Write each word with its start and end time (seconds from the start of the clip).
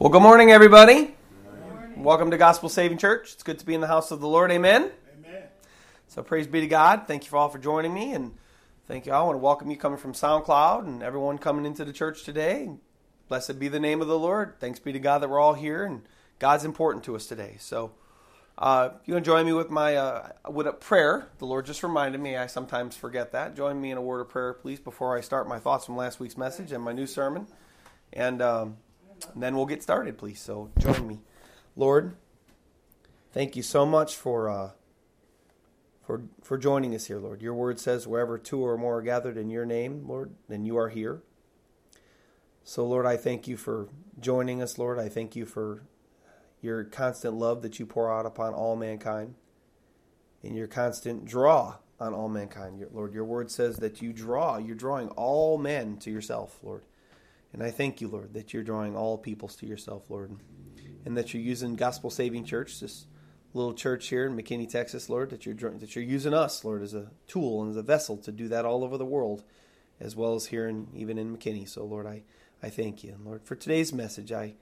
Well, 0.00 0.10
good 0.10 0.22
morning, 0.22 0.50
everybody. 0.50 1.04
Good 1.04 1.72
morning. 1.72 2.02
Welcome 2.02 2.32
to 2.32 2.36
Gospel 2.36 2.68
Saving 2.68 2.98
Church. 2.98 3.34
It's 3.34 3.44
good 3.44 3.60
to 3.60 3.64
be 3.64 3.74
in 3.74 3.80
the 3.80 3.86
house 3.86 4.10
of 4.10 4.20
the 4.20 4.26
Lord. 4.26 4.50
Amen. 4.50 4.90
Amen. 5.20 5.42
So, 6.08 6.20
praise 6.20 6.48
be 6.48 6.60
to 6.62 6.66
God. 6.66 7.06
Thank 7.06 7.22
you 7.22 7.30
for 7.30 7.36
all 7.36 7.48
for 7.48 7.60
joining 7.60 7.94
me, 7.94 8.12
and 8.12 8.34
thank 8.88 9.06
you. 9.06 9.12
all. 9.12 9.22
I 9.22 9.26
want 9.26 9.36
to 9.36 9.44
welcome 9.44 9.70
you 9.70 9.76
coming 9.76 9.98
from 9.98 10.12
SoundCloud 10.12 10.80
and 10.80 11.00
everyone 11.00 11.38
coming 11.38 11.64
into 11.64 11.84
the 11.84 11.92
church 11.92 12.24
today. 12.24 12.70
Blessed 13.28 13.60
be 13.60 13.68
the 13.68 13.78
name 13.78 14.02
of 14.02 14.08
the 14.08 14.18
Lord. 14.18 14.54
Thanks 14.58 14.80
be 14.80 14.90
to 14.90 14.98
God 14.98 15.18
that 15.18 15.30
we're 15.30 15.38
all 15.38 15.54
here, 15.54 15.84
and 15.84 16.02
God's 16.40 16.64
important 16.64 17.04
to 17.04 17.14
us 17.14 17.26
today. 17.26 17.54
So, 17.60 17.92
uh, 18.58 18.88
you 19.04 19.14
to 19.14 19.20
join 19.20 19.46
me 19.46 19.52
with 19.52 19.70
my 19.70 19.94
uh, 19.94 20.30
with 20.50 20.66
a 20.66 20.72
prayer? 20.72 21.28
The 21.38 21.46
Lord 21.46 21.66
just 21.66 21.84
reminded 21.84 22.20
me. 22.20 22.36
I 22.36 22.48
sometimes 22.48 22.96
forget 22.96 23.30
that. 23.30 23.54
Join 23.54 23.80
me 23.80 23.92
in 23.92 23.96
a 23.96 24.02
word 24.02 24.22
of 24.22 24.28
prayer, 24.28 24.54
please, 24.54 24.80
before 24.80 25.16
I 25.16 25.20
start 25.20 25.46
my 25.46 25.60
thoughts 25.60 25.86
from 25.86 25.96
last 25.96 26.18
week's 26.18 26.36
message 26.36 26.72
and 26.72 26.82
my 26.82 26.92
new 26.92 27.06
sermon. 27.06 27.46
And 28.12 28.42
um, 28.42 28.76
and 29.32 29.42
then 29.42 29.56
we'll 29.56 29.66
get 29.66 29.82
started, 29.82 30.18
please. 30.18 30.40
So 30.40 30.70
join 30.78 31.06
me. 31.06 31.20
Lord, 31.76 32.16
thank 33.32 33.56
you 33.56 33.62
so 33.62 33.84
much 33.84 34.16
for 34.16 34.48
uh, 34.48 34.70
for 36.06 36.22
for 36.42 36.58
joining 36.58 36.94
us 36.94 37.06
here, 37.06 37.18
Lord. 37.18 37.42
Your 37.42 37.54
word 37.54 37.80
says, 37.80 38.06
wherever 38.06 38.38
two 38.38 38.64
or 38.64 38.76
more 38.76 38.98
are 38.98 39.02
gathered 39.02 39.36
in 39.36 39.50
your 39.50 39.66
name, 39.66 40.04
Lord, 40.06 40.34
then 40.48 40.64
you 40.64 40.76
are 40.76 40.88
here. 40.88 41.22
So, 42.62 42.86
Lord, 42.86 43.04
I 43.04 43.16
thank 43.16 43.46
you 43.46 43.56
for 43.56 43.88
joining 44.18 44.62
us, 44.62 44.78
Lord. 44.78 44.98
I 44.98 45.08
thank 45.08 45.36
you 45.36 45.44
for 45.44 45.82
your 46.62 46.84
constant 46.84 47.34
love 47.34 47.60
that 47.62 47.78
you 47.78 47.84
pour 47.84 48.10
out 48.10 48.24
upon 48.24 48.54
all 48.54 48.74
mankind 48.74 49.34
and 50.42 50.56
your 50.56 50.66
constant 50.66 51.26
draw 51.26 51.76
on 52.00 52.14
all 52.14 52.28
mankind, 52.28 52.84
Lord. 52.92 53.12
Your 53.12 53.24
word 53.24 53.50
says 53.50 53.76
that 53.76 54.00
you 54.00 54.12
draw, 54.12 54.56
you're 54.56 54.74
drawing 54.74 55.08
all 55.10 55.58
men 55.58 55.98
to 55.98 56.10
yourself, 56.10 56.58
Lord. 56.62 56.82
And 57.54 57.62
I 57.62 57.70
thank 57.70 58.00
you, 58.00 58.08
Lord, 58.08 58.34
that 58.34 58.52
you're 58.52 58.64
drawing 58.64 58.96
all 58.96 59.16
peoples 59.16 59.54
to 59.56 59.66
yourself, 59.66 60.10
Lord, 60.10 60.36
and 61.04 61.16
that 61.16 61.32
you're 61.32 61.42
using 61.42 61.76
Gospel 61.76 62.10
Saving 62.10 62.44
Church, 62.44 62.80
this 62.80 63.06
little 63.54 63.74
church 63.74 64.08
here 64.08 64.26
in 64.26 64.36
McKinney, 64.36 64.68
Texas, 64.68 65.08
Lord, 65.08 65.30
that 65.30 65.46
you're 65.46 65.54
that 65.54 65.94
you're 65.94 66.04
using 66.04 66.34
us, 66.34 66.64
Lord, 66.64 66.82
as 66.82 66.94
a 66.94 67.12
tool 67.28 67.62
and 67.62 67.70
as 67.70 67.76
a 67.76 67.82
vessel 67.82 68.16
to 68.18 68.32
do 68.32 68.48
that 68.48 68.64
all 68.64 68.82
over 68.82 68.98
the 68.98 69.06
world, 69.06 69.44
as 70.00 70.16
well 70.16 70.34
as 70.34 70.46
here 70.46 70.66
and 70.66 70.92
even 70.96 71.16
in 71.16 71.34
McKinney. 71.34 71.68
So, 71.68 71.84
Lord, 71.84 72.08
I, 72.08 72.24
I 72.60 72.70
thank 72.70 73.04
you, 73.04 73.12
and 73.12 73.24
Lord, 73.24 73.44
for 73.44 73.54
today's 73.54 73.92
message, 73.92 74.32
I 74.32 74.54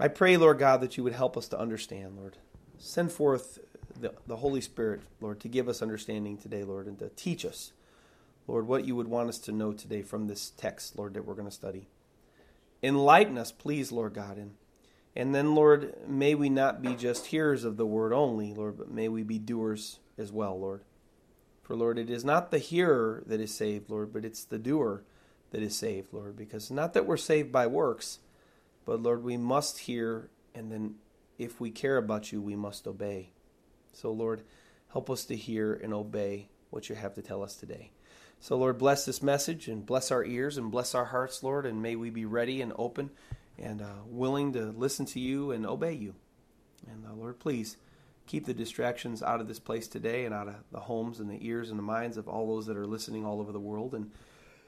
I 0.00 0.08
pray, 0.08 0.36
Lord 0.36 0.58
God, 0.58 0.80
that 0.80 0.96
you 0.96 1.04
would 1.04 1.12
help 1.12 1.36
us 1.36 1.46
to 1.48 1.60
understand, 1.60 2.16
Lord. 2.16 2.38
Send 2.76 3.12
forth 3.12 3.60
the, 3.96 4.14
the 4.26 4.38
Holy 4.38 4.62
Spirit, 4.62 5.02
Lord, 5.20 5.38
to 5.40 5.48
give 5.48 5.68
us 5.68 5.80
understanding 5.80 6.38
today, 6.38 6.64
Lord, 6.64 6.86
and 6.88 6.98
to 6.98 7.10
teach 7.10 7.44
us, 7.44 7.72
Lord, 8.48 8.66
what 8.66 8.84
you 8.84 8.96
would 8.96 9.06
want 9.06 9.28
us 9.28 9.38
to 9.40 9.52
know 9.52 9.72
today 9.72 10.02
from 10.02 10.26
this 10.26 10.50
text, 10.56 10.98
Lord, 10.98 11.14
that 11.14 11.24
we're 11.24 11.34
going 11.34 11.46
to 11.46 11.54
study. 11.54 11.86
Enlighten 12.82 13.36
us, 13.36 13.52
please, 13.52 13.92
Lord 13.92 14.14
God. 14.14 14.36
And, 14.36 14.54
and 15.14 15.34
then, 15.34 15.54
Lord, 15.54 15.94
may 16.06 16.34
we 16.34 16.48
not 16.48 16.80
be 16.80 16.94
just 16.94 17.26
hearers 17.26 17.64
of 17.64 17.76
the 17.76 17.86
word 17.86 18.12
only, 18.12 18.54
Lord, 18.54 18.78
but 18.78 18.90
may 18.90 19.08
we 19.08 19.22
be 19.22 19.38
doers 19.38 19.98
as 20.16 20.32
well, 20.32 20.58
Lord. 20.58 20.82
For, 21.62 21.76
Lord, 21.76 21.98
it 21.98 22.10
is 22.10 22.24
not 22.24 22.50
the 22.50 22.58
hearer 22.58 23.22
that 23.26 23.40
is 23.40 23.54
saved, 23.54 23.90
Lord, 23.90 24.12
but 24.12 24.24
it's 24.24 24.44
the 24.44 24.58
doer 24.58 25.04
that 25.50 25.62
is 25.62 25.76
saved, 25.76 26.12
Lord. 26.12 26.36
Because 26.36 26.70
not 26.70 26.94
that 26.94 27.06
we're 27.06 27.16
saved 27.16 27.52
by 27.52 27.66
works, 27.66 28.18
but, 28.84 29.02
Lord, 29.02 29.22
we 29.22 29.36
must 29.36 29.80
hear, 29.80 30.30
and 30.54 30.72
then 30.72 30.94
if 31.38 31.60
we 31.60 31.70
care 31.70 31.96
about 31.96 32.32
you, 32.32 32.40
we 32.40 32.56
must 32.56 32.86
obey. 32.86 33.30
So, 33.92 34.10
Lord, 34.10 34.42
help 34.92 35.10
us 35.10 35.24
to 35.26 35.36
hear 35.36 35.74
and 35.74 35.92
obey 35.92 36.48
what 36.70 36.88
you 36.88 36.94
have 36.94 37.14
to 37.14 37.22
tell 37.22 37.42
us 37.42 37.54
today. 37.56 37.90
So, 38.42 38.56
Lord, 38.56 38.78
bless 38.78 39.04
this 39.04 39.22
message 39.22 39.68
and 39.68 39.84
bless 39.84 40.10
our 40.10 40.24
ears 40.24 40.56
and 40.56 40.70
bless 40.70 40.94
our 40.94 41.04
hearts, 41.04 41.42
Lord, 41.42 41.66
and 41.66 41.82
may 41.82 41.94
we 41.94 42.08
be 42.08 42.24
ready 42.24 42.62
and 42.62 42.72
open 42.78 43.10
and 43.58 43.82
uh, 43.82 43.96
willing 44.06 44.54
to 44.54 44.64
listen 44.64 45.04
to 45.06 45.20
you 45.20 45.50
and 45.50 45.66
obey 45.66 45.92
you. 45.92 46.14
And, 46.90 47.04
uh, 47.06 47.12
Lord, 47.12 47.38
please 47.38 47.76
keep 48.26 48.46
the 48.46 48.54
distractions 48.54 49.22
out 49.22 49.42
of 49.42 49.46
this 49.46 49.58
place 49.58 49.88
today 49.88 50.24
and 50.24 50.34
out 50.34 50.48
of 50.48 50.54
the 50.72 50.80
homes 50.80 51.20
and 51.20 51.28
the 51.28 51.46
ears 51.46 51.68
and 51.68 51.78
the 51.78 51.82
minds 51.82 52.16
of 52.16 52.28
all 52.28 52.46
those 52.46 52.64
that 52.64 52.78
are 52.78 52.86
listening 52.86 53.26
all 53.26 53.40
over 53.40 53.52
the 53.52 53.60
world. 53.60 53.94
And 53.94 54.10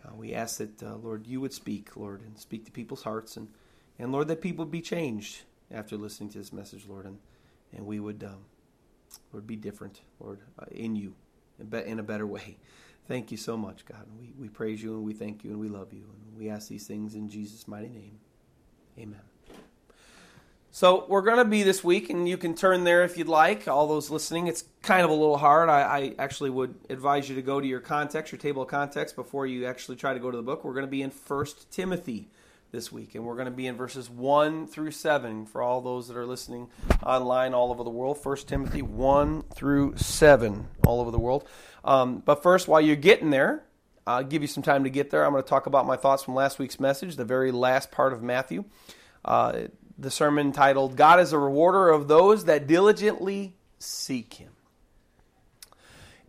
uh, 0.05 0.15
we 0.17 0.35
ask 0.35 0.59
that, 0.59 0.83
uh, 0.83 0.97
Lord, 0.97 1.27
you 1.27 1.41
would 1.41 1.55
speak, 1.55 1.97
Lord, 1.97 2.21
and 2.21 2.39
speak 2.39 2.67
to 2.67 2.71
people's 2.71 3.05
hearts. 3.05 3.39
And, 3.39 3.49
and 3.99 4.13
Lord, 4.13 4.29
that 4.29 4.43
people 4.43 4.67
would 4.67 4.73
be 4.73 4.83
changed 4.83 5.45
after 5.71 5.97
listening 5.97 6.29
to 6.31 6.39
this 6.39 6.53
message, 6.53 6.85
Lord, 6.87 7.07
and, 7.07 7.19
and 7.75 7.87
we 7.87 8.01
would, 8.01 8.23
um, 8.23 8.45
Lord, 9.33 9.47
be 9.47 9.57
different, 9.57 10.03
Lord, 10.21 10.41
uh, 10.59 10.67
in 10.71 10.95
you 10.95 11.15
in 11.59 11.99
a 11.99 12.03
better 12.03 12.27
way. 12.27 12.57
Thank 13.09 13.31
you 13.31 13.37
so 13.37 13.57
much, 13.57 13.85
God. 13.85 14.07
We, 14.19 14.33
we 14.39 14.49
praise 14.49 14.83
you 14.83 14.95
and 14.95 15.05
we 15.05 15.13
thank 15.13 15.45
you 15.45 15.51
and 15.51 15.61
we 15.61 15.69
love 15.69 15.93
you. 15.93 16.05
And 16.05 16.39
we 16.39 16.49
ask 16.49 16.69
these 16.69 16.87
things 16.87 17.15
in 17.15 17.29
Jesus' 17.29 17.67
mighty 17.67 17.89
name. 17.89 18.19
Amen. 18.99 19.21
So 20.75 21.05
we're 21.07 21.21
going 21.21 21.37
to 21.37 21.45
be 21.45 21.63
this 21.63 21.85
week, 21.85 22.09
and 22.09 22.27
you 22.27 22.39
can 22.39 22.55
turn 22.55 22.85
there 22.85 23.05
if 23.05 23.19
you'd 23.19 23.29
like. 23.29 23.69
All 23.69 23.87
those 23.87 24.09
listening, 24.09 24.47
it's 24.47 24.65
kind 24.81 25.05
of 25.05 25.11
a 25.11 25.13
little 25.13 25.37
hard. 25.37 25.69
I, 25.69 25.83
I, 25.83 26.15
actually 26.19 26.49
would 26.49 26.75
advise 26.89 27.29
you 27.29 27.35
to 27.35 27.43
go 27.43 27.61
to 27.61 27.67
your 27.67 27.79
context, 27.79 28.33
your 28.33 28.39
table 28.39 28.63
of 28.63 28.69
context, 28.69 29.15
before 29.15 29.47
you 29.47 29.67
actually 29.67 29.97
try 29.97 30.15
to 30.15 30.19
go 30.19 30.31
to 30.31 30.37
the 30.39 30.43
book. 30.43 30.65
We're 30.65 30.73
going 30.73 30.87
to 30.87 30.91
be 30.91 31.03
in 31.03 31.11
First 31.11 31.71
Timothy 31.71 32.31
this 32.73 32.91
week, 32.91 33.15
and 33.15 33.25
we're 33.25 33.35
going 33.35 33.45
to 33.45 33.51
be 33.51 33.67
in 33.67 33.77
verses 33.77 34.09
one 34.09 34.67
through 34.67 34.91
seven 34.91 35.45
for 35.45 35.61
all 35.61 35.83
those 35.83 36.09
that 36.09 36.17
are 36.17 36.25
listening 36.25 36.69
online 37.05 37.53
all 37.53 37.71
over 37.71 37.85
the 37.85 37.91
world. 37.91 38.17
First 38.17 38.49
Timothy 38.49 38.81
one 38.81 39.43
through 39.55 39.99
seven 39.99 40.69
all 40.87 41.03
over 41.03 41.11
the 41.11 41.19
world. 41.19 41.47
Um, 41.85 42.23
but 42.25 42.43
first, 42.43 42.69
while 42.69 42.81
you're 42.81 42.97
getting 42.97 43.29
there, 43.29 43.63
I'll 44.07 44.25
give 44.25 44.41
you 44.41 44.49
some 44.49 44.63
time 44.63 44.85
to 44.85 44.91
get 44.91 45.11
there. 45.11 45.25
I'm 45.27 45.33
going 45.33 45.43
to 45.43 45.49
talk 45.49 45.67
about 45.67 45.87
my 45.87 45.97
thoughts 45.97 46.23
from 46.23 46.35
last 46.35 46.59
week's 46.59 46.81
message, 46.81 47.17
the 47.17 47.27
very 47.27 47.53
last 47.53 47.91
part 47.91 48.15
of 48.15 48.23
Matthew. 48.23 48.65
Uh, 49.23 49.65
the 49.99 50.11
sermon 50.11 50.51
titled, 50.53 50.97
God 50.97 51.21
is 51.21 51.35
a 51.35 51.39
rewarder 51.39 51.91
of 51.91 52.09
those 52.09 52.47
that 52.47 52.67
diligently 52.67 53.55
seek 53.79 54.33
Him. 54.35 54.53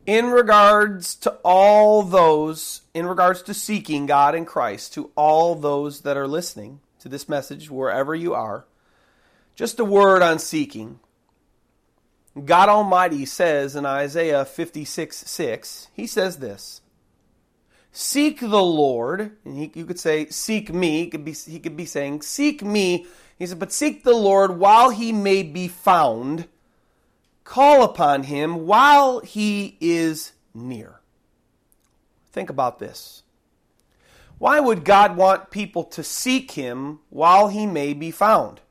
In 0.06 0.28
regards 0.28 1.16
to 1.16 1.32
all 1.44 2.04
those, 2.04 2.82
in 2.94 3.06
regards 3.06 3.42
to 3.44 3.54
seeking 3.54 4.06
God 4.06 4.36
in 4.36 4.46
Christ, 4.46 4.94
to 4.94 5.12
all 5.16 5.56
those 5.56 6.02
that 6.02 6.18
are 6.18 6.28
listening 6.28 6.82
to 7.00 7.08
this 7.08 7.30
message, 7.30 7.70
wherever 7.70 8.14
you 8.14 8.34
are, 8.34 8.66
just 9.56 9.80
a 9.80 9.86
word 9.86 10.22
on 10.22 10.40
seeking. 10.40 11.00
God 12.44 12.68
Almighty 12.68 13.26
says 13.26 13.76
in 13.76 13.86
Isaiah 13.86 14.44
56 14.44 15.16
6, 15.16 15.88
He 15.94 16.08
says 16.08 16.38
this 16.38 16.82
Seek 17.96 18.40
the 18.40 18.64
Lord, 18.64 19.38
and 19.46 19.56
he, 19.56 19.72
you 19.76 19.86
could 19.86 20.00
say, 20.00 20.26
Seek 20.26 20.74
me. 20.74 21.04
He 21.04 21.08
could, 21.12 21.24
be, 21.24 21.34
he 21.34 21.60
could 21.60 21.78
be 21.78 21.86
saying, 21.86 22.24
Seek 22.24 22.64
me. 22.64 23.06
He 23.38 23.46
said, 23.46 23.60
But 23.60 23.72
seek 23.72 24.04
the 24.04 24.16
Lord 24.16 24.58
while 24.58 24.90
he 24.90 25.12
may 25.12 25.44
be 25.44 25.68
found. 25.68 26.48
Call 27.44 27.84
upon 27.84 28.24
him 28.24 28.66
while 28.66 29.20
he 29.20 29.78
is 29.80 30.32
near. 30.54 31.02
Think 32.32 32.50
about 32.50 32.80
this. 32.80 33.24
Why 34.38 34.60
would 34.60 34.84
God 34.84 35.16
want 35.16 35.52
people 35.52 35.84
to 35.86 36.04
seek 36.04 36.52
him 36.52 37.00
while 37.10 37.50
he 37.50 37.66
may 37.66 37.94
be 37.94 38.12
found? 38.12 38.62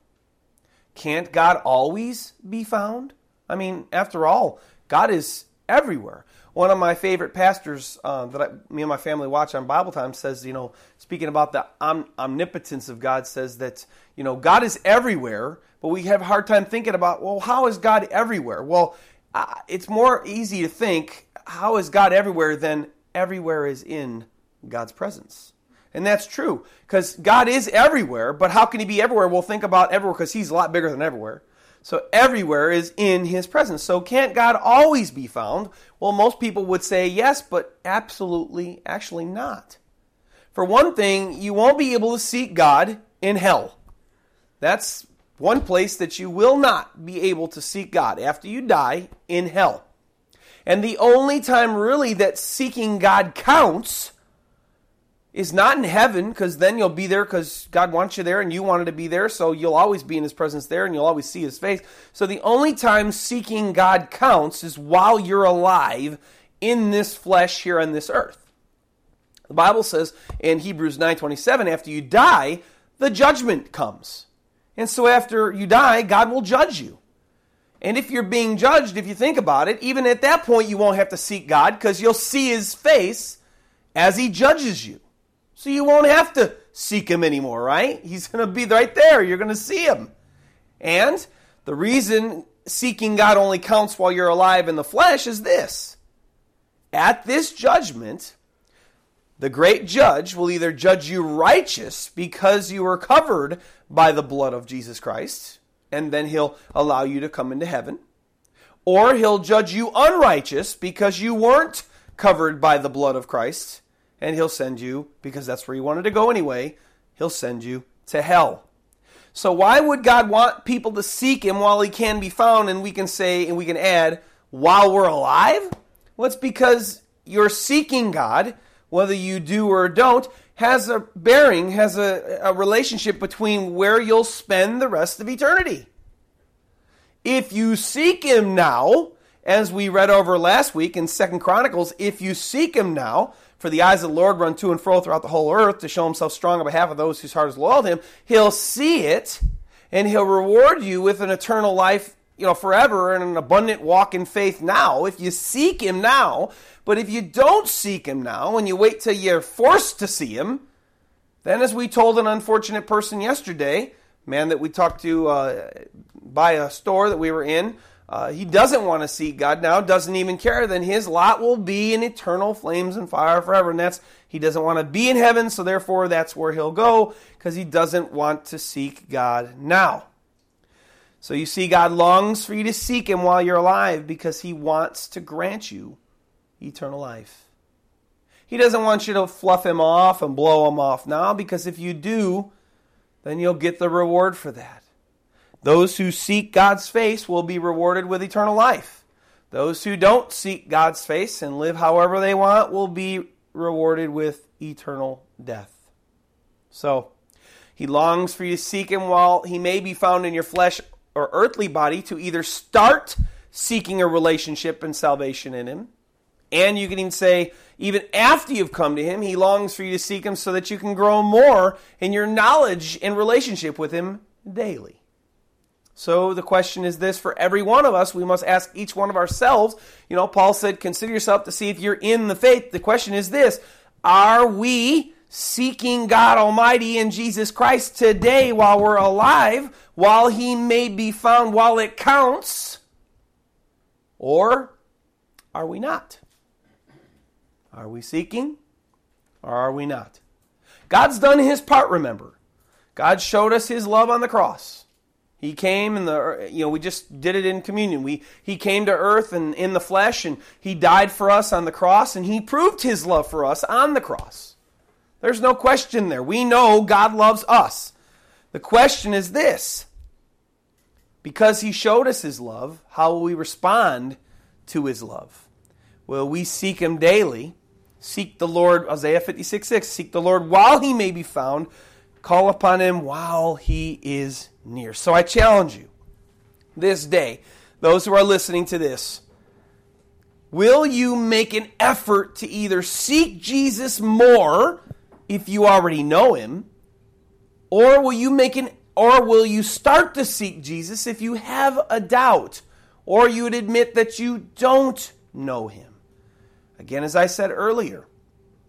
Can't 0.94 1.32
God 1.32 1.56
always 1.64 2.32
be 2.48 2.64
found? 2.64 3.14
I 3.48 3.54
mean, 3.54 3.86
after 3.92 4.26
all, 4.26 4.60
God 4.88 5.10
is 5.10 5.46
everywhere. 5.68 6.24
One 6.54 6.70
of 6.70 6.78
my 6.78 6.94
favorite 6.94 7.32
pastors 7.32 7.98
uh, 8.04 8.26
that 8.26 8.42
I, 8.42 8.48
me 8.72 8.82
and 8.82 8.88
my 8.88 8.98
family 8.98 9.26
watch 9.26 9.54
on 9.54 9.66
Bible 9.66 9.90
Time 9.90 10.12
says, 10.12 10.44
you 10.44 10.52
know, 10.52 10.72
speaking 10.98 11.28
about 11.28 11.52
the 11.52 11.66
om- 11.80 12.08
omnipotence 12.18 12.88
of 12.88 13.00
God, 13.00 13.26
says 13.26 13.58
that, 13.58 13.86
you 14.16 14.24
know, 14.24 14.36
God 14.36 14.62
is 14.62 14.78
everywhere, 14.84 15.60
but 15.80 15.88
we 15.88 16.02
have 16.02 16.20
a 16.20 16.24
hard 16.24 16.46
time 16.46 16.66
thinking 16.66 16.94
about, 16.94 17.22
well, 17.22 17.40
how 17.40 17.66
is 17.66 17.78
God 17.78 18.06
everywhere? 18.10 18.62
Well, 18.62 18.96
uh, 19.34 19.54
it's 19.66 19.88
more 19.88 20.22
easy 20.26 20.60
to 20.62 20.68
think, 20.68 21.26
how 21.46 21.78
is 21.78 21.88
God 21.88 22.12
everywhere 22.12 22.54
than 22.56 22.88
everywhere 23.14 23.66
is 23.66 23.82
in 23.82 24.26
God's 24.68 24.92
presence. 24.92 25.52
And 25.94 26.06
that's 26.06 26.26
true, 26.26 26.64
because 26.86 27.16
God 27.16 27.48
is 27.48 27.68
everywhere, 27.68 28.32
but 28.32 28.50
how 28.50 28.64
can 28.64 28.80
He 28.80 28.86
be 28.86 29.02
everywhere? 29.02 29.28
We'll 29.28 29.42
think 29.42 29.62
about 29.62 29.92
everywhere 29.92 30.14
because 30.14 30.32
He's 30.32 30.50
a 30.50 30.54
lot 30.54 30.72
bigger 30.72 30.90
than 30.90 31.02
everywhere. 31.02 31.42
So 31.82 32.06
everywhere 32.12 32.70
is 32.70 32.94
in 32.96 33.24
his 33.24 33.46
presence. 33.46 33.82
So 33.82 34.00
can't 34.00 34.34
God 34.34 34.56
always 34.56 35.10
be 35.10 35.26
found? 35.26 35.68
Well, 35.98 36.12
most 36.12 36.38
people 36.38 36.64
would 36.66 36.84
say 36.84 37.08
yes, 37.08 37.42
but 37.42 37.78
absolutely, 37.84 38.80
actually 38.86 39.24
not. 39.24 39.78
For 40.52 40.64
one 40.64 40.94
thing, 40.94 41.40
you 41.42 41.54
won't 41.54 41.78
be 41.78 41.94
able 41.94 42.12
to 42.12 42.18
seek 42.18 42.54
God 42.54 42.98
in 43.20 43.36
hell. 43.36 43.78
That's 44.60 45.06
one 45.38 45.62
place 45.62 45.96
that 45.96 46.20
you 46.20 46.30
will 46.30 46.56
not 46.56 47.04
be 47.04 47.20
able 47.22 47.48
to 47.48 47.60
seek 47.60 47.90
God 47.90 48.20
after 48.20 48.46
you 48.46 48.60
die 48.60 49.08
in 49.26 49.48
hell. 49.48 49.84
And 50.64 50.84
the 50.84 50.98
only 50.98 51.40
time 51.40 51.74
really 51.74 52.14
that 52.14 52.38
seeking 52.38 52.98
God 53.00 53.34
counts 53.34 54.11
is 55.32 55.52
not 55.52 55.78
in 55.78 55.84
heaven 55.84 56.28
because 56.28 56.58
then 56.58 56.76
you'll 56.76 56.90
be 56.90 57.06
there 57.06 57.24
because 57.24 57.66
God 57.70 57.90
wants 57.90 58.18
you 58.18 58.24
there 58.24 58.40
and 58.40 58.52
you 58.52 58.62
wanted 58.62 58.84
to 58.84 58.92
be 58.92 59.08
there, 59.08 59.28
so 59.28 59.52
you'll 59.52 59.74
always 59.74 60.02
be 60.02 60.16
in 60.16 60.22
His 60.22 60.34
presence 60.34 60.66
there 60.66 60.84
and 60.84 60.94
you'll 60.94 61.06
always 61.06 61.28
see 61.28 61.40
His 61.40 61.58
face. 61.58 61.80
So 62.12 62.26
the 62.26 62.40
only 62.42 62.74
time 62.74 63.12
seeking 63.12 63.72
God 63.72 64.10
counts 64.10 64.62
is 64.62 64.78
while 64.78 65.18
you're 65.18 65.44
alive 65.44 66.18
in 66.60 66.90
this 66.90 67.16
flesh 67.16 67.62
here 67.62 67.80
on 67.80 67.92
this 67.92 68.10
earth. 68.12 68.38
The 69.48 69.54
Bible 69.54 69.82
says 69.82 70.14
in 70.38 70.60
Hebrews 70.60 70.98
9:27 70.98 71.66
after 71.68 71.90
you 71.90 72.00
die, 72.00 72.60
the 72.98 73.10
judgment 73.10 73.72
comes. 73.72 74.26
And 74.76 74.88
so 74.88 75.06
after 75.06 75.52
you 75.52 75.66
die, 75.66 76.02
God 76.02 76.30
will 76.30 76.40
judge 76.40 76.80
you. 76.80 76.98
And 77.82 77.98
if 77.98 78.10
you're 78.10 78.22
being 78.22 78.56
judged, 78.56 78.96
if 78.96 79.06
you 79.06 79.14
think 79.14 79.36
about 79.36 79.68
it, 79.68 79.82
even 79.82 80.06
at 80.06 80.22
that 80.22 80.44
point, 80.44 80.68
you 80.68 80.78
won't 80.78 80.96
have 80.96 81.08
to 81.08 81.16
seek 81.16 81.48
God 81.48 81.72
because 81.72 82.00
you'll 82.00 82.14
see 82.14 82.48
his 82.48 82.74
face 82.74 83.38
as 83.94 84.16
he 84.16 84.28
judges 84.28 84.86
you. 84.86 85.00
So 85.62 85.70
you 85.70 85.84
won't 85.84 86.08
have 86.08 86.32
to 86.32 86.56
seek 86.72 87.08
him 87.08 87.22
anymore, 87.22 87.62
right? 87.62 88.04
He's 88.04 88.26
going 88.26 88.44
to 88.44 88.52
be 88.52 88.64
right 88.64 88.92
there. 88.92 89.22
You're 89.22 89.36
going 89.38 89.46
to 89.46 89.54
see 89.54 89.84
him. 89.84 90.10
And 90.80 91.24
the 91.66 91.74
reason 91.76 92.44
seeking 92.66 93.14
God 93.14 93.36
only 93.36 93.60
counts 93.60 93.96
while 93.96 94.10
you're 94.10 94.26
alive 94.26 94.66
in 94.66 94.74
the 94.74 94.82
flesh 94.82 95.28
is 95.28 95.42
this. 95.42 95.98
At 96.92 97.26
this 97.26 97.52
judgment, 97.52 98.34
the 99.38 99.48
great 99.48 99.86
judge 99.86 100.34
will 100.34 100.50
either 100.50 100.72
judge 100.72 101.08
you 101.08 101.22
righteous 101.22 102.08
because 102.08 102.72
you 102.72 102.82
were 102.82 102.98
covered 102.98 103.60
by 103.88 104.10
the 104.10 104.20
blood 104.20 104.54
of 104.54 104.66
Jesus 104.66 104.98
Christ, 104.98 105.60
and 105.92 106.10
then 106.10 106.26
he'll 106.26 106.58
allow 106.74 107.04
you 107.04 107.20
to 107.20 107.28
come 107.28 107.52
into 107.52 107.66
heaven, 107.66 108.00
or 108.84 109.14
he'll 109.14 109.38
judge 109.38 109.72
you 109.72 109.92
unrighteous 109.94 110.74
because 110.74 111.20
you 111.20 111.36
weren't 111.36 111.84
covered 112.16 112.60
by 112.60 112.78
the 112.78 112.90
blood 112.90 113.14
of 113.14 113.28
Christ, 113.28 113.81
and 114.22 114.36
he'll 114.36 114.48
send 114.48 114.80
you, 114.80 115.08
because 115.20 115.46
that's 115.46 115.66
where 115.66 115.74
you 115.74 115.82
wanted 115.82 116.04
to 116.04 116.10
go 116.12 116.30
anyway, 116.30 116.76
he'll 117.14 117.28
send 117.28 117.64
you 117.64 117.82
to 118.06 118.22
hell. 118.22 118.62
So 119.32 119.52
why 119.52 119.80
would 119.80 120.04
God 120.04 120.30
want 120.30 120.64
people 120.64 120.92
to 120.92 121.02
seek 121.02 121.44
him 121.44 121.58
while 121.58 121.80
he 121.80 121.90
can 121.90 122.20
be 122.20 122.28
found 122.28 122.70
and 122.70 122.82
we 122.84 122.92
can 122.92 123.08
say 123.08 123.48
and 123.48 123.56
we 123.56 123.64
can 123.64 123.76
add 123.76 124.20
while 124.50 124.92
we're 124.92 125.08
alive? 125.08 125.72
Well, 126.16 126.26
it's 126.26 126.36
because 126.36 127.02
you're 127.24 127.48
seeking 127.48 128.12
God, 128.12 128.54
whether 128.90 129.14
you 129.14 129.40
do 129.40 129.68
or 129.68 129.88
don't, 129.88 130.28
has 130.54 130.88
a 130.88 131.00
bearing, 131.16 131.72
has 131.72 131.98
a, 131.98 132.38
a 132.44 132.52
relationship 132.52 133.18
between 133.18 133.74
where 133.74 134.00
you'll 134.00 134.22
spend 134.22 134.80
the 134.80 134.88
rest 134.88 135.18
of 135.18 135.28
eternity. 135.28 135.86
If 137.24 137.52
you 137.52 137.74
seek 137.74 138.22
him 138.22 138.54
now, 138.54 139.12
as 139.42 139.72
we 139.72 139.88
read 139.88 140.10
over 140.10 140.38
last 140.38 140.76
week 140.76 140.96
in 140.96 141.08
Second 141.08 141.40
Chronicles, 141.40 141.92
if 141.98 142.20
you 142.20 142.34
seek 142.34 142.76
him 142.76 142.94
now, 142.94 143.34
for 143.62 143.70
the 143.70 143.82
eyes 143.82 144.02
of 144.02 144.10
the 144.10 144.16
Lord 144.16 144.40
run 144.40 144.56
to 144.56 144.72
and 144.72 144.80
fro 144.80 145.00
throughout 145.00 145.22
the 145.22 145.28
whole 145.28 145.54
earth 145.54 145.78
to 145.78 145.88
show 145.88 146.04
himself 146.04 146.32
strong 146.32 146.58
on 146.58 146.66
behalf 146.66 146.90
of 146.90 146.96
those 146.96 147.20
whose 147.20 147.32
heart 147.32 147.48
is 147.48 147.56
loyal 147.56 147.84
to 147.84 147.90
him. 147.90 148.00
He'll 148.24 148.50
see 148.50 149.04
it 149.04 149.40
and 149.92 150.08
he'll 150.08 150.24
reward 150.24 150.82
you 150.82 151.00
with 151.00 151.20
an 151.20 151.30
eternal 151.30 151.72
life, 151.72 152.16
you 152.36 152.44
know, 152.44 152.54
forever 152.54 153.14
and 153.14 153.22
an 153.22 153.36
abundant 153.36 153.80
walk 153.80 154.16
in 154.16 154.24
faith 154.24 154.60
now 154.60 155.04
if 155.04 155.20
you 155.20 155.30
seek 155.30 155.80
him 155.80 156.00
now. 156.00 156.50
But 156.84 156.98
if 156.98 157.08
you 157.08 157.22
don't 157.22 157.68
seek 157.68 158.06
him 158.06 158.20
now 158.20 158.58
and 158.58 158.66
you 158.66 158.74
wait 158.74 158.98
till 158.98 159.14
you're 159.14 159.40
forced 159.40 160.00
to 160.00 160.08
see 160.08 160.36
him, 160.36 160.62
then 161.44 161.62
as 161.62 161.72
we 161.72 161.86
told 161.86 162.18
an 162.18 162.26
unfortunate 162.26 162.88
person 162.88 163.20
yesterday, 163.20 163.92
man 164.26 164.48
that 164.48 164.58
we 164.58 164.70
talked 164.70 165.02
to 165.02 165.28
uh, 165.28 165.70
by 166.20 166.52
a 166.54 166.68
store 166.68 167.10
that 167.10 167.18
we 167.18 167.30
were 167.30 167.44
in, 167.44 167.76
uh, 168.08 168.30
he 168.30 168.44
doesn't 168.44 168.84
want 168.84 169.02
to 169.02 169.08
see 169.08 169.32
God 169.32 169.62
now, 169.62 169.80
doesn't 169.80 170.16
even 170.16 170.36
care, 170.36 170.66
then 170.66 170.82
his 170.82 171.08
lot 171.08 171.40
will 171.40 171.56
be 171.56 171.94
in 171.94 172.02
eternal 172.02 172.52
flames 172.52 172.96
and 172.96 173.08
fire 173.08 173.40
forever. 173.40 173.70
And 173.70 173.80
that's, 173.80 174.00
he 174.28 174.38
doesn't 174.38 174.62
want 174.62 174.78
to 174.78 174.84
be 174.84 175.08
in 175.08 175.16
heaven, 175.16 175.48
so 175.48 175.62
therefore 175.62 176.08
that's 176.08 176.36
where 176.36 176.52
he'll 176.52 176.72
go 176.72 177.14
because 177.38 177.54
he 177.54 177.64
doesn't 177.64 178.12
want 178.12 178.44
to 178.46 178.58
seek 178.58 179.08
God 179.08 179.58
now. 179.58 180.04
So 181.20 181.34
you 181.34 181.46
see, 181.46 181.68
God 181.68 181.92
longs 181.92 182.44
for 182.44 182.52
you 182.52 182.64
to 182.64 182.72
seek 182.72 183.08
him 183.08 183.22
while 183.22 183.40
you're 183.40 183.56
alive 183.56 184.06
because 184.06 184.40
he 184.40 184.52
wants 184.52 185.06
to 185.08 185.20
grant 185.20 185.70
you 185.70 185.96
eternal 186.60 186.98
life. 186.98 187.44
He 188.44 188.56
doesn't 188.56 188.82
want 188.82 189.06
you 189.06 189.14
to 189.14 189.26
fluff 189.26 189.64
him 189.64 189.80
off 189.80 190.20
and 190.20 190.36
blow 190.36 190.68
him 190.68 190.78
off 190.78 191.06
now 191.06 191.32
because 191.32 191.66
if 191.66 191.78
you 191.78 191.94
do, 191.94 192.50
then 193.22 193.38
you'll 193.38 193.54
get 193.54 193.78
the 193.78 193.88
reward 193.88 194.36
for 194.36 194.50
that. 194.52 194.81
Those 195.62 195.96
who 195.96 196.10
seek 196.10 196.52
God's 196.52 196.88
face 196.88 197.28
will 197.28 197.42
be 197.42 197.58
rewarded 197.58 198.06
with 198.06 198.22
eternal 198.22 198.54
life. 198.54 199.04
Those 199.50 199.84
who 199.84 199.96
don't 199.96 200.32
seek 200.32 200.68
God's 200.68 201.04
face 201.04 201.42
and 201.42 201.58
live 201.58 201.76
however 201.76 202.20
they 202.20 202.34
want 202.34 202.72
will 202.72 202.88
be 202.88 203.28
rewarded 203.52 204.10
with 204.10 204.48
eternal 204.60 205.24
death. 205.42 205.90
So, 206.70 207.12
he 207.74 207.86
longs 207.86 208.34
for 208.34 208.44
you 208.44 208.56
to 208.56 208.62
seek 208.62 208.90
him 208.90 209.08
while 209.08 209.42
he 209.42 209.58
may 209.58 209.80
be 209.80 209.94
found 209.94 210.24
in 210.24 210.34
your 210.34 210.42
flesh 210.42 210.80
or 211.14 211.28
earthly 211.32 211.68
body 211.68 212.02
to 212.02 212.18
either 212.18 212.42
start 212.42 213.16
seeking 213.50 214.00
a 214.00 214.06
relationship 214.06 214.82
and 214.82 214.96
salvation 214.96 215.54
in 215.54 215.66
him. 215.66 215.88
And 216.50 216.78
you 216.78 216.88
can 216.88 216.98
even 216.98 217.10
say, 217.10 217.52
even 217.78 218.02
after 218.14 218.52
you've 218.52 218.72
come 218.72 218.96
to 218.96 219.04
him, 219.04 219.22
he 219.22 219.36
longs 219.36 219.74
for 219.74 219.82
you 219.82 219.92
to 219.92 219.98
seek 219.98 220.24
him 220.24 220.36
so 220.36 220.52
that 220.52 220.70
you 220.70 220.78
can 220.78 220.94
grow 220.94 221.22
more 221.22 221.78
in 222.00 222.12
your 222.12 222.26
knowledge 222.26 222.98
and 223.02 223.16
relationship 223.16 223.78
with 223.78 223.92
him 223.92 224.20
daily. 224.50 225.01
So 225.94 226.32
the 226.34 226.42
question 226.42 226.84
is 226.84 226.98
this 226.98 227.18
for 227.18 227.38
every 227.38 227.62
one 227.62 227.84
of 227.84 227.94
us, 227.94 228.14
we 228.14 228.24
must 228.24 228.44
ask 228.44 228.70
each 228.74 228.96
one 228.96 229.10
of 229.10 229.16
ourselves. 229.16 229.74
You 230.08 230.16
know, 230.16 230.26
Paul 230.26 230.54
said, 230.54 230.80
consider 230.80 231.12
yourself 231.12 231.44
to 231.44 231.52
see 231.52 231.68
if 231.68 231.78
you're 231.78 231.94
in 231.94 232.28
the 232.28 232.34
faith. 232.34 232.70
The 232.70 232.80
question 232.80 233.14
is 233.14 233.30
this 233.30 233.60
Are 234.02 234.46
we 234.46 235.14
seeking 235.28 236.06
God 236.06 236.38
Almighty 236.38 236.98
in 236.98 237.10
Jesus 237.10 237.50
Christ 237.50 237.96
today 237.96 238.52
while 238.52 238.80
we're 238.80 238.96
alive, 238.96 239.74
while 239.94 240.28
He 240.28 240.54
may 240.54 240.88
be 240.88 241.12
found, 241.12 241.52
while 241.52 241.78
it 241.78 241.96
counts? 241.96 242.78
Or 244.18 244.74
are 245.54 245.66
we 245.66 245.78
not? 245.78 246.20
Are 247.72 247.88
we 247.88 248.02
seeking 248.02 248.56
or 249.42 249.52
are 249.52 249.72
we 249.72 249.86
not? 249.86 250.20
God's 250.88 251.18
done 251.18 251.38
His 251.38 251.60
part, 251.60 251.90
remember. 251.90 252.38
God 252.94 253.20
showed 253.20 253.52
us 253.52 253.68
His 253.68 253.86
love 253.86 254.10
on 254.10 254.20
the 254.20 254.28
cross. 254.28 254.81
He 255.42 255.54
came 255.54 255.96
in 255.96 256.04
the, 256.04 256.48
you 256.52 256.60
know, 256.60 256.68
we 256.68 256.78
just 256.78 257.20
did 257.20 257.34
it 257.34 257.44
in 257.44 257.62
communion. 257.62 258.04
We, 258.04 258.22
he 258.40 258.56
came 258.56 258.86
to 258.86 258.92
earth 258.92 259.32
and 259.32 259.52
in 259.56 259.72
the 259.72 259.80
flesh 259.80 260.24
and 260.24 260.36
he 260.60 260.76
died 260.76 261.10
for 261.10 261.32
us 261.32 261.52
on 261.52 261.64
the 261.64 261.72
cross 261.72 262.14
and 262.14 262.24
he 262.24 262.40
proved 262.40 262.82
his 262.82 263.04
love 263.04 263.28
for 263.28 263.44
us 263.44 263.64
on 263.64 263.94
the 263.94 264.00
cross. 264.00 264.54
There's 265.20 265.40
no 265.40 265.52
question 265.52 266.10
there. 266.10 266.22
We 266.22 266.44
know 266.44 266.82
God 266.82 267.12
loves 267.12 267.44
us. 267.48 267.92
The 268.52 268.60
question 268.60 269.12
is 269.12 269.32
this 269.32 269.86
because 271.24 271.60
he 271.60 271.72
showed 271.72 272.06
us 272.06 272.22
his 272.22 272.38
love, 272.38 272.80
how 272.90 273.12
will 273.12 273.22
we 273.22 273.34
respond 273.34 274.18
to 274.66 274.86
his 274.86 275.02
love? 275.02 275.48
Will 276.06 276.28
we 276.28 276.44
seek 276.44 276.78
him 276.78 276.98
daily? 276.98 277.56
Seek 277.98 278.38
the 278.38 278.46
Lord, 278.48 278.88
Isaiah 278.88 279.20
56 279.20 279.66
6, 279.66 279.88
seek 279.88 280.12
the 280.12 280.22
Lord 280.22 280.48
while 280.48 280.78
he 280.78 280.94
may 280.94 281.10
be 281.10 281.24
found, 281.24 281.66
call 282.20 282.48
upon 282.48 282.80
him 282.80 283.02
while 283.02 283.56
he 283.56 283.98
is 284.04 284.48
near. 284.64 284.92
So 284.92 285.12
I 285.14 285.22
challenge 285.22 285.76
you 285.76 285.88
this 286.76 287.04
day, 287.04 287.40
those 287.80 288.04
who 288.04 288.14
are 288.14 288.22
listening 288.22 288.64
to 288.66 288.78
this, 288.78 289.20
will 290.50 290.86
you 290.86 291.16
make 291.16 291.54
an 291.54 291.68
effort 291.80 292.36
to 292.36 292.48
either 292.48 292.82
seek 292.82 293.40
Jesus 293.40 294.00
more 294.00 294.82
if 295.28 295.48
you 295.48 295.66
already 295.66 296.02
know 296.02 296.34
him, 296.34 296.66
or 297.70 298.02
will 298.02 298.12
you 298.12 298.30
make 298.30 298.56
an 298.56 298.70
or 298.94 299.24
will 299.24 299.46
you 299.46 299.62
start 299.62 300.14
to 300.14 300.24
seek 300.24 300.62
Jesus 300.62 301.06
if 301.06 301.22
you 301.22 301.34
have 301.34 301.80
a 301.88 301.98
doubt 301.98 302.60
or 303.06 303.26
you 303.26 303.44
would 303.44 303.54
admit 303.54 303.94
that 303.94 304.18
you 304.18 304.46
don't 304.54 305.12
know 305.32 305.68
him? 305.68 305.94
Again, 306.78 307.02
as 307.02 307.16
I 307.16 307.26
said 307.26 307.50
earlier, 307.50 308.06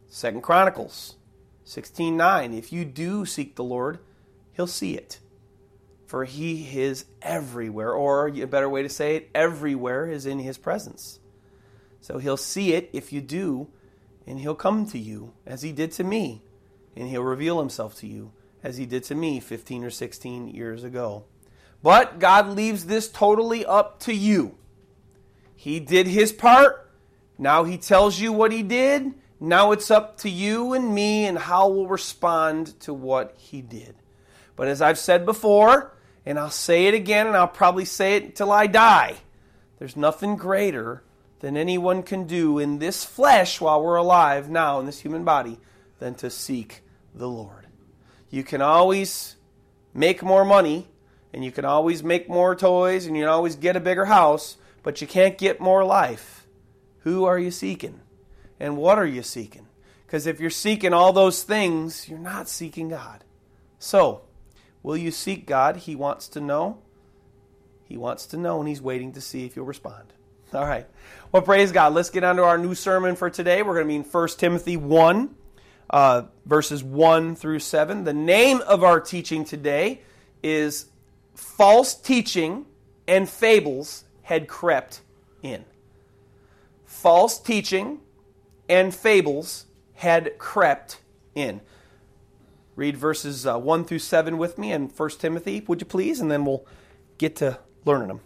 Second 0.07 0.41
Chronicles 0.41 1.15
16:9, 1.65 2.53
if 2.53 2.71
you 2.71 2.85
do 2.85 3.25
seek 3.25 3.55
the 3.55 3.63
Lord, 3.63 3.99
he'll 4.53 4.67
see 4.67 4.95
it 4.95 5.19
for 6.13 6.25
he 6.25 6.79
is 6.79 7.05
everywhere, 7.23 7.91
or 7.91 8.27
a 8.27 8.45
better 8.45 8.69
way 8.69 8.83
to 8.83 8.87
say 8.87 9.15
it, 9.15 9.31
everywhere 9.33 10.05
is 10.05 10.27
in 10.27 10.37
his 10.37 10.59
presence. 10.59 11.19
So 12.01 12.19
he'll 12.19 12.37
see 12.37 12.73
it 12.73 12.91
if 12.93 13.11
you 13.11 13.19
do, 13.19 13.69
and 14.27 14.39
he'll 14.39 14.53
come 14.53 14.85
to 14.91 14.99
you 14.99 15.33
as 15.47 15.63
he 15.63 15.71
did 15.71 15.91
to 15.93 16.03
me, 16.03 16.43
and 16.95 17.09
he'll 17.09 17.23
reveal 17.23 17.57
himself 17.57 17.95
to 17.95 18.05
you 18.05 18.31
as 18.61 18.77
he 18.77 18.85
did 18.85 19.03
to 19.05 19.15
me 19.15 19.39
15 19.39 19.83
or 19.83 19.89
16 19.89 20.49
years 20.49 20.83
ago. 20.83 21.23
But 21.81 22.19
God 22.19 22.47
leaves 22.49 22.85
this 22.85 23.09
totally 23.09 23.65
up 23.65 23.99
to 24.01 24.13
you. 24.13 24.55
He 25.55 25.79
did 25.79 26.05
his 26.05 26.31
part. 26.31 26.91
Now 27.39 27.63
he 27.63 27.75
tells 27.75 28.19
you 28.19 28.31
what 28.31 28.51
he 28.51 28.61
did. 28.61 29.15
Now 29.39 29.71
it's 29.71 29.89
up 29.89 30.19
to 30.19 30.29
you 30.29 30.73
and 30.73 30.93
me 30.93 31.25
and 31.25 31.39
how 31.39 31.69
we'll 31.69 31.87
respond 31.87 32.79
to 32.81 32.93
what 32.93 33.33
he 33.35 33.63
did. 33.63 33.95
But 34.55 34.67
as 34.67 34.79
I've 34.79 34.99
said 34.99 35.25
before, 35.25 35.92
and 36.25 36.39
I'll 36.39 36.49
say 36.49 36.87
it 36.87 36.93
again, 36.93 37.27
and 37.27 37.35
I'll 37.35 37.47
probably 37.47 37.85
say 37.85 38.15
it 38.15 38.23
until 38.23 38.51
I 38.51 38.67
die. 38.67 39.15
There's 39.79 39.97
nothing 39.97 40.35
greater 40.35 41.03
than 41.39 41.57
anyone 41.57 42.03
can 42.03 42.25
do 42.25 42.57
in 42.59 42.79
this 42.79 43.03
flesh 43.03 43.59
while 43.59 43.83
we're 43.83 43.97
alive 43.97 44.49
now 44.49 44.79
in 44.79 44.85
this 44.85 45.01
human 45.01 45.25
body 45.25 45.59
than 45.99 46.15
to 46.15 46.29
seek 46.29 46.81
the 47.13 47.27
Lord. 47.27 47.67
You 48.29 48.43
can 48.43 48.61
always 48.61 49.35
make 49.93 50.23
more 50.23 50.45
money, 50.45 50.87
and 51.33 51.43
you 51.43 51.51
can 51.51 51.65
always 51.65 52.01
make 52.03 52.29
more 52.29 52.55
toys, 52.55 53.05
and 53.05 53.15
you 53.17 53.23
can 53.23 53.29
always 53.29 53.55
get 53.55 53.75
a 53.75 53.81
bigger 53.81 54.05
house, 54.05 54.57
but 54.83 55.01
you 55.01 55.07
can't 55.07 55.37
get 55.37 55.59
more 55.59 55.83
life. 55.83 56.47
Who 56.99 57.25
are 57.25 57.37
you 57.37 57.51
seeking? 57.51 57.99
And 58.59 58.77
what 58.77 58.97
are 58.97 59.05
you 59.05 59.23
seeking? 59.23 59.67
Because 60.05 60.25
if 60.25 60.39
you're 60.39 60.49
seeking 60.49 60.93
all 60.93 61.11
those 61.11 61.43
things, 61.43 62.07
you're 62.07 62.19
not 62.19 62.47
seeking 62.47 62.87
God. 62.87 63.23
So, 63.79 64.21
Will 64.83 64.97
you 64.97 65.11
seek 65.11 65.47
God? 65.47 65.77
He 65.77 65.95
wants 65.95 66.27
to 66.29 66.41
know. 66.41 66.79
He 67.85 67.97
wants 67.97 68.25
to 68.27 68.37
know, 68.37 68.59
and 68.59 68.67
He's 68.67 68.81
waiting 68.81 69.13
to 69.13 69.21
see 69.21 69.45
if 69.45 69.55
you'll 69.55 69.65
respond. 69.65 70.13
All 70.53 70.65
right. 70.65 70.85
Well, 71.31 71.41
praise 71.41 71.71
God. 71.71 71.93
Let's 71.93 72.09
get 72.09 72.23
on 72.23 72.35
to 72.35 72.43
our 72.43 72.57
new 72.57 72.75
sermon 72.75 73.15
for 73.15 73.29
today. 73.29 73.63
We're 73.63 73.73
going 73.73 73.85
to 73.85 73.87
be 73.87 73.95
in 73.95 74.03
1 74.03 74.27
Timothy 74.37 74.77
1, 74.77 75.35
uh, 75.89 76.23
verses 76.45 76.83
1 76.83 77.35
through 77.35 77.59
7. 77.59 78.03
The 78.03 78.13
name 78.13 78.61
of 78.61 78.83
our 78.83 78.99
teaching 78.99 79.45
today 79.45 80.01
is 80.43 80.85
False 81.33 81.95
Teaching 81.95 82.65
and 83.07 83.27
Fables 83.27 84.03
Had 84.21 84.47
Crept 84.47 85.01
In. 85.41 85.65
False 86.85 87.39
teaching 87.39 87.99
and 88.69 88.93
fables 88.93 89.65
had 89.93 90.37
crept 90.37 91.01
in. 91.35 91.61
Read 92.75 92.97
verses 92.97 93.45
uh, 93.45 93.57
1 93.57 93.85
through 93.85 93.99
7 93.99 94.37
with 94.37 94.57
me 94.57 94.71
in 94.71 94.87
1 94.87 95.09
Timothy, 95.11 95.63
would 95.67 95.81
you 95.81 95.85
please? 95.85 96.19
And 96.19 96.31
then 96.31 96.45
we'll 96.45 96.65
get 97.17 97.35
to 97.37 97.59
learning 97.85 98.07
them. 98.07 98.21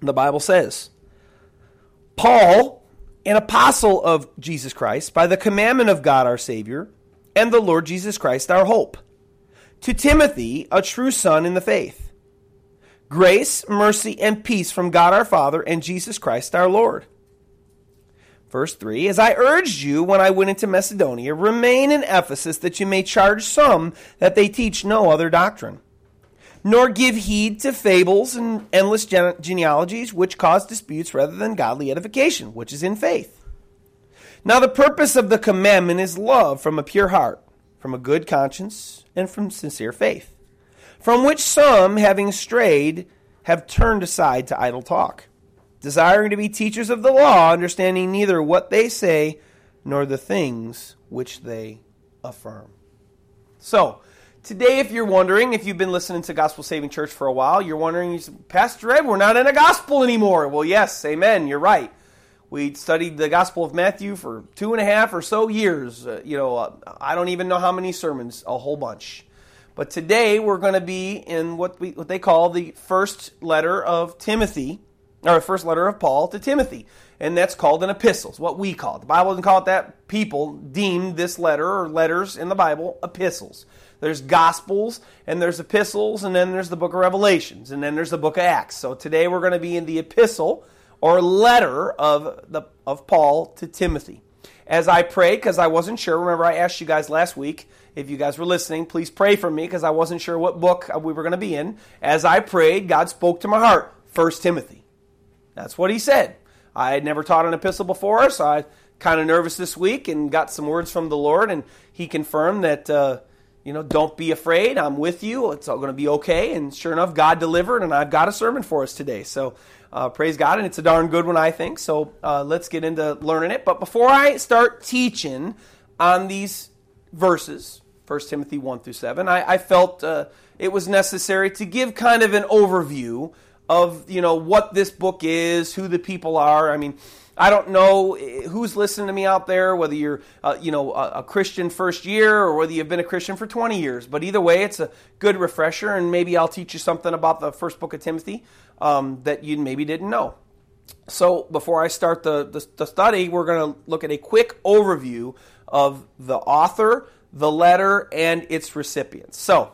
The 0.00 0.12
Bible 0.12 0.40
says, 0.40 0.90
Paul, 2.16 2.84
an 3.24 3.36
apostle 3.36 4.02
of 4.02 4.28
Jesus 4.38 4.72
Christ, 4.72 5.14
by 5.14 5.26
the 5.26 5.36
commandment 5.36 5.90
of 5.90 6.02
God 6.02 6.26
our 6.26 6.38
Savior, 6.38 6.88
and 7.36 7.52
the 7.52 7.60
Lord 7.60 7.86
Jesus 7.86 8.18
Christ 8.18 8.50
our 8.50 8.64
hope, 8.64 8.96
to 9.82 9.94
Timothy, 9.94 10.66
a 10.72 10.82
true 10.82 11.10
son 11.10 11.46
in 11.46 11.54
the 11.54 11.60
faith. 11.60 12.10
Grace, 13.08 13.66
mercy, 13.68 14.20
and 14.20 14.44
peace 14.44 14.70
from 14.70 14.90
God 14.90 15.14
our 15.14 15.24
Father 15.24 15.62
and 15.62 15.82
Jesus 15.82 16.18
Christ 16.18 16.54
our 16.54 16.68
Lord. 16.68 17.06
Verse 18.50 18.74
3 18.74 19.08
As 19.08 19.18
I 19.18 19.34
urged 19.34 19.82
you 19.82 20.02
when 20.02 20.20
I 20.20 20.30
went 20.30 20.50
into 20.50 20.66
Macedonia, 20.66 21.34
remain 21.34 21.90
in 21.90 22.02
Ephesus 22.04 22.58
that 22.58 22.80
you 22.80 22.86
may 22.86 23.02
charge 23.02 23.44
some 23.44 23.92
that 24.18 24.34
they 24.34 24.48
teach 24.48 24.84
no 24.84 25.10
other 25.10 25.30
doctrine. 25.30 25.80
Nor 26.64 26.88
give 26.88 27.14
heed 27.14 27.60
to 27.60 27.72
fables 27.72 28.34
and 28.34 28.66
endless 28.72 29.06
genealogies, 29.06 30.12
which 30.12 30.38
cause 30.38 30.66
disputes 30.66 31.14
rather 31.14 31.36
than 31.36 31.54
godly 31.54 31.90
edification, 31.90 32.52
which 32.52 32.72
is 32.72 32.82
in 32.82 32.96
faith. 32.96 33.44
Now, 34.44 34.58
the 34.60 34.68
purpose 34.68 35.14
of 35.14 35.28
the 35.28 35.38
commandment 35.38 36.00
is 36.00 36.18
love 36.18 36.60
from 36.60 36.78
a 36.78 36.82
pure 36.82 37.08
heart, 37.08 37.40
from 37.78 37.94
a 37.94 37.98
good 37.98 38.26
conscience, 38.26 39.04
and 39.14 39.30
from 39.30 39.50
sincere 39.50 39.92
faith, 39.92 40.34
from 40.98 41.24
which 41.24 41.38
some, 41.38 41.96
having 41.96 42.32
strayed, 42.32 43.06
have 43.44 43.66
turned 43.66 44.02
aside 44.02 44.46
to 44.48 44.60
idle 44.60 44.82
talk 44.82 45.27
desiring 45.80 46.30
to 46.30 46.36
be 46.36 46.48
teachers 46.48 46.90
of 46.90 47.02
the 47.02 47.12
law, 47.12 47.52
understanding 47.52 48.12
neither 48.12 48.42
what 48.42 48.70
they 48.70 48.88
say 48.88 49.38
nor 49.84 50.04
the 50.04 50.18
things 50.18 50.96
which 51.08 51.42
they 51.42 51.80
affirm. 52.24 52.70
So, 53.58 54.00
today, 54.42 54.80
if 54.80 54.90
you're 54.90 55.04
wondering, 55.04 55.52
if 55.52 55.66
you've 55.66 55.78
been 55.78 55.92
listening 55.92 56.22
to 56.22 56.34
Gospel 56.34 56.62
Saving 56.64 56.90
Church 56.90 57.10
for 57.10 57.26
a 57.26 57.32
while, 57.32 57.62
you're 57.62 57.76
wondering, 57.76 58.20
Pastor 58.48 58.92
Ed, 58.92 59.06
we're 59.06 59.16
not 59.16 59.36
in 59.36 59.46
a 59.46 59.52
gospel 59.52 60.02
anymore. 60.02 60.48
Well, 60.48 60.64
yes, 60.64 61.04
amen, 61.04 61.48
you're 61.48 61.58
right. 61.58 61.92
We 62.50 62.72
studied 62.74 63.18
the 63.18 63.28
Gospel 63.28 63.64
of 63.64 63.74
Matthew 63.74 64.16
for 64.16 64.44
two 64.54 64.72
and 64.72 64.80
a 64.80 64.84
half 64.84 65.12
or 65.12 65.20
so 65.20 65.48
years. 65.48 66.06
Uh, 66.06 66.22
you 66.24 66.38
know, 66.38 66.56
uh, 66.56 66.72
I 66.98 67.14
don't 67.14 67.28
even 67.28 67.46
know 67.46 67.58
how 67.58 67.72
many 67.72 67.92
sermons, 67.92 68.42
a 68.46 68.56
whole 68.56 68.76
bunch. 68.76 69.26
But 69.74 69.90
today 69.90 70.38
we're 70.38 70.58
going 70.58 70.72
to 70.72 70.80
be 70.80 71.16
in 71.16 71.58
what, 71.58 71.78
we, 71.78 71.90
what 71.90 72.08
they 72.08 72.18
call 72.18 72.48
the 72.48 72.70
first 72.72 73.32
letter 73.42 73.84
of 73.84 74.16
Timothy 74.18 74.80
or 75.22 75.40
first 75.40 75.64
letter 75.64 75.88
of 75.88 75.98
Paul 75.98 76.28
to 76.28 76.38
Timothy. 76.38 76.86
And 77.20 77.36
that's 77.36 77.54
called 77.54 77.82
an 77.82 77.90
epistle. 77.90 78.30
It's 78.30 78.38
what 78.38 78.58
we 78.58 78.74
call 78.74 78.96
it. 78.96 79.00
The 79.00 79.06
Bible 79.06 79.32
doesn't 79.32 79.42
call 79.42 79.58
it 79.58 79.64
that. 79.64 80.06
People 80.06 80.54
deemed 80.54 81.16
this 81.16 81.38
letter 81.38 81.80
or 81.80 81.88
letters 81.88 82.36
in 82.36 82.48
the 82.48 82.54
Bible 82.54 82.98
epistles. 83.02 83.66
There's 84.00 84.20
gospels 84.20 85.00
and 85.26 85.42
there's 85.42 85.58
epistles 85.58 86.22
and 86.22 86.34
then 86.34 86.52
there's 86.52 86.68
the 86.68 86.76
book 86.76 86.92
of 86.92 87.00
Revelations 87.00 87.72
and 87.72 87.82
then 87.82 87.96
there's 87.96 88.10
the 88.10 88.18
book 88.18 88.36
of 88.36 88.44
Acts. 88.44 88.76
So 88.76 88.94
today 88.94 89.26
we're 89.26 89.40
going 89.40 89.52
to 89.52 89.58
be 89.58 89.76
in 89.76 89.86
the 89.86 89.98
epistle 89.98 90.64
or 91.00 91.20
letter 91.20 91.90
of 91.92 92.44
the 92.48 92.62
of 92.86 93.06
Paul 93.06 93.46
to 93.56 93.66
Timothy. 93.66 94.22
As 94.66 94.86
I 94.86 95.02
prayed, 95.02 95.36
because 95.36 95.58
I 95.58 95.66
wasn't 95.66 95.98
sure, 95.98 96.18
remember 96.18 96.44
I 96.44 96.56
asked 96.56 96.80
you 96.80 96.86
guys 96.86 97.08
last 97.08 97.36
week, 97.36 97.68
if 97.96 98.10
you 98.10 98.16
guys 98.16 98.38
were 98.38 98.44
listening, 98.44 98.86
please 98.86 99.10
pray 99.10 99.34
for 99.34 99.50
me 99.50 99.64
because 99.64 99.82
I 99.82 99.90
wasn't 99.90 100.20
sure 100.20 100.38
what 100.38 100.60
book 100.60 100.90
we 101.00 101.12
were 101.12 101.22
going 101.22 101.32
to 101.32 101.38
be 101.38 101.54
in. 101.54 101.78
As 102.02 102.24
I 102.24 102.40
prayed, 102.40 102.86
God 102.86 103.08
spoke 103.08 103.40
to 103.40 103.48
my 103.48 103.58
heart. 103.58 103.94
First 104.12 104.42
Timothy. 104.42 104.84
That's 105.58 105.76
what 105.76 105.90
he 105.90 105.98
said. 105.98 106.36
I 106.74 106.92
had 106.92 107.04
never 107.04 107.24
taught 107.24 107.44
an 107.44 107.52
epistle 107.52 107.84
before, 107.84 108.30
so 108.30 108.46
I 108.46 108.64
kind 109.00 109.20
of 109.20 109.26
nervous 109.26 109.56
this 109.56 109.76
week 109.76 110.06
and 110.06 110.30
got 110.30 110.52
some 110.52 110.68
words 110.68 110.92
from 110.92 111.08
the 111.08 111.16
Lord, 111.16 111.50
and 111.50 111.64
he 111.92 112.06
confirmed 112.06 112.62
that, 112.62 112.88
uh, 112.88 113.20
you 113.64 113.72
know, 113.72 113.82
don't 113.82 114.16
be 114.16 114.30
afraid. 114.30 114.78
I'm 114.78 114.96
with 114.96 115.24
you. 115.24 115.50
It's 115.50 115.66
all 115.66 115.78
going 115.78 115.88
to 115.88 115.94
be 115.94 116.06
okay. 116.08 116.54
And 116.54 116.72
sure 116.72 116.92
enough, 116.92 117.12
God 117.12 117.40
delivered, 117.40 117.82
and 117.82 117.92
I've 117.92 118.10
got 118.10 118.28
a 118.28 118.32
sermon 118.32 118.62
for 118.62 118.84
us 118.84 118.94
today. 118.94 119.24
So 119.24 119.54
uh, 119.92 120.10
praise 120.10 120.36
God, 120.36 120.58
and 120.58 120.66
it's 120.66 120.78
a 120.78 120.82
darn 120.82 121.08
good 121.08 121.26
one, 121.26 121.36
I 121.36 121.50
think. 121.50 121.80
So 121.80 122.12
uh, 122.22 122.44
let's 122.44 122.68
get 122.68 122.84
into 122.84 123.14
learning 123.14 123.50
it. 123.50 123.64
But 123.64 123.80
before 123.80 124.08
I 124.08 124.36
start 124.36 124.84
teaching 124.84 125.56
on 125.98 126.28
these 126.28 126.70
verses, 127.12 127.80
1 128.06 128.20
Timothy 128.28 128.58
1 128.58 128.78
through 128.78 128.92
7, 128.92 129.28
I, 129.28 129.54
I 129.54 129.58
felt 129.58 130.04
uh, 130.04 130.26
it 130.56 130.70
was 130.70 130.86
necessary 130.86 131.50
to 131.50 131.64
give 131.64 131.96
kind 131.96 132.22
of 132.22 132.32
an 132.32 132.44
overview 132.44 133.32
of 133.68 134.10
you 134.10 134.20
know 134.20 134.34
what 134.34 134.74
this 134.74 134.90
book 134.90 135.22
is, 135.22 135.74
who 135.74 135.88
the 135.88 135.98
people 135.98 136.36
are. 136.36 136.72
I 136.72 136.76
mean, 136.76 136.98
I 137.36 137.50
don't 137.50 137.70
know 137.70 138.14
who's 138.16 138.76
listening 138.76 139.06
to 139.06 139.12
me 139.12 139.26
out 139.26 139.46
there, 139.46 139.76
whether 139.76 139.94
you're 139.94 140.22
uh, 140.42 140.56
you 140.60 140.72
know 140.72 140.92
a, 140.92 141.10
a, 141.20 141.22
Christian 141.22 141.70
first 141.70 142.04
year 142.04 142.36
or 142.36 142.54
whether 142.56 142.72
you've 142.72 142.88
been 142.88 143.00
a 143.00 143.04
Christian 143.04 143.36
for 143.36 143.46
20 143.46 143.80
years. 143.80 144.06
But 144.06 144.24
either 144.24 144.40
way, 144.40 144.62
it's 144.64 144.80
a 144.80 144.90
good 145.18 145.36
refresher, 145.36 145.94
and 145.94 146.10
maybe 146.10 146.36
I'll 146.36 146.48
teach 146.48 146.72
you 146.72 146.78
something 146.78 147.14
about 147.14 147.40
the 147.40 147.52
first 147.52 147.78
book 147.78 147.92
of 147.92 148.00
Timothy 148.00 148.44
um, 148.80 149.20
that 149.24 149.44
you 149.44 149.58
maybe 149.58 149.84
didn't 149.84 150.10
know. 150.10 150.34
So 151.06 151.46
before 151.50 151.82
I 151.82 151.88
start 151.88 152.22
the, 152.22 152.44
the, 152.44 152.66
the 152.76 152.86
study, 152.86 153.28
we're 153.28 153.44
going 153.44 153.72
to 153.72 153.80
look 153.86 154.04
at 154.04 154.10
a 154.10 154.18
quick 154.18 154.62
overview 154.62 155.34
of 155.66 156.06
the 156.18 156.36
author, 156.36 157.08
the 157.32 157.50
letter, 157.50 158.08
and 158.12 158.46
its 158.50 158.74
recipients. 158.74 159.38
So 159.38 159.72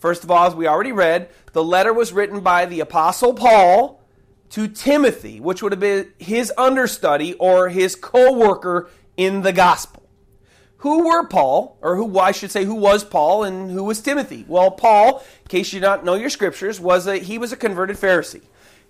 First 0.00 0.24
of 0.24 0.30
all, 0.30 0.46
as 0.46 0.54
we 0.54 0.66
already 0.66 0.92
read, 0.92 1.28
the 1.52 1.62
letter 1.62 1.92
was 1.92 2.12
written 2.12 2.40
by 2.40 2.64
the 2.64 2.80
Apostle 2.80 3.34
Paul 3.34 4.02
to 4.50 4.66
Timothy, 4.66 5.40
which 5.40 5.62
would 5.62 5.72
have 5.72 5.80
been 5.80 6.12
his 6.18 6.52
understudy 6.56 7.34
or 7.34 7.68
his 7.68 7.94
co 7.96 8.32
worker 8.32 8.88
in 9.16 9.42
the 9.42 9.52
gospel. 9.52 10.02
Who 10.78 11.08
were 11.08 11.26
Paul, 11.26 11.76
or 11.82 11.96
who 11.96 12.18
I 12.18 12.32
should 12.32 12.50
say, 12.50 12.64
who 12.64 12.74
was 12.74 13.04
Paul 13.04 13.44
and 13.44 13.70
who 13.70 13.84
was 13.84 14.00
Timothy? 14.00 14.46
Well, 14.48 14.70
Paul, 14.70 15.22
in 15.42 15.48
case 15.48 15.74
you 15.74 15.80
don't 15.80 16.04
know 16.04 16.14
your 16.14 16.30
scriptures, 16.30 16.80
was 16.80 17.06
a, 17.06 17.18
he 17.18 17.36
was 17.36 17.52
a 17.52 17.56
converted 17.56 17.98
Pharisee. 17.98 18.40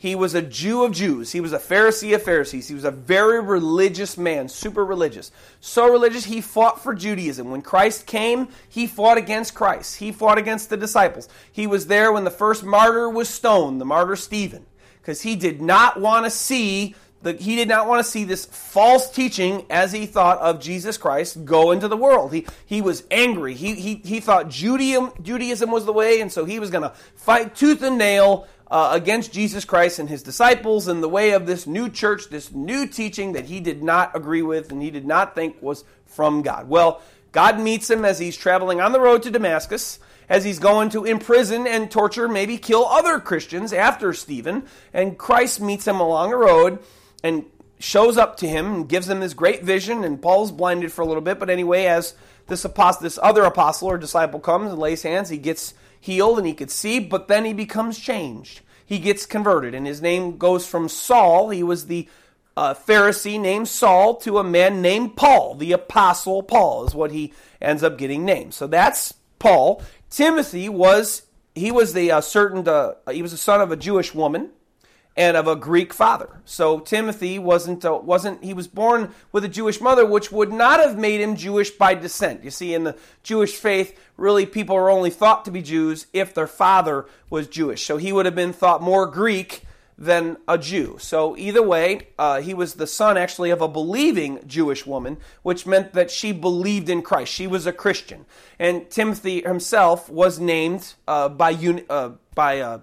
He 0.00 0.14
was 0.14 0.35
a 0.35 0.40
Jew 0.40 0.83
of 0.85 0.92
Jews. 0.92 1.33
He 1.33 1.42
was 1.42 1.52
a 1.52 1.59
Pharisee 1.59 2.14
of 2.14 2.23
Pharisees. 2.23 2.69
He 2.69 2.75
was 2.75 2.85
a 2.85 2.90
very 2.90 3.38
religious 3.38 4.16
man, 4.16 4.49
super 4.49 4.83
religious. 4.83 5.30
So 5.61 5.92
religious, 5.92 6.25
he 6.25 6.40
fought 6.40 6.83
for 6.83 6.95
Judaism. 6.95 7.50
When 7.50 7.61
Christ 7.61 8.07
came, 8.07 8.49
he 8.66 8.87
fought 8.87 9.19
against 9.19 9.54
Christ. 9.54 9.97
He 9.97 10.11
fought 10.11 10.38
against 10.38 10.71
the 10.71 10.78
disciples. 10.78 11.28
He 11.52 11.66
was 11.66 11.88
there 11.88 12.12
when 12.12 12.25
the 12.25 12.30
first 12.30 12.64
martyr 12.64 13.11
was 13.11 13.28
stoned, 13.28 13.78
the 13.78 13.85
martyr 13.85 14.16
Stephen, 14.16 14.64
because 15.02 15.21
he 15.21 15.37
did 15.37 15.61
not 15.61 16.00
want 16.00 16.25
to 16.25 16.30
see 16.30 16.95
the, 17.23 17.35
he 17.35 17.54
did 17.54 17.69
not 17.69 17.87
want 17.87 18.02
to 18.02 18.11
see 18.11 18.25
this 18.25 18.47
false 18.47 19.11
teaching 19.11 19.66
as 19.69 19.92
he 19.92 20.07
thought 20.07 20.38
of 20.38 20.62
Jesus 20.62 20.97
Christ 20.97 21.45
go 21.45 21.73
into 21.73 21.88
the 21.88 21.97
world. 21.97 22.33
He, 22.33 22.47
he 22.64 22.80
was 22.80 23.04
angry. 23.11 23.52
He, 23.52 23.75
he, 23.75 23.97
he 23.97 24.21
thought 24.21 24.49
Judaism, 24.49 25.12
Judaism 25.21 25.71
was 25.71 25.85
the 25.85 25.92
way, 25.92 26.23
and 26.23 26.33
so 26.33 26.47
he 26.47 26.59
was 26.59 26.71
going 26.71 26.85
to 26.85 26.95
fight 27.16 27.54
tooth 27.54 27.83
and 27.83 27.99
nail 27.99 28.49
uh, 28.71 28.91
against 28.93 29.33
Jesus 29.33 29.65
Christ 29.65 29.99
and 29.99 30.09
his 30.09 30.23
disciples 30.23 30.87
in 30.87 31.00
the 31.00 31.09
way 31.09 31.31
of 31.33 31.47
this 31.47 31.67
new 31.67 31.89
church, 31.89 32.29
this 32.31 32.53
new 32.53 32.87
teaching 32.87 33.33
that 33.33 33.47
he 33.47 33.61
did 33.61 33.83
not 33.83 34.15
agree 34.15 34.43
with 34.43 34.71
and 34.71 34.81
he 34.81 34.91
did 34.91 35.07
not 35.07 35.35
think 35.35 35.61
was 35.61 35.85
from 36.07 36.43
God. 36.43 36.69
Well, 36.69 37.03
God 37.33 37.61
meets 37.61 37.91
him 37.91 38.05
as 38.05 38.19
he's 38.19 38.37
traveling 38.37 38.81
on 38.81 38.93
the 38.93 39.00
road 39.00 39.23
to 39.25 39.31
Damascus, 39.31 39.99
as 40.29 40.45
he's 40.45 40.59
going 40.59 40.91
to 40.91 41.05
imprison 41.05 41.67
and 41.67 41.91
torture, 41.91 42.29
maybe 42.29 42.59
kill 42.59 42.87
other 42.87 43.19
Christians 43.19 43.73
after 43.73 44.12
Stephen. 44.12 44.65
And 44.93 45.19
Christ 45.19 45.61
meets 45.61 45.87
him 45.87 45.99
along 45.99 46.31
the 46.31 46.37
road 46.37 46.79
and 47.25 47.45
shows 47.81 48.17
up 48.17 48.37
to 48.39 48.49
him 48.49 48.75
and 48.75 48.89
gives 48.89 49.09
him 49.09 49.21
this 49.21 49.35
great 49.35 49.65
vision. 49.65 50.05
And 50.05 50.23
Paul's 50.23 50.53
blinded 50.53 50.93
for 50.93 51.03
a 51.03 51.07
little 51.07 51.23
bit, 51.23 51.41
but 51.41 51.50
anyway, 51.50 51.87
as 51.87 52.15
this 52.47 52.65
apostle, 52.65 53.03
this 53.03 53.19
other 53.23 53.43
apostle 53.43 53.89
or 53.89 53.99
disciple 53.99 54.39
comes 54.39 54.71
and 54.71 54.79
lays 54.79 55.03
hands, 55.03 55.29
he 55.29 55.39
gets 55.39 55.75
healed 56.00 56.38
and 56.38 56.47
he 56.47 56.54
could 56.54 56.71
see, 56.71 56.99
but 56.99 57.28
then 57.28 57.45
he 57.45 57.52
becomes 57.52 57.99
changed. 57.99 58.62
He 58.85 58.99
gets 58.99 59.26
converted, 59.26 59.75
and 59.75 59.87
his 59.87 60.02
name 60.02 60.37
goes 60.37 60.66
from 60.66 60.88
Saul, 60.88 61.50
he 61.50 61.62
was 61.62 61.87
the 61.87 62.09
uh, 62.57 62.75
Pharisee 62.75 63.38
named 63.38 63.69
Saul, 63.69 64.16
to 64.16 64.38
a 64.38 64.45
man 64.45 64.83
named 64.83 65.16
Paul. 65.16 65.54
The 65.54 65.73
Apostle 65.73 66.42
Paul 66.42 66.87
is 66.87 66.95
what 66.95 67.12
he 67.12 67.33
ends 67.61 67.83
up 67.83 67.99
getting 67.99 68.25
named. 68.25 68.54
So 68.54 68.66
that's 68.66 69.14
Paul. 69.38 69.83
Timothy 70.11 70.69
was 70.69 71.23
he 71.54 71.71
was 71.71 71.92
the 71.92 72.11
uh, 72.11 72.21
certain 72.21 72.66
uh, 72.66 72.95
he 73.11 73.23
was 73.23 73.33
a 73.33 73.38
son 73.38 73.61
of 73.61 73.71
a 73.71 73.76
Jewish 73.76 74.14
woman, 74.14 74.50
and 75.21 75.37
of 75.37 75.47
a 75.47 75.55
Greek 75.55 75.93
father. 75.93 76.41
So 76.47 76.81
Timothy 76.81 77.39
wasn't 77.39 77.85
uh, 77.85 78.00
wasn't 78.03 78.43
he 78.43 78.55
was 78.55 78.67
born 78.67 79.12
with 79.33 79.45
a 79.45 79.49
Jewish 79.49 79.79
mother, 79.79 80.07
which 80.07 80.33
would 80.33 80.50
not 80.50 80.81
have 80.81 80.99
made 80.99 81.21
him 81.21 81.37
Jewish 81.37 81.71
by 81.71 81.95
descent. 81.95 82.43
You 82.43 82.50
see, 82.50 82.73
in 82.73 82.85
the 82.85 82.97
Jewish 83.23 83.55
faith, 83.57 84.00
really 84.17 84.47
people 84.47 84.77
are 84.77 84.89
only 84.89 85.11
thought 85.11 85.45
to 85.45 85.50
be 85.50 85.61
Jews 85.61 86.07
if 86.15 86.33
their 86.33 86.47
father 86.47 87.05
was 87.29 87.49
Jewish. 87.49 87.85
So 87.85 87.99
he 87.99 88.15
would 88.15 88.25
have 88.25 88.35
been 88.35 88.55
thought 88.55 88.81
more 88.81 89.07
Greek 89.07 89.65
than 89.99 90.39
a 90.49 90.57
Jew. 90.57 90.97
So 90.99 91.37
either 91.37 91.62
way, 91.62 92.09
uh, 92.19 92.41
he 92.41 92.55
was 92.55 92.75
the 92.75 92.87
son 92.87 93.19
actually 93.19 93.50
of 93.50 93.61
a 93.61 93.69
believing 93.69 94.41
Jewish 94.47 94.87
woman, 94.87 95.19
which 95.43 95.67
meant 95.67 95.93
that 95.93 96.11
she 96.11 96.33
believed 96.33 96.89
in 96.89 97.03
Christ. 97.03 97.31
She 97.31 97.47
was 97.47 97.67
a 97.67 97.75
Christian, 97.75 98.25
and 98.59 98.89
Timothy 98.89 99.43
himself 99.43 100.09
was 100.09 100.41
named 100.41 100.95
uh, 101.07 101.29
by 101.29 101.53
uh, 101.91 102.12
by 102.35 102.61
uh, 102.61 102.79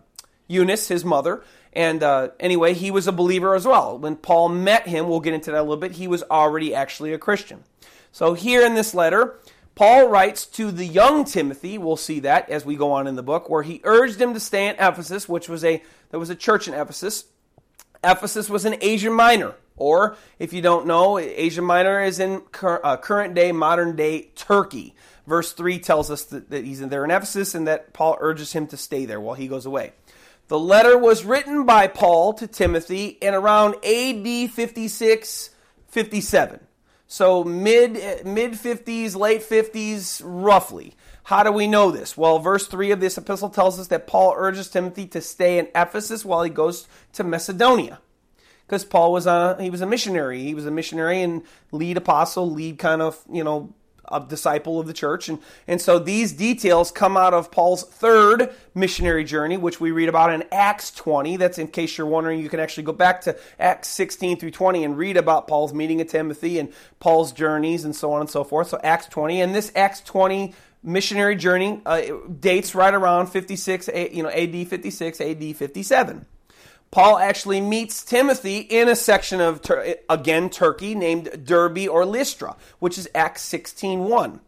Eunice, 0.47 0.89
his 0.89 1.03
mother. 1.03 1.41
And 1.77 2.01
uh, 2.01 2.29
anyway, 2.39 2.73
he 2.73 2.89
was 2.89 3.05
a 3.05 3.11
believer 3.11 3.53
as 3.53 3.67
well. 3.67 3.99
When 3.99 4.15
Paul 4.15 4.49
met 4.49 4.87
him, 4.87 5.07
we'll 5.07 5.19
get 5.19 5.35
into 5.35 5.51
that 5.51 5.59
a 5.59 5.61
little 5.61 5.77
bit, 5.77 5.91
he 5.91 6.07
was 6.07 6.23
already 6.23 6.73
actually 6.73 7.13
a 7.13 7.19
Christian. 7.19 7.63
So 8.11 8.33
here 8.33 8.65
in 8.65 8.73
this 8.73 8.95
letter, 8.95 9.39
Paul 9.75 10.07
writes 10.07 10.47
to 10.47 10.71
the 10.71 10.87
young 10.87 11.23
Timothy, 11.23 11.77
we'll 11.77 11.95
see 11.95 12.19
that 12.21 12.49
as 12.49 12.65
we 12.65 12.75
go 12.75 12.93
on 12.93 13.05
in 13.05 13.15
the 13.15 13.21
book, 13.21 13.47
where 13.47 13.61
he 13.61 13.79
urged 13.83 14.19
him 14.19 14.33
to 14.33 14.39
stay 14.39 14.67
in 14.67 14.75
Ephesus, 14.79 15.29
which 15.29 15.47
was 15.47 15.63
a 15.63 15.83
there 16.09 16.19
was 16.19 16.31
a 16.31 16.35
church 16.35 16.67
in 16.67 16.73
Ephesus. 16.73 17.25
Ephesus 18.03 18.49
was 18.49 18.65
in 18.65 18.77
Asia 18.81 19.11
Minor, 19.11 19.53
or 19.75 20.17
if 20.39 20.53
you 20.53 20.63
don't 20.63 20.87
know, 20.87 21.19
Asia 21.19 21.61
Minor 21.61 22.01
is 22.01 22.19
in 22.19 22.41
cur- 22.51 22.81
uh, 22.83 22.97
current 22.97 23.35
day, 23.35 23.51
modern 23.51 23.95
day 23.95 24.31
Turkey. 24.33 24.95
Verse 25.27 25.51
3 25.51 25.77
tells 25.77 26.09
us 26.09 26.23
that, 26.25 26.49
that 26.49 26.65
he's 26.65 26.81
in 26.81 26.89
there 26.89 27.05
in 27.05 27.11
Ephesus 27.11 27.53
and 27.53 27.67
that 27.67 27.93
Paul 27.93 28.17
urges 28.19 28.53
him 28.53 28.65
to 28.67 28.77
stay 28.77 29.05
there 29.05 29.21
while 29.21 29.35
he 29.35 29.47
goes 29.47 29.67
away. 29.67 29.91
The 30.47 30.59
letter 30.59 30.97
was 30.97 31.25
written 31.25 31.65
by 31.65 31.87
Paul 31.87 32.33
to 32.35 32.47
Timothy 32.47 33.07
in 33.07 33.33
around 33.33 33.75
AD 33.83 34.51
56 34.51 35.49
57. 35.89 36.59
So 37.07 37.43
mid 37.43 38.25
mid 38.25 38.53
50s, 38.53 39.15
late 39.15 39.41
50s, 39.41 40.21
roughly. 40.23 40.93
How 41.23 41.43
do 41.43 41.51
we 41.51 41.67
know 41.67 41.91
this? 41.91 42.15
Well, 42.15 42.39
verse 42.39 42.67
3 42.67 42.91
of 42.91 43.01
this 43.01 43.17
epistle 43.17 43.49
tells 43.49 43.79
us 43.79 43.87
that 43.87 44.07
Paul 44.07 44.33
urges 44.37 44.69
Timothy 44.69 45.07
to 45.07 45.21
stay 45.21 45.59
in 45.59 45.67
Ephesus 45.75 46.23
while 46.23 46.43
he 46.43 46.49
goes 46.49 46.87
to 47.13 47.23
Macedonia. 47.23 47.99
Because 48.65 48.85
Paul 48.85 49.11
was 49.11 49.25
a 49.25 49.57
he 49.59 49.69
was 49.69 49.81
a 49.81 49.85
missionary. 49.85 50.43
He 50.43 50.53
was 50.53 50.65
a 50.65 50.71
missionary 50.71 51.21
and 51.21 51.43
lead 51.71 51.97
apostle, 51.97 52.49
lead 52.49 52.79
kind 52.79 53.01
of, 53.01 53.21
you 53.31 53.43
know, 53.43 53.73
a 54.11 54.19
disciple 54.19 54.79
of 54.79 54.87
the 54.87 54.93
church. 54.93 55.29
And, 55.29 55.39
and 55.67 55.81
so 55.81 55.99
these 55.99 56.33
details 56.33 56.91
come 56.91 57.17
out 57.17 57.33
of 57.33 57.51
Paul's 57.51 57.83
third 57.83 58.53
missionary 58.73 59.23
journey, 59.23 59.57
which 59.57 59.79
we 59.79 59.91
read 59.91 60.09
about 60.09 60.33
in 60.33 60.43
Acts 60.51 60.91
20. 60.91 61.37
That's 61.37 61.57
in 61.57 61.67
case 61.67 61.97
you're 61.97 62.07
wondering, 62.07 62.39
you 62.39 62.49
can 62.49 62.59
actually 62.59 62.83
go 62.83 62.93
back 62.93 63.21
to 63.21 63.37
Acts 63.59 63.89
16 63.89 64.37
through 64.37 64.51
20 64.51 64.83
and 64.83 64.97
read 64.97 65.17
about 65.17 65.47
Paul's 65.47 65.73
meeting 65.73 66.01
of 66.01 66.07
Timothy 66.07 66.59
and 66.59 66.73
Paul's 66.99 67.31
journeys 67.31 67.85
and 67.85 67.95
so 67.95 68.13
on 68.13 68.21
and 68.21 68.29
so 68.29 68.43
forth. 68.43 68.69
So 68.69 68.79
Acts 68.83 69.07
20. 69.07 69.41
And 69.41 69.53
this 69.53 69.71
Acts 69.75 70.01
20 70.01 70.53
missionary 70.83 71.35
journey 71.35 71.81
uh, 71.85 72.01
dates 72.39 72.75
right 72.75 72.93
around 72.93 73.27
56, 73.27 73.89
you 74.11 74.23
know, 74.23 74.29
AD 74.29 74.67
56, 74.67 75.21
AD 75.21 75.55
57. 75.55 76.25
Paul 76.91 77.17
actually 77.17 77.61
meets 77.61 78.03
Timothy 78.03 78.59
in 78.59 78.87
a 78.87 78.95
section 78.95 79.41
of, 79.41 79.61
again, 80.09 80.49
Turkey 80.49 80.95
named 80.95 81.45
Derbe 81.45 81.87
or 81.89 82.05
Lystra, 82.05 82.55
which 82.79 82.97
is 82.97 83.09
Acts 83.13 83.47
16.1. 83.47 84.39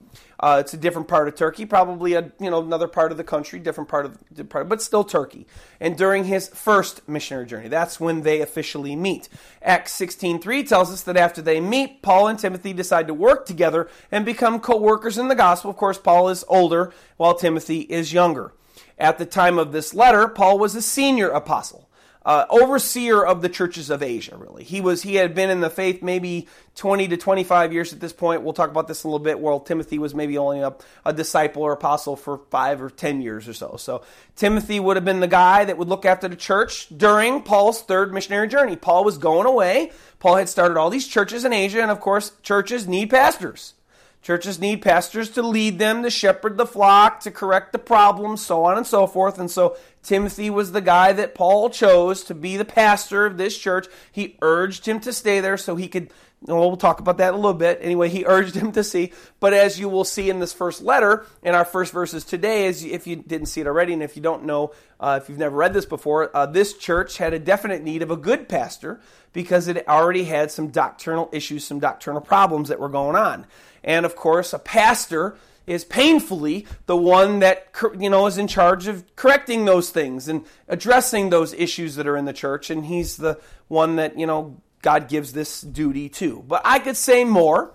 Uh, 0.41 0.57
it's 0.61 0.73
a 0.73 0.77
different 0.77 1.09
part 1.09 1.27
of 1.27 1.35
Turkey, 1.35 1.65
probably 1.65 2.13
a 2.13 2.31
you 2.39 2.49
know 2.49 2.61
another 2.61 2.87
part 2.87 3.11
of 3.11 3.17
the 3.17 3.25
country, 3.25 3.59
different 3.59 3.89
part 3.89 4.05
of 4.05 4.49
part, 4.49 4.69
but 4.69 4.81
still 4.81 5.03
Turkey. 5.03 5.45
And 5.81 5.97
during 5.97 6.23
his 6.23 6.47
first 6.47 7.07
missionary 7.09 7.45
journey, 7.45 7.67
that's 7.67 7.99
when 7.99 8.21
they 8.21 8.39
officially 8.39 8.95
meet. 8.95 9.27
Acts 9.61 9.91
16:3 9.91 10.63
tells 10.63 10.93
us 10.93 11.03
that 11.03 11.17
after 11.17 11.41
they 11.41 11.59
meet, 11.59 12.01
Paul 12.01 12.27
and 12.27 12.39
Timothy 12.39 12.71
decide 12.71 13.07
to 13.07 13.13
work 13.13 13.45
together 13.45 13.89
and 14.13 14.25
become 14.25 14.61
co-workers 14.61 15.17
in 15.17 15.27
the 15.27 15.35
gospel. 15.35 15.71
Of 15.71 15.77
course, 15.77 15.97
Paul 15.97 16.29
is 16.29 16.45
older 16.47 16.93
while 17.17 17.33
Timothy 17.33 17.81
is 17.81 18.13
younger. 18.13 18.53
At 18.97 19.17
the 19.17 19.25
time 19.25 19.59
of 19.59 19.73
this 19.73 19.93
letter, 19.93 20.29
Paul 20.29 20.57
was 20.57 20.73
a 20.73 20.81
senior 20.81 21.29
apostle 21.29 21.88
uh, 22.29 22.45
overseer 22.51 23.25
of 23.25 23.41
the 23.41 23.49
churches 23.49 23.89
of 23.89 24.03
Asia. 24.03 24.37
Really, 24.37 24.63
he 24.63 24.81
was 24.81 25.01
he 25.01 25.15
had 25.15 25.33
been 25.33 25.49
in 25.49 25.61
the 25.61 25.69
faith 25.71 26.03
maybe 26.03 26.47
twenty 26.75 27.07
to 27.07 27.17
twenty 27.17 27.43
five 27.43 27.73
years 27.73 27.91
at 27.91 27.99
this 27.99 28.13
point. 28.13 28.43
We'll 28.43 28.53
talk 28.53 28.69
about 28.69 28.87
this 28.87 29.03
a 29.03 29.07
little 29.07 29.17
bit. 29.17 29.39
While 29.39 29.59
Timothy 29.61 29.97
was 29.97 30.13
maybe 30.13 30.37
only 30.37 30.59
a, 30.59 30.75
a 31.03 31.11
disciple 31.11 31.63
or 31.63 31.71
apostle 31.71 32.15
for 32.15 32.37
five 32.51 32.83
or 32.83 32.91
ten 32.91 33.19
years 33.23 33.47
or 33.47 33.53
so. 33.53 33.77
So 33.77 34.03
Timothy 34.35 34.79
would 34.79 34.95
have 34.95 35.05
been 35.05 35.21
the 35.21 35.27
guy 35.27 35.65
that 35.65 35.79
would 35.79 35.89
look 35.89 36.05
after 36.05 36.27
the 36.27 36.35
church 36.35 36.87
during 36.95 37.41
Paul's 37.41 37.81
third 37.81 38.13
missionary 38.13 38.47
journey. 38.47 38.75
Paul 38.75 39.03
was 39.03 39.17
going 39.17 39.47
away. 39.47 39.91
Paul 40.19 40.35
had 40.35 40.49
started 40.49 40.77
all 40.77 40.91
these 40.91 41.07
churches 41.07 41.45
in 41.45 41.51
Asia, 41.51 41.81
and 41.81 41.89
of 41.89 41.99
course, 41.99 42.31
churches 42.43 42.87
need 42.87 43.09
pastors. 43.09 43.73
Churches 44.21 44.59
need 44.59 44.81
pastors 44.81 45.29
to 45.29 45.41
lead 45.41 45.79
them, 45.79 46.03
to 46.03 46.09
shepherd 46.09 46.57
the 46.57 46.65
flock, 46.65 47.21
to 47.21 47.31
correct 47.31 47.71
the 47.71 47.79
problems, 47.79 48.45
so 48.45 48.65
on 48.65 48.75
and 48.75 48.85
so 48.85 49.07
forth. 49.07 49.39
And 49.39 49.49
so 49.49 49.77
Timothy 50.03 50.49
was 50.49 50.71
the 50.71 50.81
guy 50.81 51.13
that 51.13 51.35
Paul 51.35 51.69
chose 51.69 52.23
to 52.25 52.35
be 52.35 52.57
the 52.57 52.65
pastor 52.65 53.25
of 53.25 53.37
this 53.37 53.57
church. 53.57 53.87
He 54.11 54.37
urged 54.41 54.87
him 54.87 54.99
to 55.01 55.13
stay 55.13 55.39
there 55.39 55.57
so 55.57 55.75
he 55.75 55.87
could. 55.87 56.11
Well, 56.41 56.59
we'll 56.59 56.77
talk 56.77 57.01
about 57.01 57.17
that 57.17 57.33
a 57.33 57.35
little 57.35 57.53
bit. 57.53 57.79
Anyway, 57.81 58.07
he 58.07 58.23
urged 58.27 58.55
him 58.55 58.71
to 58.71 58.83
see. 58.83 59.11
But 59.41 59.53
as 59.53 59.77
you 59.77 59.89
will 59.89 60.05
see 60.05 60.29
in 60.29 60.39
this 60.39 60.53
first 60.53 60.81
letter, 60.81 61.25
in 61.43 61.53
our 61.53 61.65
first 61.65 61.91
verses 61.91 62.23
today, 62.23 62.67
as 62.67 62.83
if 62.83 63.07
you 63.07 63.17
didn't 63.17 63.47
see 63.47 63.59
it 63.59 63.67
already, 63.67 63.91
and 63.91 64.01
if 64.01 64.15
you 64.15 64.21
don't 64.21 64.45
know, 64.45 64.71
uh, 65.01 65.19
if 65.21 65.27
you've 65.27 65.37
never 65.37 65.57
read 65.57 65.73
this 65.73 65.85
before, 65.85 66.35
uh, 66.35 66.45
this 66.45 66.77
church 66.77 67.17
had 67.17 67.33
a 67.33 67.39
definite 67.39 67.83
need 67.83 68.01
of 68.01 68.09
a 68.09 68.17
good 68.17 68.47
pastor 68.47 69.01
because 69.33 69.67
it 69.67 69.85
already 69.87 70.23
had 70.23 70.49
some 70.49 70.69
doctrinal 70.69 71.29
issues, 71.33 71.65
some 71.65 71.79
doctrinal 71.79 72.21
problems 72.21 72.69
that 72.69 72.79
were 72.79 72.89
going 72.89 73.17
on. 73.17 73.45
And 73.83 74.05
of 74.05 74.15
course, 74.15 74.53
a 74.53 74.59
pastor 74.59 75.35
is 75.69 75.85
painfully 75.85 76.65
the 76.87 76.97
one 76.97 77.39
that 77.39 77.67
you 77.99 78.09
know 78.09 78.25
is 78.25 78.37
in 78.37 78.47
charge 78.47 78.87
of 78.87 79.15
correcting 79.15 79.65
those 79.65 79.91
things 79.91 80.27
and 80.27 80.43
addressing 80.67 81.29
those 81.29 81.53
issues 81.53 81.95
that 81.95 82.07
are 82.07 82.17
in 82.17 82.25
the 82.25 82.33
church 82.33 82.69
and 82.69 82.87
he's 82.87 83.17
the 83.17 83.39
one 83.67 83.95
that 83.97 84.17
you 84.17 84.25
know 84.25 84.59
God 84.81 85.07
gives 85.09 85.33
this 85.33 85.61
duty 85.61 86.09
to. 86.09 86.43
But 86.47 86.61
I 86.65 86.79
could 86.79 86.97
say 86.97 87.23
more. 87.23 87.73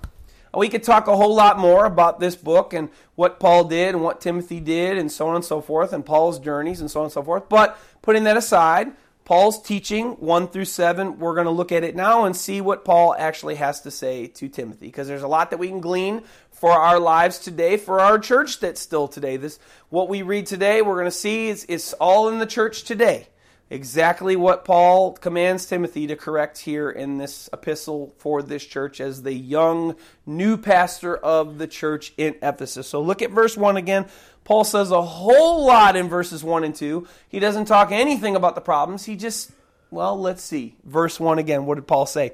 We 0.52 0.68
could 0.68 0.84
talk 0.84 1.08
a 1.08 1.16
whole 1.16 1.34
lot 1.34 1.58
more 1.58 1.84
about 1.84 2.20
this 2.20 2.36
book 2.36 2.74
and 2.74 2.88
what 3.16 3.40
Paul 3.40 3.64
did 3.64 3.94
and 3.94 4.04
what 4.04 4.20
Timothy 4.20 4.60
did 4.60 4.98
and 4.98 5.10
so 5.10 5.28
on 5.28 5.36
and 5.36 5.44
so 5.44 5.60
forth 5.60 5.92
and 5.92 6.06
Paul's 6.06 6.38
journeys 6.38 6.80
and 6.80 6.90
so 6.90 7.00
on 7.00 7.06
and 7.06 7.12
so 7.12 7.24
forth. 7.24 7.48
But 7.48 7.76
putting 8.02 8.22
that 8.24 8.36
aside, 8.36 8.92
Paul's 9.24 9.60
teaching 9.60 10.12
1 10.20 10.48
through 10.48 10.66
7, 10.66 11.18
we're 11.18 11.34
going 11.34 11.46
to 11.46 11.50
look 11.50 11.72
at 11.72 11.82
it 11.82 11.96
now 11.96 12.24
and 12.24 12.36
see 12.36 12.60
what 12.60 12.84
Paul 12.84 13.14
actually 13.18 13.54
has 13.54 13.80
to 13.80 13.90
say 13.90 14.26
to 14.28 14.48
Timothy 14.48 14.86
because 14.86 15.08
there's 15.08 15.22
a 15.22 15.28
lot 15.28 15.50
that 15.50 15.58
we 15.58 15.68
can 15.68 15.80
glean 15.80 16.22
for 16.54 16.72
our 16.72 16.98
lives 16.98 17.38
today, 17.38 17.76
for 17.76 18.00
our 18.00 18.18
church 18.18 18.60
that's 18.60 18.80
still 18.80 19.08
today. 19.08 19.36
This 19.36 19.58
what 19.90 20.08
we 20.08 20.22
read 20.22 20.46
today, 20.46 20.82
we're 20.82 20.94
going 20.94 21.04
to 21.04 21.10
see 21.10 21.48
is, 21.48 21.64
is 21.64 21.92
all 21.94 22.28
in 22.28 22.38
the 22.38 22.46
church 22.46 22.84
today. 22.84 23.28
Exactly 23.70 24.36
what 24.36 24.64
Paul 24.64 25.14
commands 25.14 25.66
Timothy 25.66 26.06
to 26.06 26.16
correct 26.16 26.58
here 26.58 26.90
in 26.90 27.18
this 27.18 27.48
epistle 27.52 28.14
for 28.18 28.42
this 28.42 28.64
church 28.64 29.00
as 29.00 29.22
the 29.22 29.32
young 29.32 29.96
new 30.26 30.56
pastor 30.56 31.16
of 31.16 31.58
the 31.58 31.66
church 31.66 32.12
in 32.16 32.36
Ephesus. 32.42 32.86
So 32.86 33.00
look 33.00 33.22
at 33.22 33.30
verse 33.30 33.56
1 33.56 33.76
again. 33.76 34.06
Paul 34.44 34.64
says 34.64 34.90
a 34.90 35.02
whole 35.02 35.64
lot 35.64 35.96
in 35.96 36.08
verses 36.08 36.44
1 36.44 36.62
and 36.62 36.74
2. 36.74 37.08
He 37.28 37.40
doesn't 37.40 37.64
talk 37.64 37.90
anything 37.90 38.36
about 38.36 38.54
the 38.54 38.60
problems. 38.60 39.06
He 39.06 39.16
just, 39.16 39.50
well, 39.90 40.20
let's 40.20 40.42
see. 40.42 40.76
Verse 40.84 41.18
1 41.18 41.38
again. 41.38 41.64
What 41.64 41.76
did 41.76 41.86
Paul 41.86 42.04
say? 42.04 42.32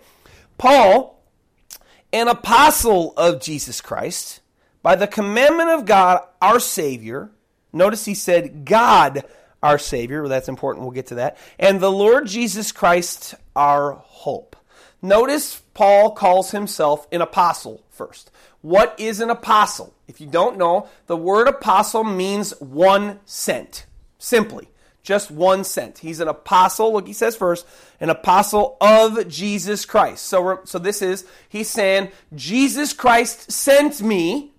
Paul, 0.58 1.19
an 2.12 2.28
apostle 2.28 3.14
of 3.16 3.40
Jesus 3.40 3.80
Christ, 3.80 4.40
by 4.82 4.96
the 4.96 5.06
commandment 5.06 5.70
of 5.70 5.84
God, 5.84 6.22
our 6.40 6.60
Savior. 6.60 7.30
Notice 7.72 8.04
he 8.04 8.14
said, 8.14 8.64
God, 8.64 9.24
our 9.62 9.78
Savior. 9.78 10.26
That's 10.26 10.48
important. 10.48 10.84
We'll 10.84 10.92
get 10.92 11.08
to 11.08 11.16
that. 11.16 11.36
And 11.58 11.80
the 11.80 11.92
Lord 11.92 12.26
Jesus 12.26 12.72
Christ, 12.72 13.34
our 13.54 13.92
hope. 13.92 14.56
Notice 15.02 15.62
Paul 15.74 16.12
calls 16.12 16.50
himself 16.50 17.06
an 17.12 17.20
apostle 17.20 17.82
first. 17.90 18.30
What 18.62 18.98
is 18.98 19.20
an 19.20 19.30
apostle? 19.30 19.94
If 20.08 20.20
you 20.20 20.26
don't 20.26 20.58
know, 20.58 20.88
the 21.06 21.16
word 21.16 21.48
apostle 21.48 22.04
means 22.04 22.58
one 22.60 23.20
sent. 23.24 23.86
Simply, 24.18 24.68
just 25.02 25.30
one 25.30 25.64
sent. 25.64 25.98
He's 25.98 26.20
an 26.20 26.28
apostle, 26.28 26.92
look, 26.92 27.06
he 27.06 27.12
says 27.12 27.36
first, 27.36 27.66
an 28.00 28.10
apostle 28.10 28.76
of 28.80 29.28
Jesus 29.28 29.84
Christ. 29.84 30.26
So, 30.26 30.60
so 30.64 30.78
this 30.78 31.02
is, 31.02 31.26
he's 31.48 31.68
saying, 31.68 32.10
Jesus 32.34 32.92
Christ 32.92 33.50
sent 33.50 34.02
me 34.02 34.52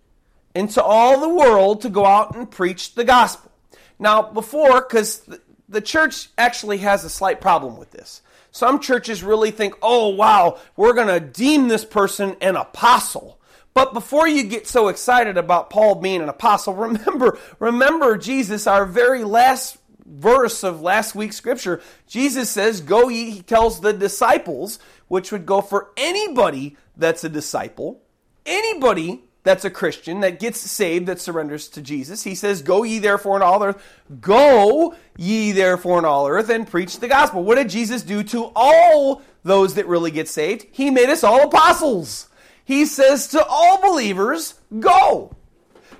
into 0.55 0.83
all 0.83 1.19
the 1.19 1.29
world 1.29 1.81
to 1.81 1.89
go 1.89 2.05
out 2.05 2.35
and 2.35 2.49
preach 2.49 2.95
the 2.95 3.03
gospel. 3.03 3.51
Now, 3.99 4.23
before, 4.23 4.81
because 4.81 5.29
the 5.69 5.81
church 5.81 6.29
actually 6.37 6.79
has 6.79 7.03
a 7.03 7.09
slight 7.09 7.39
problem 7.39 7.77
with 7.77 7.91
this. 7.91 8.21
Some 8.51 8.79
churches 8.79 9.23
really 9.23 9.51
think, 9.51 9.75
oh, 9.81 10.09
wow, 10.09 10.59
we're 10.75 10.93
going 10.93 11.07
to 11.07 11.19
deem 11.19 11.67
this 11.67 11.85
person 11.85 12.35
an 12.41 12.57
apostle. 12.57 13.39
But 13.73 13.93
before 13.93 14.27
you 14.27 14.43
get 14.43 14.67
so 14.67 14.89
excited 14.89 15.37
about 15.37 15.69
Paul 15.69 15.95
being 15.95 16.21
an 16.21 16.27
apostle, 16.27 16.73
remember, 16.75 17.39
remember 17.59 18.17
Jesus, 18.17 18.67
our 18.67 18.85
very 18.85 19.23
last 19.23 19.77
verse 20.11 20.63
of 20.63 20.81
last 20.81 21.15
week's 21.15 21.37
scripture, 21.37 21.81
Jesus 22.07 22.49
says, 22.49 22.81
Go 22.81 23.09
ye, 23.09 23.31
he 23.31 23.41
tells 23.41 23.81
the 23.81 23.93
disciples, 23.93 24.79
which 25.07 25.31
would 25.31 25.45
go 25.45 25.61
for 25.61 25.91
anybody 25.97 26.77
that's 26.95 27.23
a 27.23 27.29
disciple, 27.29 28.01
anybody 28.45 29.23
that's 29.43 29.65
a 29.65 29.69
Christian 29.69 30.19
that 30.19 30.39
gets 30.39 30.59
saved, 30.59 31.07
that 31.07 31.19
surrenders 31.19 31.67
to 31.69 31.81
Jesus. 31.81 32.23
He 32.23 32.35
says, 32.35 32.61
Go 32.61 32.83
ye 32.83 32.99
therefore 32.99 33.37
in 33.37 33.41
all 33.41 33.63
earth, 33.63 33.81
go 34.19 34.95
ye 35.17 35.51
therefore 35.51 35.99
in 35.99 36.05
all 36.05 36.27
earth 36.27 36.49
and 36.49 36.67
preach 36.67 36.99
the 36.99 37.07
gospel. 37.07 37.43
What 37.43 37.55
did 37.55 37.69
Jesus 37.69 38.03
do 38.03 38.23
to 38.23 38.51
all 38.55 39.21
those 39.43 39.75
that 39.75 39.87
really 39.87 40.11
get 40.11 40.27
saved? 40.27 40.67
He 40.71 40.89
made 40.91 41.09
us 41.09 41.23
all 41.23 41.43
apostles. 41.43 42.29
He 42.63 42.85
says 42.85 43.27
to 43.29 43.43
all 43.43 43.81
believers, 43.81 44.55
Go. 44.79 45.35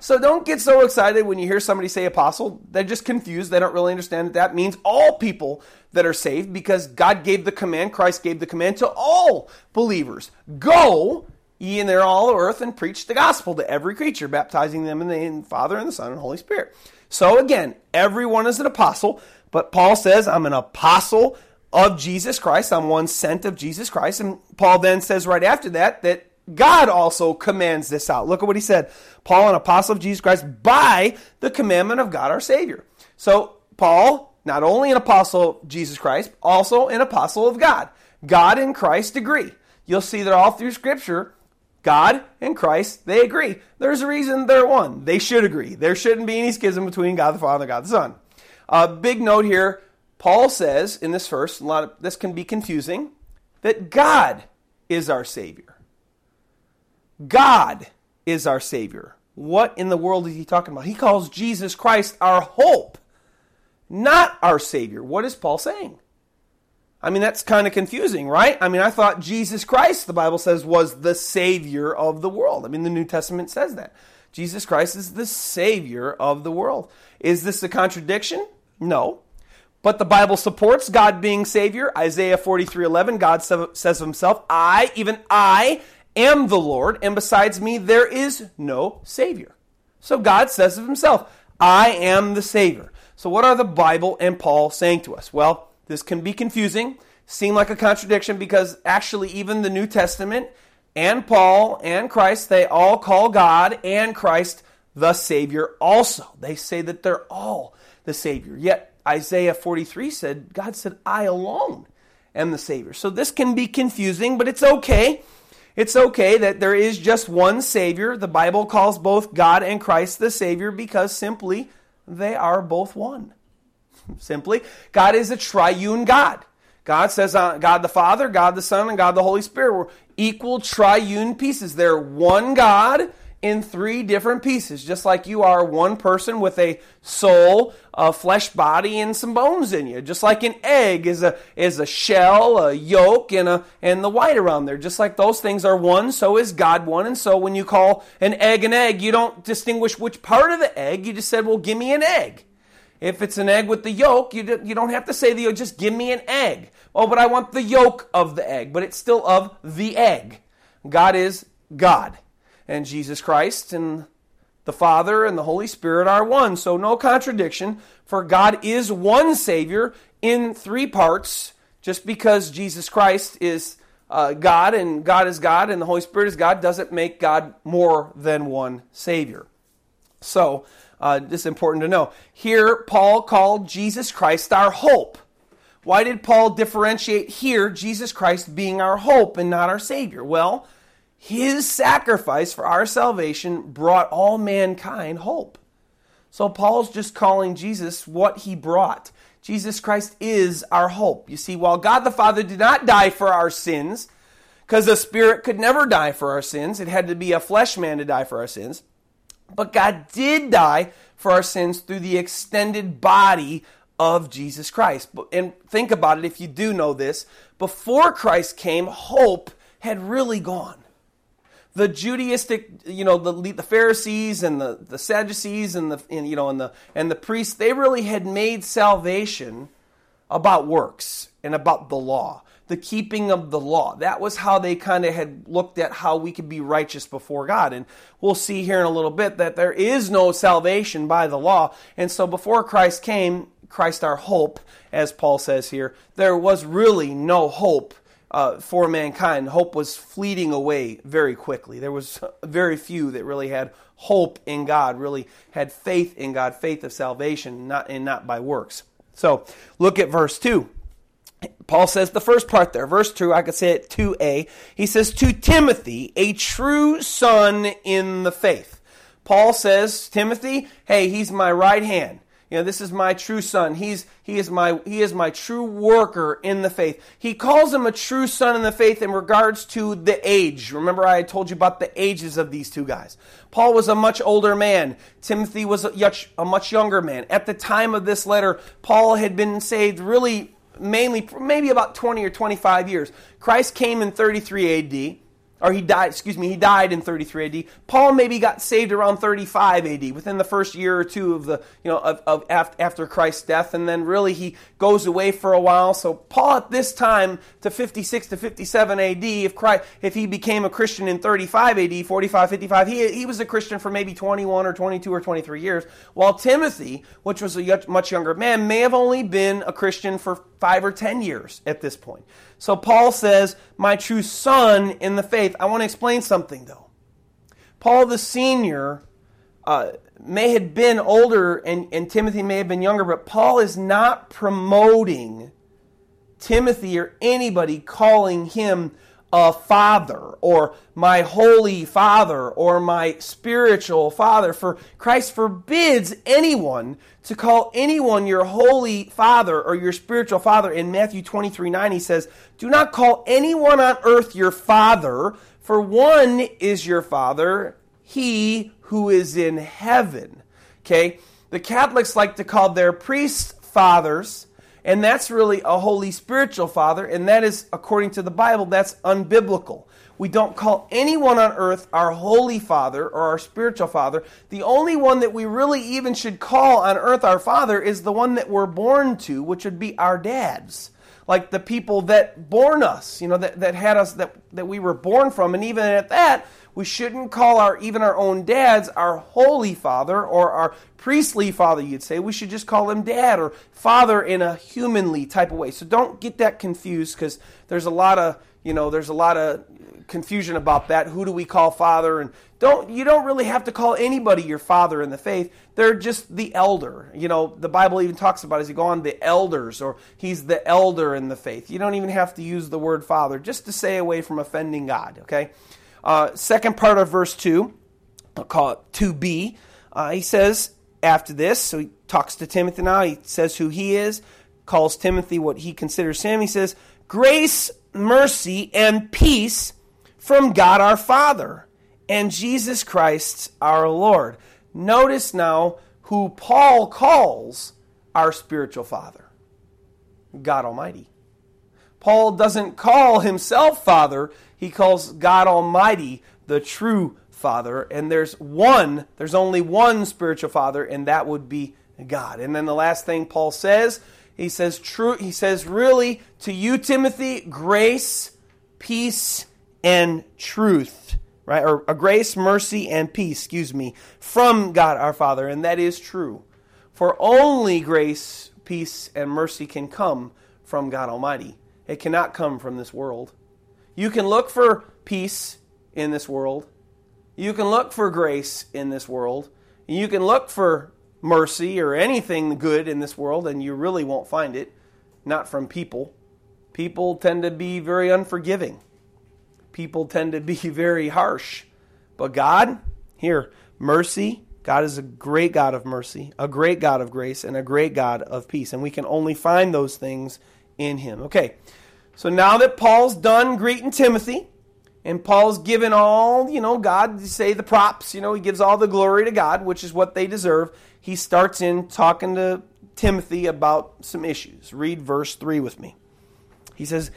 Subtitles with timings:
[0.01, 2.59] So don't get so excited when you hear somebody say apostle.
[2.71, 3.51] They're just confused.
[3.51, 5.61] They don't really understand that that means all people
[5.93, 10.31] that are saved because God gave the command, Christ gave the command to all believers.
[10.57, 11.27] Go
[11.59, 15.03] ye in there all the earth and preach the gospel to every creature, baptizing them
[15.03, 16.75] in the of the Father and the Son and the Holy Spirit.
[17.07, 21.37] So again, everyone is an apostle, but Paul says, I'm an apostle
[21.71, 22.73] of Jesus Christ.
[22.73, 24.19] I'm one sent of Jesus Christ.
[24.19, 28.27] And Paul then says right after that that God also commands this out.
[28.27, 28.91] Look at what he said.
[29.23, 32.83] Paul, an apostle of Jesus Christ, by the commandment of God our Savior.
[33.17, 37.89] So, Paul, not only an apostle of Jesus Christ, also an apostle of God.
[38.25, 39.51] God and Christ agree.
[39.85, 41.33] You'll see that all through Scripture,
[41.83, 43.57] God and Christ, they agree.
[43.79, 45.05] There's a reason they're one.
[45.05, 45.75] They should agree.
[45.75, 48.15] There shouldn't be any schism between God the Father and God the Son.
[48.69, 49.81] A uh, big note here
[50.21, 53.09] Paul says in this verse, a lot of this can be confusing,
[53.63, 54.43] that God
[54.87, 55.70] is our Savior.
[57.27, 57.87] God
[58.25, 59.15] is our Savior.
[59.35, 60.85] What in the world is he talking about?
[60.85, 62.97] He calls Jesus Christ our hope,
[63.89, 65.03] not our Savior.
[65.03, 65.99] What is Paul saying?
[67.01, 68.57] I mean, that's kind of confusing, right?
[68.61, 72.63] I mean, I thought Jesus Christ, the Bible says, was the Savior of the world.
[72.63, 73.93] I mean, the New Testament says that.
[74.31, 76.91] Jesus Christ is the Savior of the world.
[77.19, 78.45] Is this a contradiction?
[78.79, 79.19] No.
[79.81, 81.91] But the Bible supports God being Savior.
[81.97, 85.81] Isaiah 43 11, God says of himself, I, even I,
[86.15, 89.55] am the Lord, and besides me there is no Savior.
[89.99, 92.91] So God says of himself, I am the Savior.
[93.15, 95.31] So what are the Bible and Paul saying to us?
[95.31, 100.47] Well, this can be confusing, seem like a contradiction because actually even the New Testament
[100.95, 104.63] and Paul and Christ, they all call God and Christ
[104.95, 106.27] the Savior also.
[106.39, 108.57] They say that they're all the Savior.
[108.57, 111.87] Yet Isaiah 43 said, God said, I alone
[112.35, 112.93] am the Savior.
[112.93, 115.21] So this can be confusing, but it's okay
[115.75, 118.17] it's okay that there is just one Savior.
[118.17, 121.69] The Bible calls both God and Christ the Savior because simply
[122.07, 123.33] they are both one.
[124.17, 126.45] simply, God is a triune God.
[126.83, 129.89] God says uh, God the Father, God the Son, and God the Holy Spirit were
[130.17, 131.75] equal triune pieces.
[131.75, 136.79] They're one God in three different pieces, just like you are one person with a
[137.01, 140.01] soul, a flesh body, and some bones in you.
[140.01, 144.09] Just like an egg is a is a shell, a yolk, and a and the
[144.09, 144.77] white around there.
[144.77, 147.07] Just like those things are one, so is God one.
[147.07, 150.59] And so when you call an egg an egg, you don't distinguish which part of
[150.59, 151.07] the egg.
[151.07, 152.45] You just said, "Well, give me an egg."
[152.99, 155.55] If it's an egg with the yolk, you, you don't have to say the yolk,
[155.55, 156.69] just give me an egg.
[156.93, 160.41] Oh, but I want the yolk of the egg, but it's still of the egg.
[160.87, 162.15] God is God
[162.71, 164.05] and Jesus Christ and
[164.63, 166.55] the Father and the Holy Spirit are one.
[166.55, 171.53] So no contradiction, for God is one Savior in three parts.
[171.81, 173.77] Just because Jesus Christ is
[174.09, 177.55] uh, God and God is God and the Holy Spirit is God doesn't make God
[177.63, 179.47] more than one Savior.
[180.21, 180.65] So,
[180.99, 182.13] uh, this is important to know.
[182.31, 185.17] Here, Paul called Jesus Christ our hope.
[185.83, 190.23] Why did Paul differentiate here Jesus Christ being our hope and not our Savior?
[190.23, 190.67] Well,
[191.23, 195.59] his sacrifice for our salvation brought all mankind hope.
[196.31, 199.11] So Paul's just calling Jesus what he brought.
[199.43, 201.29] Jesus Christ is our hope.
[201.29, 204.07] You see, while God the Father did not die for our sins,
[204.65, 207.77] because the Spirit could never die for our sins, it had to be a flesh
[207.77, 208.81] man to die for our sins.
[209.55, 213.63] But God did die for our sins through the extended body
[213.99, 215.09] of Jesus Christ.
[215.31, 217.27] And think about it if you do know this.
[217.59, 220.80] Before Christ came, hope had really gone
[221.73, 226.35] the Judaistic, you know, the, the Pharisees and the, the Sadducees and the, and, you
[226.35, 229.69] know, and the, and the priests, they really had made salvation
[230.29, 233.95] about works and about the law, the keeping of the law.
[233.95, 237.47] That was how they kind of had looked at how we could be righteous before
[237.47, 237.71] God.
[237.71, 237.85] And
[238.19, 241.73] we'll see here in a little bit that there is no salvation by the law.
[241.95, 244.59] And so before Christ came, Christ our hope,
[244.91, 247.93] as Paul says here, there was really no hope
[248.31, 251.79] uh, for mankind, hope was fleeting away very quickly.
[251.79, 256.55] There was very few that really had hope in God, really had faith in God,
[256.55, 258.83] faith of salvation, not and not by works.
[259.13, 259.45] So
[259.77, 260.69] look at verse two.
[261.67, 264.47] Paul says the first part there, verse 2, I could say it 2a.
[264.75, 268.79] He says, To Timothy, a true son in the faith.
[269.23, 272.19] Paul says, Timothy, hey, he's my right hand.
[272.51, 273.75] You know, this is my true son.
[273.75, 277.01] He's he is my he is my true worker in the faith.
[277.17, 280.73] He calls him a true son in the faith in regards to the age.
[280.73, 283.17] Remember I told you about the ages of these two guys.
[283.51, 284.97] Paul was a much older man.
[285.21, 287.25] Timothy was a, much younger man.
[287.29, 292.21] At the time of this letter, Paul had been saved really mainly maybe about 20
[292.25, 293.13] or 25 years.
[293.39, 295.20] Christ came in 33 AD
[295.61, 297.65] or he died, excuse me, he died in 33 AD.
[297.87, 301.61] Paul maybe got saved around 35 AD, within the first year or two of the,
[301.83, 305.59] you know, of, of after Christ's death, and then really he goes away for a
[305.59, 305.93] while.
[305.93, 310.65] So Paul at this time to 56 to 57 AD, if Christ, if he became
[310.65, 314.65] a Christian in 35 AD, 45, 55, he, he was a Christian for maybe 21
[314.65, 318.93] or 22 or 23 years, while Timothy, which was a much younger man, may have
[318.93, 322.23] only been a Christian for five or 10 years at this point.
[322.61, 325.55] So Paul says, My true son in the faith.
[325.59, 326.91] I want to explain something though.
[327.79, 329.01] Paul the senior
[329.65, 329.93] uh,
[330.23, 334.29] may have been older and, and Timothy may have been younger, but Paul is not
[334.29, 335.51] promoting
[336.37, 338.91] Timothy or anybody calling him
[339.33, 344.53] a father or my holy father or my spiritual father.
[344.53, 350.71] For Christ forbids anyone to call anyone your holy father or your spiritual father.
[350.71, 355.79] In Matthew 23 9, he says, Do not call anyone on earth your father, for
[355.79, 360.41] one is your father, he who is in heaven.
[360.85, 361.19] Okay?
[361.49, 364.47] The Catholics like to call their priests fathers
[364.83, 368.95] and that's really a holy spiritual father, and that is, according to the Bible, that's
[369.03, 369.85] unbiblical.
[370.17, 374.23] We don't call anyone on earth our holy father or our spiritual father.
[374.49, 378.11] The only one that we really even should call on earth our father is the
[378.11, 380.91] one that we're born to, which would be our dads.
[381.27, 384.77] Like the people that born us, you know, that, that had us, that, that we
[384.77, 385.55] were born from.
[385.55, 390.23] And even at that, we shouldn't call our even our own dads our holy father
[390.23, 392.19] or our priestly father, you'd say.
[392.19, 395.71] We should just call him dad or father in a humanly type of way.
[395.71, 399.37] So don't get that confused because there's a lot of you know there's a lot
[399.37, 399.65] of
[400.07, 401.07] confusion about that.
[401.07, 402.21] Who do we call father?
[402.21, 405.51] And don't you don't really have to call anybody your father in the faith.
[405.73, 407.11] They're just the elder.
[407.15, 410.45] You know, the Bible even talks about as you go on the elders or he's
[410.45, 411.71] the elder in the faith.
[411.71, 414.85] You don't even have to use the word father just to stay away from offending
[414.85, 415.49] God, okay?
[416.03, 417.73] Uh, second part of verse 2,
[418.37, 419.57] I'll call it 2b.
[419.91, 420.71] Uh, he says,
[421.03, 423.01] after this, so he talks to Timothy now.
[423.01, 424.21] He says who he is,
[424.65, 426.41] calls Timothy what he considers him.
[426.41, 426.75] He says,
[427.07, 429.73] Grace, mercy, and peace
[430.17, 431.67] from God our Father
[432.07, 434.37] and Jesus Christ our Lord.
[434.73, 437.73] Notice now who Paul calls
[438.13, 439.29] our spiritual father
[440.41, 441.09] God Almighty.
[441.99, 444.31] Paul doesn't call himself Father,
[444.61, 447.87] he calls God Almighty the true Father.
[447.89, 452.39] And there's one, there's only one spiritual Father, and that would be God.
[452.39, 454.01] And then the last thing Paul says,
[454.37, 458.37] he says, true, he says, really, to you, Timothy, grace,
[458.77, 459.47] peace,
[459.83, 461.17] and truth.
[461.47, 461.63] Right?
[461.63, 465.47] Or a grace, mercy, and peace, excuse me, from God our Father.
[465.47, 466.43] And that is true.
[466.93, 471.57] For only grace, peace, and mercy can come from God Almighty.
[471.87, 473.33] It cannot come from this world.
[473.95, 475.57] You can look for peace
[475.93, 476.67] in this world.
[477.35, 479.49] You can look for grace in this world.
[479.87, 484.27] You can look for mercy or anything good in this world, and you really won't
[484.27, 484.73] find it.
[485.25, 486.13] Not from people.
[486.73, 488.79] People tend to be very unforgiving.
[489.71, 491.65] People tend to be very harsh.
[492.17, 492.79] But God,
[493.17, 494.45] here, mercy.
[494.63, 497.95] God is a great God of mercy, a great God of grace, and a great
[497.95, 498.73] God of peace.
[498.73, 500.37] And we can only find those things
[500.77, 501.23] in Him.
[501.23, 501.55] Okay,
[502.21, 504.45] so now that Paul's done greeting Timothy,
[505.03, 508.77] and Paul's given all, you know, God, say the props, you know, he gives all
[508.77, 510.69] the glory to God, which is what they deserve.
[510.99, 512.61] He starts in talking to
[512.95, 514.71] Timothy about some issues.
[514.71, 515.95] Read verse 3 with me.
[516.75, 517.09] He says,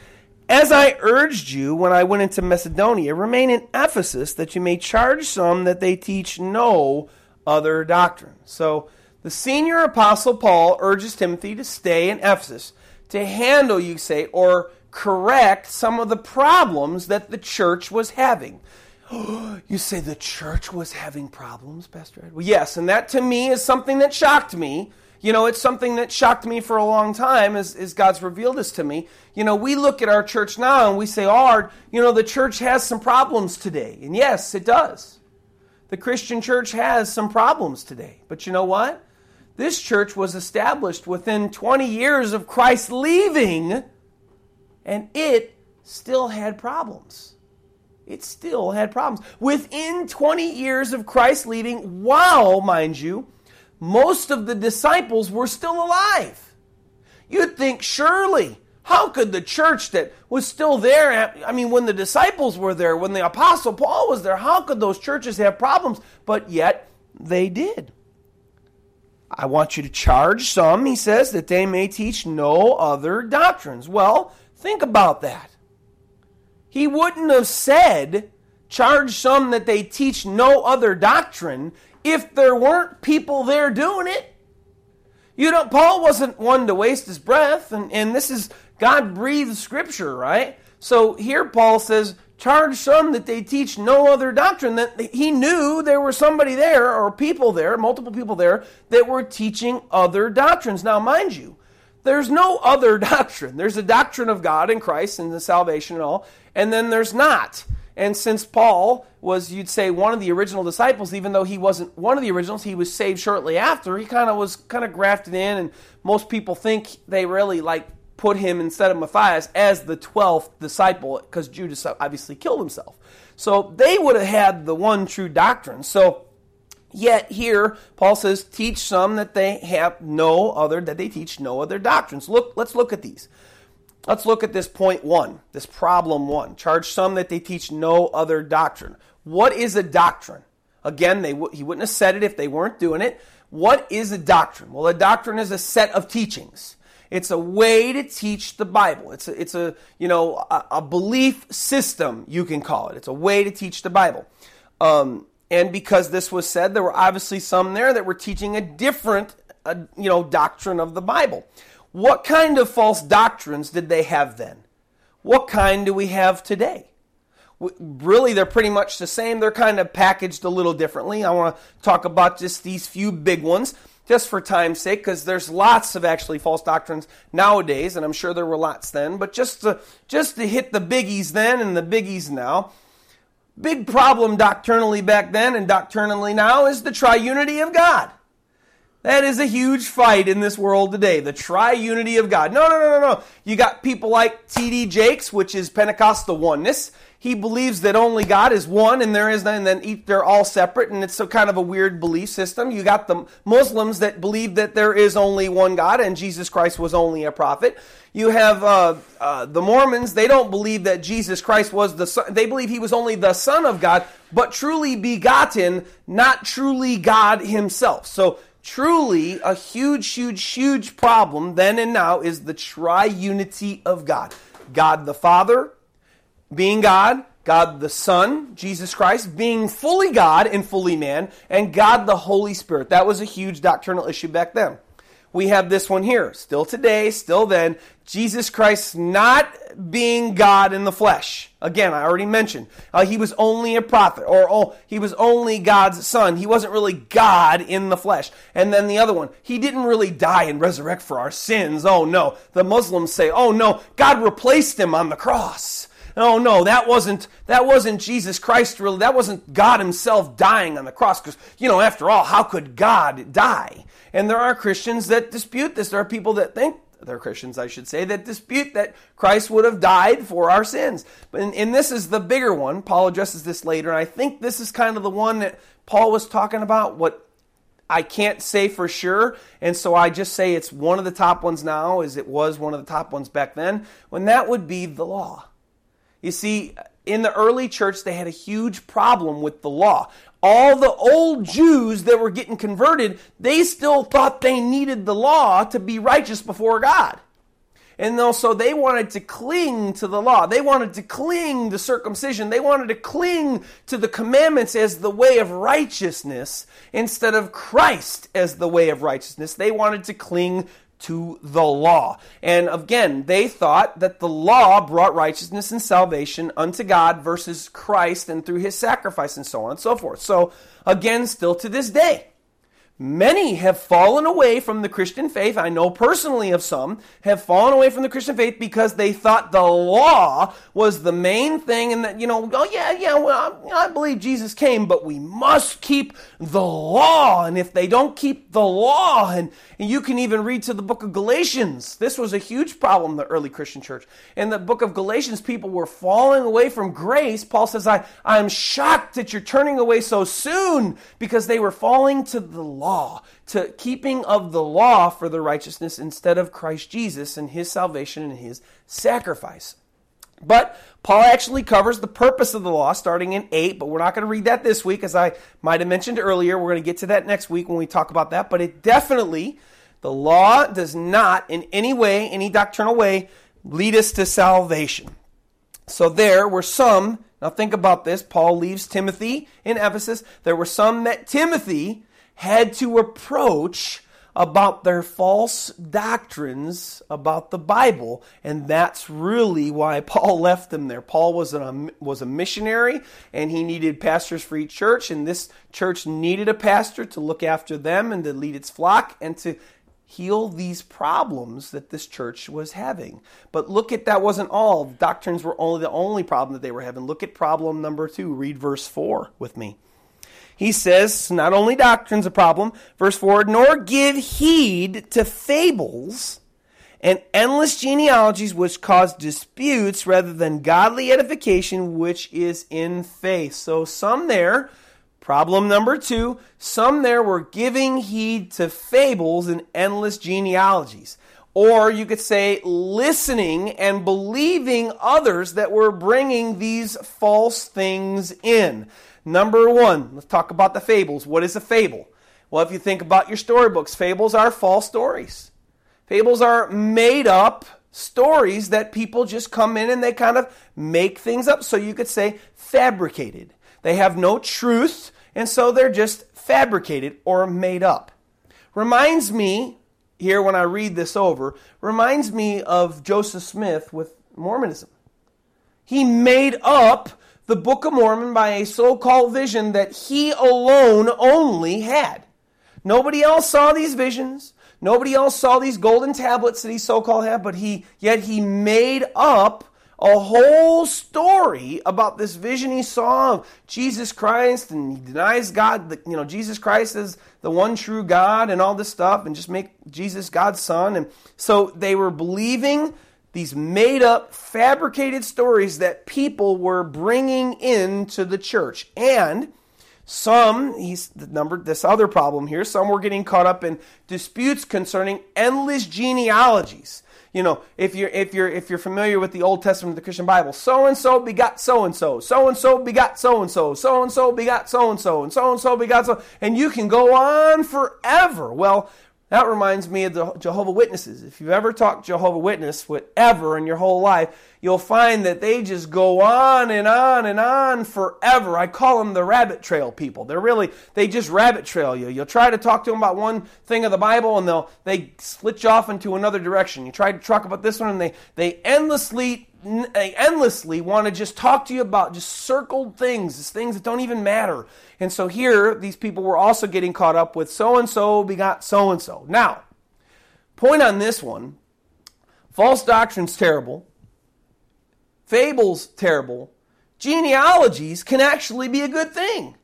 [0.49, 4.79] As I urged you when I went into Macedonia, remain in Ephesus that you may
[4.79, 7.11] charge some that they teach no
[7.47, 8.37] other doctrine.
[8.47, 8.89] So
[9.21, 12.73] the senior apostle Paul urges Timothy to stay in Ephesus
[13.11, 18.61] to handle, you say, or correct some of the problems that the church was having.
[19.11, 22.33] you say the church was having problems, Pastor Ed?
[22.33, 24.93] Well, yes, and that to me is something that shocked me.
[25.21, 28.57] You know, it's something that shocked me for a long time as, as God's revealed
[28.57, 29.09] this to me.
[29.35, 32.23] You know, we look at our church now and we say, oh, you know, the
[32.23, 33.99] church has some problems today.
[34.01, 35.19] And yes, it does.
[35.89, 38.21] The Christian church has some problems today.
[38.29, 39.05] But you know what?
[39.57, 43.83] This church was established within 20 years of Christ leaving
[44.85, 47.35] and it still had problems.
[48.07, 49.27] It still had problems.
[49.41, 53.27] Within 20 years of Christ leaving, while, mind you,
[53.81, 56.55] most of the disciples were still alive.
[57.29, 61.95] You'd think, surely, how could the church that was still there, I mean, when the
[61.95, 66.01] disciples were there, when the Apostle Paul was there, how could those churches have problems?
[66.27, 67.93] But yet, they did.
[69.31, 73.89] I want you to charge some, he says, that they may teach no other doctrines.
[73.89, 75.51] Well, think about that.
[76.71, 78.33] He wouldn't have said,
[78.71, 81.73] charge some that they teach no other doctrine
[82.03, 84.35] if there weren't people there doing it.
[85.37, 88.49] You know, Paul wasn't one to waste his breath, and, and this is
[88.79, 90.59] God breathed scripture, right?
[90.81, 94.77] So here Paul says, charge some that they teach no other doctrine.
[94.77, 99.23] That he knew there were somebody there, or people there, multiple people there, that were
[99.23, 100.83] teaching other doctrines.
[100.83, 101.57] Now, mind you,
[102.05, 103.57] there's no other doctrine.
[103.57, 107.13] There's a doctrine of God and Christ and the salvation and all, and then there's
[107.13, 107.65] not.
[107.97, 111.97] And since Paul was, you'd say, one of the original disciples, even though he wasn't
[111.97, 113.97] one of the originals, he was saved shortly after.
[113.99, 115.71] He kind of was kind of grafted in, and
[116.03, 117.87] most people think they really like
[118.17, 122.97] put him instead of Matthias as the 12th disciple because Judas obviously killed himself.
[123.37, 125.83] So they would have had the one true doctrine.
[125.83, 126.27] So
[126.95, 131.61] yet here Paul says teach some that they have no other that they teach no
[131.61, 132.29] other doctrines.
[132.29, 133.29] Look, let's look at these.
[134.07, 136.57] Let's look at this point one, this problem one.
[136.57, 138.97] Charge some that they teach no other doctrine.
[139.25, 140.43] What is a doctrine?
[140.83, 143.21] Again, they he wouldn't have said it if they weren't doing it.
[143.49, 144.73] What is a doctrine?
[144.73, 146.77] Well, a doctrine is a set of teachings.
[147.11, 149.13] It's a way to teach the Bible.
[149.13, 152.97] It's a, it's a you know a, a belief system you can call it.
[152.97, 154.27] It's a way to teach the Bible.
[154.81, 158.61] Um, and because this was said, there were obviously some there that were teaching a
[158.61, 161.47] different uh, you know doctrine of the Bible.
[161.93, 164.65] What kind of false doctrines did they have then?
[165.23, 166.91] What kind do we have today?
[167.79, 169.39] Really, they're pretty much the same.
[169.39, 171.23] They're kind of packaged a little differently.
[171.23, 173.75] I want to talk about just these few big ones,
[174.09, 178.35] just for time's sake, because there's lots of actually false doctrines nowadays, and I'm sure
[178.35, 179.19] there were lots then.
[179.19, 182.73] But just to just to hit the biggies then and the biggies now,
[183.61, 188.11] big problem doctrinally back then and doctrinally now is the triunity of God.
[189.03, 191.21] That is a huge fight in this world today.
[191.21, 192.55] The triunity of God.
[192.55, 193.23] No, no, no, no, no.
[193.45, 194.87] You got people like T.D.
[194.87, 196.91] Jakes, which is Pentecostal oneness.
[197.19, 200.91] He believes that only God is one and there is and then they're all separate
[200.91, 202.71] and it's a kind of a weird belief system.
[202.71, 206.79] You got the Muslims that believe that there is only one God and Jesus Christ
[206.79, 207.79] was only a prophet.
[208.17, 210.15] You have uh, uh, the Mormons.
[210.15, 212.33] They don't believe that Jesus Christ was the son.
[212.33, 217.41] They believe he was only the Son of God, but truly begotten, not truly God
[217.41, 218.07] himself.
[218.07, 224.33] So truly a huge, huge, huge problem then and now is the triunity of God.
[224.73, 225.73] God the Father
[226.55, 232.07] being God, God the Son, Jesus Christ, being fully God and fully man, and God
[232.07, 232.91] the Holy Spirit.
[232.91, 234.79] That was a huge doctrinal issue back then
[235.35, 236.33] we have this one here.
[236.33, 239.53] Still today, still then, Jesus Christ not
[239.91, 241.51] being God in the flesh.
[241.61, 245.59] Again, I already mentioned uh, he was only a prophet, or oh, he was only
[245.59, 246.37] God's son.
[246.37, 248.31] He wasn't really God in the flesh.
[248.55, 251.85] And then the other one, he didn't really die and resurrect for our sins.
[251.85, 252.37] Oh no.
[252.53, 255.89] The Muslims say, oh no, God replaced him on the cross.
[256.17, 258.99] Oh no, that wasn't that wasn't Jesus Christ really.
[258.99, 262.77] That wasn't God himself dying on the cross because you know, after all, how could
[262.77, 263.85] God die?
[264.15, 265.91] And there are Christians that dispute this.
[265.91, 269.51] There are people that think, there are Christians, I should say, that dispute that Christ
[269.51, 271.05] would have died for our sins.
[271.33, 272.81] And, and this is the bigger one.
[272.81, 273.91] Paul addresses this later.
[273.91, 276.97] And I think this is kind of the one that Paul was talking about.
[276.97, 277.29] What
[277.91, 281.43] I can't say for sure, and so I just say it's one of the top
[281.43, 284.67] ones now, as it was one of the top ones back then, when that would
[284.67, 285.49] be the law.
[286.23, 286.75] You see,
[287.05, 290.11] in the early church, they had a huge problem with the law
[290.47, 295.65] all the old Jews that were getting converted, they still thought they needed the law
[295.65, 297.19] to be righteous before God.
[297.99, 300.45] And so they wanted to cling to the law.
[300.47, 302.51] They wanted to cling to circumcision.
[302.51, 308.29] They wanted to cling to the commandments as the way of righteousness instead of Christ
[308.35, 309.55] as the way of righteousness.
[309.55, 310.69] They wanted to cling
[311.01, 312.19] to the law.
[312.43, 318.29] And again, they thought that the law brought righteousness and salvation unto God versus Christ
[318.29, 320.21] and through his sacrifice and so on and so forth.
[320.21, 320.53] So,
[320.87, 322.29] again, still to this day,
[322.97, 325.59] Many have fallen away from the Christian faith.
[325.59, 329.51] I know personally of some have fallen away from the Christian faith because they thought
[329.51, 333.89] the law was the main thing and that, you know, oh yeah, yeah, well, I
[333.89, 337.45] believe Jesus came, but we must keep the law.
[337.45, 340.81] And if they don't keep the law, and, and you can even read to the
[340.81, 344.07] book of Galatians, this was a huge problem in the early Christian church.
[344.37, 347.43] In the book of Galatians, people were falling away from grace.
[347.43, 352.23] Paul says, I, I'm shocked that you're turning away so soon because they were falling
[352.27, 356.91] to the law law, to keeping of the law for the righteousness instead of Christ
[356.91, 359.77] Jesus and his salvation and his sacrifice.
[360.43, 364.15] But Paul actually covers the purpose of the law starting in 8, but we're not
[364.15, 365.33] going to read that this week, as I
[365.63, 366.59] might have mentioned earlier.
[366.59, 368.51] We're going to get to that next week when we talk about that.
[368.51, 369.59] But it definitely,
[370.03, 373.31] the law does not in any way, any doctrinal way,
[373.65, 375.09] lead us to salvation.
[375.87, 378.23] So there were some, now think about this.
[378.23, 380.25] Paul leaves Timothy in Ephesus.
[380.43, 382.05] There were some that Timothy
[382.35, 384.03] had to approach
[384.37, 391.01] about their false doctrines about the Bible, and that's really why Paul left them there.
[391.01, 393.01] Paul was a, um, was a missionary,
[393.33, 397.43] and he needed pastors for each church, and this church needed a pastor to look
[397.43, 399.57] after them and to lead its flock and to
[400.07, 403.21] heal these problems that this church was having.
[403.53, 404.85] But look at that wasn't all.
[404.85, 407.05] Doctrines were only the only problem that they were having.
[407.05, 408.33] Look at problem number 2.
[408.33, 409.79] Read verse 4 with me.
[410.57, 416.41] He says, not only doctrine's a problem, verse 4, nor give heed to fables
[417.01, 423.55] and endless genealogies which cause disputes rather than godly edification which is in faith.
[423.55, 424.71] So some there
[425.25, 431.17] Problem number two some there were giving heed to fables and endless genealogies.
[431.55, 438.89] Or you could say listening and believing others that were bringing these false things in.
[439.25, 441.27] Number one, let's talk about the fables.
[441.27, 442.09] What is a fable?
[442.51, 445.51] Well, if you think about your storybooks, fables are false stories.
[446.07, 451.19] Fables are made up stories that people just come in and they kind of make
[451.19, 451.65] things up.
[451.65, 453.55] So you could say fabricated.
[453.83, 458.13] They have no truth and so they're just fabricated or made up.
[458.75, 459.79] Reminds me,
[460.19, 464.91] here when I read this over, reminds me of Joseph Smith with Mormonism.
[465.85, 467.11] He made up
[467.47, 472.25] the Book of Mormon by a so called vision that he alone only had.
[472.83, 474.53] Nobody else saw these visions.
[474.81, 478.41] Nobody else saw these golden tablets that he so called had, but he yet he
[478.41, 479.65] made up
[479.99, 485.89] a whole story about this vision he saw of Jesus Christ, and he denies God,
[485.89, 489.37] that, you know, Jesus Christ is the one true God, and all this stuff, and
[489.37, 490.97] just make Jesus God's son.
[490.97, 492.93] And so they were believing
[493.35, 498.89] these made up, fabricated stories that people were bringing into the church.
[498.97, 499.53] And
[500.07, 504.65] some, he's the number, this other problem here, some were getting caught up in disputes
[504.65, 507.03] concerning endless genealogies
[507.35, 510.03] you know, if you're if you're if you're familiar with the Old Testament of the
[510.03, 513.51] Christian Bible, so and so begot so and so, so and so begot so and
[513.51, 516.57] so, so and so begot so and so, and so and so begot so, and
[516.57, 518.53] you can go on forever.
[518.53, 518.89] Well,
[519.35, 521.25] that reminds me of the Jehovah Witnesses.
[521.25, 524.29] If you've ever talked Jehovah Witness, whatever in your whole life,
[524.61, 528.57] you'll find that they just go on and on and on forever.
[528.57, 530.25] I call them the rabbit trail people.
[530.25, 532.09] They're really they just rabbit trail you.
[532.09, 535.15] You'll try to talk to them about one thing of the Bible and they'll they
[535.43, 536.87] you off into another direction.
[536.87, 541.37] You try to talk about this one and they they endlessly endlessly want to just
[541.37, 544.67] talk to you about just circled things, things that don't even matter.
[545.01, 548.65] And so here, these people were also getting caught up with so and so begot
[548.65, 549.25] so and so.
[549.29, 549.63] Now,
[550.57, 551.59] point on this one
[552.51, 553.87] false doctrine's terrible,
[555.27, 556.53] fables terrible,
[556.99, 559.57] genealogies can actually be a good thing.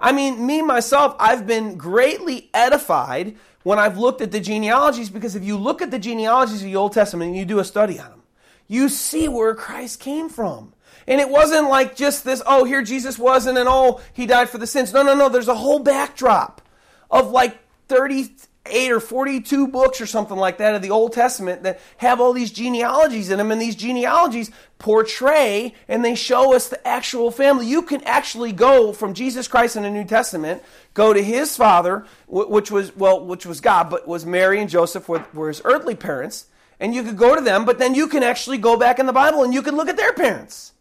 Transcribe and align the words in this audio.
I 0.00 0.12
mean, 0.12 0.46
me 0.46 0.62
myself, 0.62 1.16
I've 1.18 1.46
been 1.46 1.76
greatly 1.76 2.50
edified 2.54 3.36
when 3.64 3.78
I've 3.78 3.98
looked 3.98 4.20
at 4.20 4.30
the 4.30 4.40
genealogies 4.40 5.10
because 5.10 5.34
if 5.34 5.44
you 5.44 5.56
look 5.56 5.82
at 5.82 5.90
the 5.90 5.98
genealogies 5.98 6.62
of 6.62 6.66
the 6.66 6.76
Old 6.76 6.92
Testament 6.92 7.28
and 7.28 7.36
you 7.36 7.44
do 7.44 7.58
a 7.58 7.64
study 7.64 7.98
on 7.98 8.10
them, 8.10 8.17
you 8.68 8.88
see 8.90 9.26
where 9.26 9.54
Christ 9.54 9.98
came 9.98 10.28
from. 10.28 10.74
And 11.06 11.22
it 11.22 11.30
wasn't 11.30 11.70
like 11.70 11.96
just 11.96 12.22
this, 12.22 12.42
oh, 12.46 12.64
here 12.64 12.82
Jesus 12.82 13.18
was, 13.18 13.46
and 13.46 13.56
then, 13.56 13.66
oh, 13.66 14.00
he 14.12 14.26
died 14.26 14.50
for 14.50 14.58
the 14.58 14.66
sins. 14.66 14.92
No, 14.92 15.02
no, 15.02 15.14
no. 15.14 15.30
There's 15.30 15.48
a 15.48 15.54
whole 15.54 15.78
backdrop 15.78 16.60
of 17.10 17.30
like 17.30 17.58
38 17.88 18.92
or 18.92 19.00
42 19.00 19.68
books 19.68 20.02
or 20.02 20.06
something 20.06 20.36
like 20.36 20.58
that 20.58 20.74
of 20.74 20.82
the 20.82 20.90
Old 20.90 21.14
Testament 21.14 21.62
that 21.62 21.80
have 21.96 22.20
all 22.20 22.34
these 22.34 22.50
genealogies 22.50 23.30
in 23.30 23.38
them. 23.38 23.50
And 23.50 23.58
these 23.58 23.74
genealogies 23.74 24.50
portray 24.78 25.74
and 25.88 26.04
they 26.04 26.14
show 26.14 26.54
us 26.54 26.68
the 26.68 26.86
actual 26.86 27.30
family. 27.30 27.66
You 27.66 27.80
can 27.80 28.04
actually 28.04 28.52
go 28.52 28.92
from 28.92 29.14
Jesus 29.14 29.48
Christ 29.48 29.76
in 29.76 29.84
the 29.84 29.90
New 29.90 30.04
Testament, 30.04 30.62
go 30.92 31.14
to 31.14 31.22
his 31.22 31.56
father, 31.56 32.04
which 32.26 32.70
was, 32.70 32.94
well, 32.94 33.24
which 33.24 33.46
was 33.46 33.62
God, 33.62 33.88
but 33.88 34.06
was 34.06 34.26
Mary 34.26 34.60
and 34.60 34.68
Joseph 34.68 35.08
were, 35.08 35.24
were 35.32 35.48
his 35.48 35.62
earthly 35.64 35.94
parents 35.94 36.48
and 36.80 36.94
you 36.94 37.02
could 37.02 37.16
go 37.16 37.34
to 37.34 37.40
them, 37.40 37.64
but 37.64 37.78
then 37.78 37.94
you 37.94 38.08
can 38.08 38.22
actually 38.22 38.58
go 38.58 38.76
back 38.76 38.98
in 38.98 39.06
the 39.06 39.12
Bible 39.12 39.42
and 39.42 39.52
you 39.52 39.62
can 39.62 39.76
look 39.76 39.88
at 39.88 39.96
their 39.96 40.12
parents. 40.12 40.72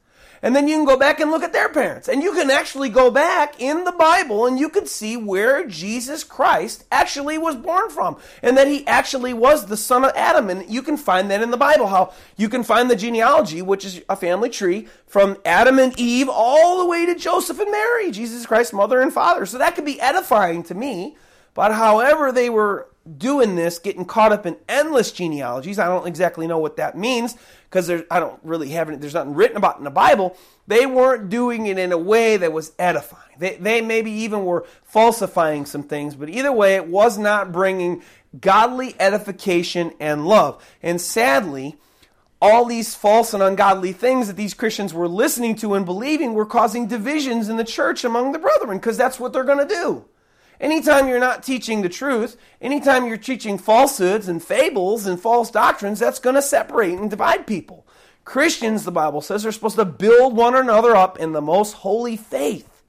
And 0.42 0.56
then 0.56 0.68
you 0.68 0.76
can 0.76 0.86
go 0.86 0.98
back 0.98 1.20
and 1.20 1.32
look 1.32 1.44
at 1.44 1.54
their 1.54 1.70
parents. 1.70 2.08
And 2.08 2.22
you 2.22 2.32
can 2.34 2.52
actually 2.52 2.90
go 2.90 3.10
back 3.10 3.60
in 3.60 3.84
the 3.84 3.92
Bible 3.92 4.46
and 4.46 4.60
you 4.60 4.70
can 4.70 4.86
see 4.86 5.18
where 5.18 5.66
Jesus 5.66 6.24
Christ 6.24 6.86
actually 6.92 7.38
was 7.38 7.56
born 7.56 7.90
from. 7.90 8.18
And 8.44 8.56
that 8.58 8.68
he 8.68 8.86
actually 8.86 9.34
was 9.34 9.66
the 9.66 9.78
son 9.78 10.06
of 10.06 10.12
Adam. 10.16 10.50
And 10.50 10.70
you 10.70 10.82
can 10.82 10.98
find 10.98 11.32
that 11.32 11.42
in 11.42 11.52
the 11.52 11.58
Bible. 11.58 11.88
How 11.88 12.14
you 12.36 12.50
can 12.50 12.64
find 12.64 12.90
the 12.90 12.96
genealogy, 12.96 13.62
which 13.62 13.84
is 13.84 14.02
a 14.10 14.16
family 14.16 14.50
tree, 14.50 14.88
from 15.08 15.38
Adam 15.44 15.80
and 15.80 15.98
Eve 16.00 16.30
all 16.30 16.78
the 16.80 16.86
way 16.86 17.06
to 17.08 17.16
Joseph 17.16 17.60
and 17.60 17.72
Mary, 17.72 18.12
Jesus 18.12 18.46
Christ's 18.46 18.74
mother 18.74 19.02
and 19.02 19.12
father. 19.12 19.46
So 19.46 19.58
that 19.58 19.74
could 19.74 19.86
be 19.86 20.00
edifying 20.00 20.64
to 20.64 20.76
me. 20.76 21.18
But 21.56 21.74
however 21.74 22.32
they 22.32 22.52
were 22.52 22.88
doing 23.18 23.56
this, 23.56 23.80
getting 23.80 24.06
caught 24.06 24.32
up 24.32 24.46
in 24.46 24.58
endless 24.68 25.12
genealogies. 25.12 25.80
I 25.80 25.86
don't 25.86 26.08
exactly 26.08 26.48
know 26.48 26.58
what 26.58 26.78
that 26.78 26.98
means 26.98 27.36
because 27.70 27.90
I 27.90 28.20
don't 28.20 28.40
really 28.44 28.70
have 28.70 28.90
it. 28.90 29.00
There's 29.02 29.14
nothing 29.14 29.34
written 29.34 29.58
about 29.58 29.78
in 29.78 29.84
the 29.84 29.92
Bible. 29.92 30.38
They 30.68 30.86
weren't 30.86 31.30
doing 31.30 31.68
it 31.68 31.78
in 31.78 31.92
a 31.92 31.98
way 31.98 32.38
that 32.38 32.52
was 32.52 32.74
edifying. 32.78 33.36
They, 33.40 33.56
they 33.56 33.82
maybe 33.82 34.12
even 34.12 34.46
were 34.46 34.66
falsifying 34.84 35.66
some 35.66 35.84
things, 35.84 36.16
but 36.16 36.30
either 36.30 36.52
way, 36.52 36.76
it 36.76 36.88
was 36.88 37.18
not 37.18 37.52
bringing 37.52 38.04
godly 38.40 38.96
edification 39.00 39.94
and 40.00 40.28
love. 40.28 40.64
And 40.84 41.00
sadly, 41.00 41.78
all 42.42 42.66
these 42.66 42.94
false 42.96 43.34
and 43.34 43.42
ungodly 43.42 43.94
things 43.94 44.28
that 44.28 44.36
these 44.36 44.54
Christians 44.54 44.94
were 44.94 45.08
listening 45.08 45.56
to 45.58 45.74
and 45.74 45.86
believing 45.86 46.34
were 46.34 46.46
causing 46.46 46.88
divisions 46.88 47.50
in 47.50 47.58
the 47.58 47.64
church 47.64 48.04
among 48.04 48.32
the 48.32 48.40
brethren 48.40 48.78
because 48.78 48.98
that's 48.98 49.20
what 49.20 49.34
they're 49.34 49.44
going 49.44 49.68
to 49.68 49.74
do. 49.74 50.06
Anytime 50.60 51.08
you're 51.08 51.20
not 51.20 51.44
teaching 51.44 51.82
the 51.82 51.90
truth, 51.90 52.36
anytime 52.62 53.06
you're 53.06 53.18
teaching 53.18 53.58
falsehoods 53.58 54.28
and 54.28 54.44
fables 54.44 55.06
and 55.06 55.20
false 55.20 55.52
doctrines, 55.52 56.00
that's 56.00 56.20
going 56.20 56.36
to 56.36 56.42
separate 56.42 56.98
and 56.98 57.10
divide 57.10 57.46
people. 57.46 57.86
Christians, 58.26 58.84
the 58.84 58.92
Bible 58.92 59.22
says, 59.22 59.46
are 59.46 59.52
supposed 59.52 59.78
to 59.78 59.86
build 59.86 60.36
one 60.36 60.56
another 60.56 60.96
up 60.96 61.20
in 61.20 61.32
the 61.32 61.42
most 61.42 61.74
holy 61.74 62.18
faith. 62.18 62.84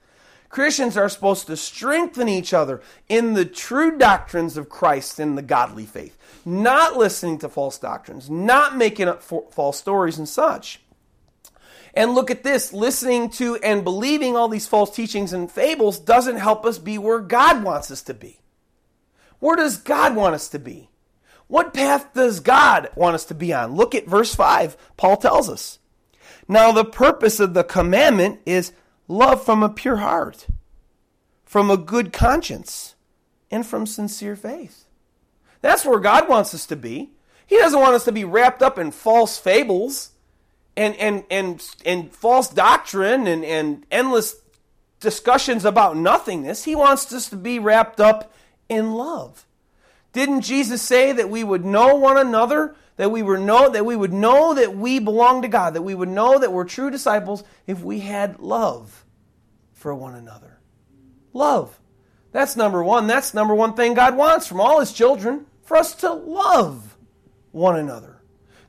Christians 0.49 0.97
are 0.97 1.09
supposed 1.11 1.47
to 1.47 1.57
strengthen 1.57 2.29
each 2.29 2.55
other 2.55 2.81
in 3.09 3.35
the 3.35 3.45
true 3.45 3.99
doctrines 3.99 4.57
of 4.57 4.71
Christ 4.71 5.21
in 5.21 5.35
the 5.35 5.43
godly 5.43 5.85
faith, 5.85 6.17
not 6.45 6.97
listening 6.97 7.39
to 7.41 7.49
false 7.49 7.79
doctrines, 7.79 8.31
not 8.31 8.77
making 8.77 9.09
up 9.09 9.23
false 9.23 9.79
stories 9.79 10.19
and 10.19 10.29
such. 10.29 10.81
And 11.95 12.15
look 12.15 12.31
at 12.31 12.43
this 12.45 12.73
listening 12.73 13.31
to 13.31 13.57
and 13.57 13.85
believing 13.85 14.37
all 14.37 14.49
these 14.49 14.67
false 14.67 14.95
teachings 14.95 15.33
and 15.33 15.51
fables 15.51 15.99
doesn't 15.99 16.37
help 16.37 16.65
us 16.65 16.79
be 16.79 16.99
where 16.99 17.21
God 17.21 17.65
wants 17.65 17.91
us 17.91 18.03
to 18.03 18.15
be. 18.15 18.41
Where 19.39 19.57
does 19.57 19.79
God 19.79 20.15
want 20.15 20.35
us 20.35 20.49
to 20.51 20.59
be? 20.59 20.91
What 21.47 21.73
path 21.73 22.13
does 22.13 22.41
God 22.41 22.91
want 22.95 23.15
us 23.15 23.25
to 23.27 23.35
be 23.35 23.53
on? 23.53 23.75
Look 23.75 23.95
at 23.95 24.07
verse 24.07 24.35
5. 24.35 24.77
Paul 24.97 25.17
tells 25.17 25.49
us. 25.49 25.79
Now, 26.47 26.73
the 26.73 26.85
purpose 26.85 27.41
of 27.41 27.55
the 27.55 27.65
commandment 27.65 28.41
is 28.47 28.73
love 29.07 29.45
from 29.45 29.63
a 29.63 29.69
pure 29.69 29.97
heart, 29.97 30.47
from 31.45 31.71
a 31.71 31.77
good 31.77 32.13
conscience, 32.13 32.95
and 33.51 33.67
from 33.67 33.87
sincere 33.87 34.37
faith. 34.37 34.85
That's 35.61 35.85
where 35.85 36.01
God 36.01 36.29
wants 36.29 36.55
us 36.55 36.67
to 36.67 36.77
be. 36.77 37.13
He 37.47 37.57
doesn't 37.57 37.81
want 37.81 37.95
us 37.95 38.05
to 38.05 38.13
be 38.13 38.25
wrapped 38.25 38.63
up 38.63 38.79
in 38.79 38.91
false 38.91 39.39
fables 39.39 40.11
and 40.79 40.95
and 40.97 41.25
and 41.29 41.71
and 41.85 42.13
false 42.13 42.49
doctrine 42.49 43.27
and 43.27 43.45
and 43.45 43.85
endless 43.91 44.37
discussions 45.01 45.65
about 45.65 45.97
nothingness. 45.97 46.65
He 46.65 46.77
wants 46.77 47.13
us 47.13 47.29
to 47.31 47.37
be 47.37 47.59
wrapped 47.59 48.01
up 48.01 48.33
in 48.69 48.93
love. 48.93 49.45
Didn't 50.13 50.43
Jesus 50.43 50.81
say 50.81 51.13
that 51.13 51.29
we 51.29 51.45
would 51.45 51.65
know 51.65 51.97
one 51.97 52.17
another, 52.17 52.77
that 52.97 53.11
we 53.11 53.23
were 53.23 53.39
know 53.39 53.69
that 53.69 53.85
we 53.85 53.97
would 53.97 54.13
know 54.13 54.55
that 54.55 54.77
we 54.77 54.99
belong 55.01 55.43
to 55.43 55.49
God, 55.49 55.75
that 55.75 55.83
we 55.83 55.95
would 55.95 56.09
know 56.09 56.39
that 56.39 56.53
we're 56.53 56.65
true 56.65 56.91
disciples 56.91 57.45
if 57.67 57.83
we 57.83 58.01
had 58.01 58.39
love 58.39 59.05
for 59.73 59.95
one 59.95 60.15
another. 60.15 60.59
Love. 61.33 61.79
That's 62.33 62.57
number 62.57 62.83
1. 62.83 63.07
That's 63.07 63.35
number 63.35 63.55
1 63.55 63.75
thing 63.75 63.95
God 63.95 64.17
wants 64.17 64.47
from 64.47 64.61
all 64.61 64.81
his 64.81 64.93
children, 64.93 65.47
for 65.63 65.77
us 65.77 65.95
to 65.97 66.13
love 66.13 66.97
one 67.53 67.77
another. 67.77 68.18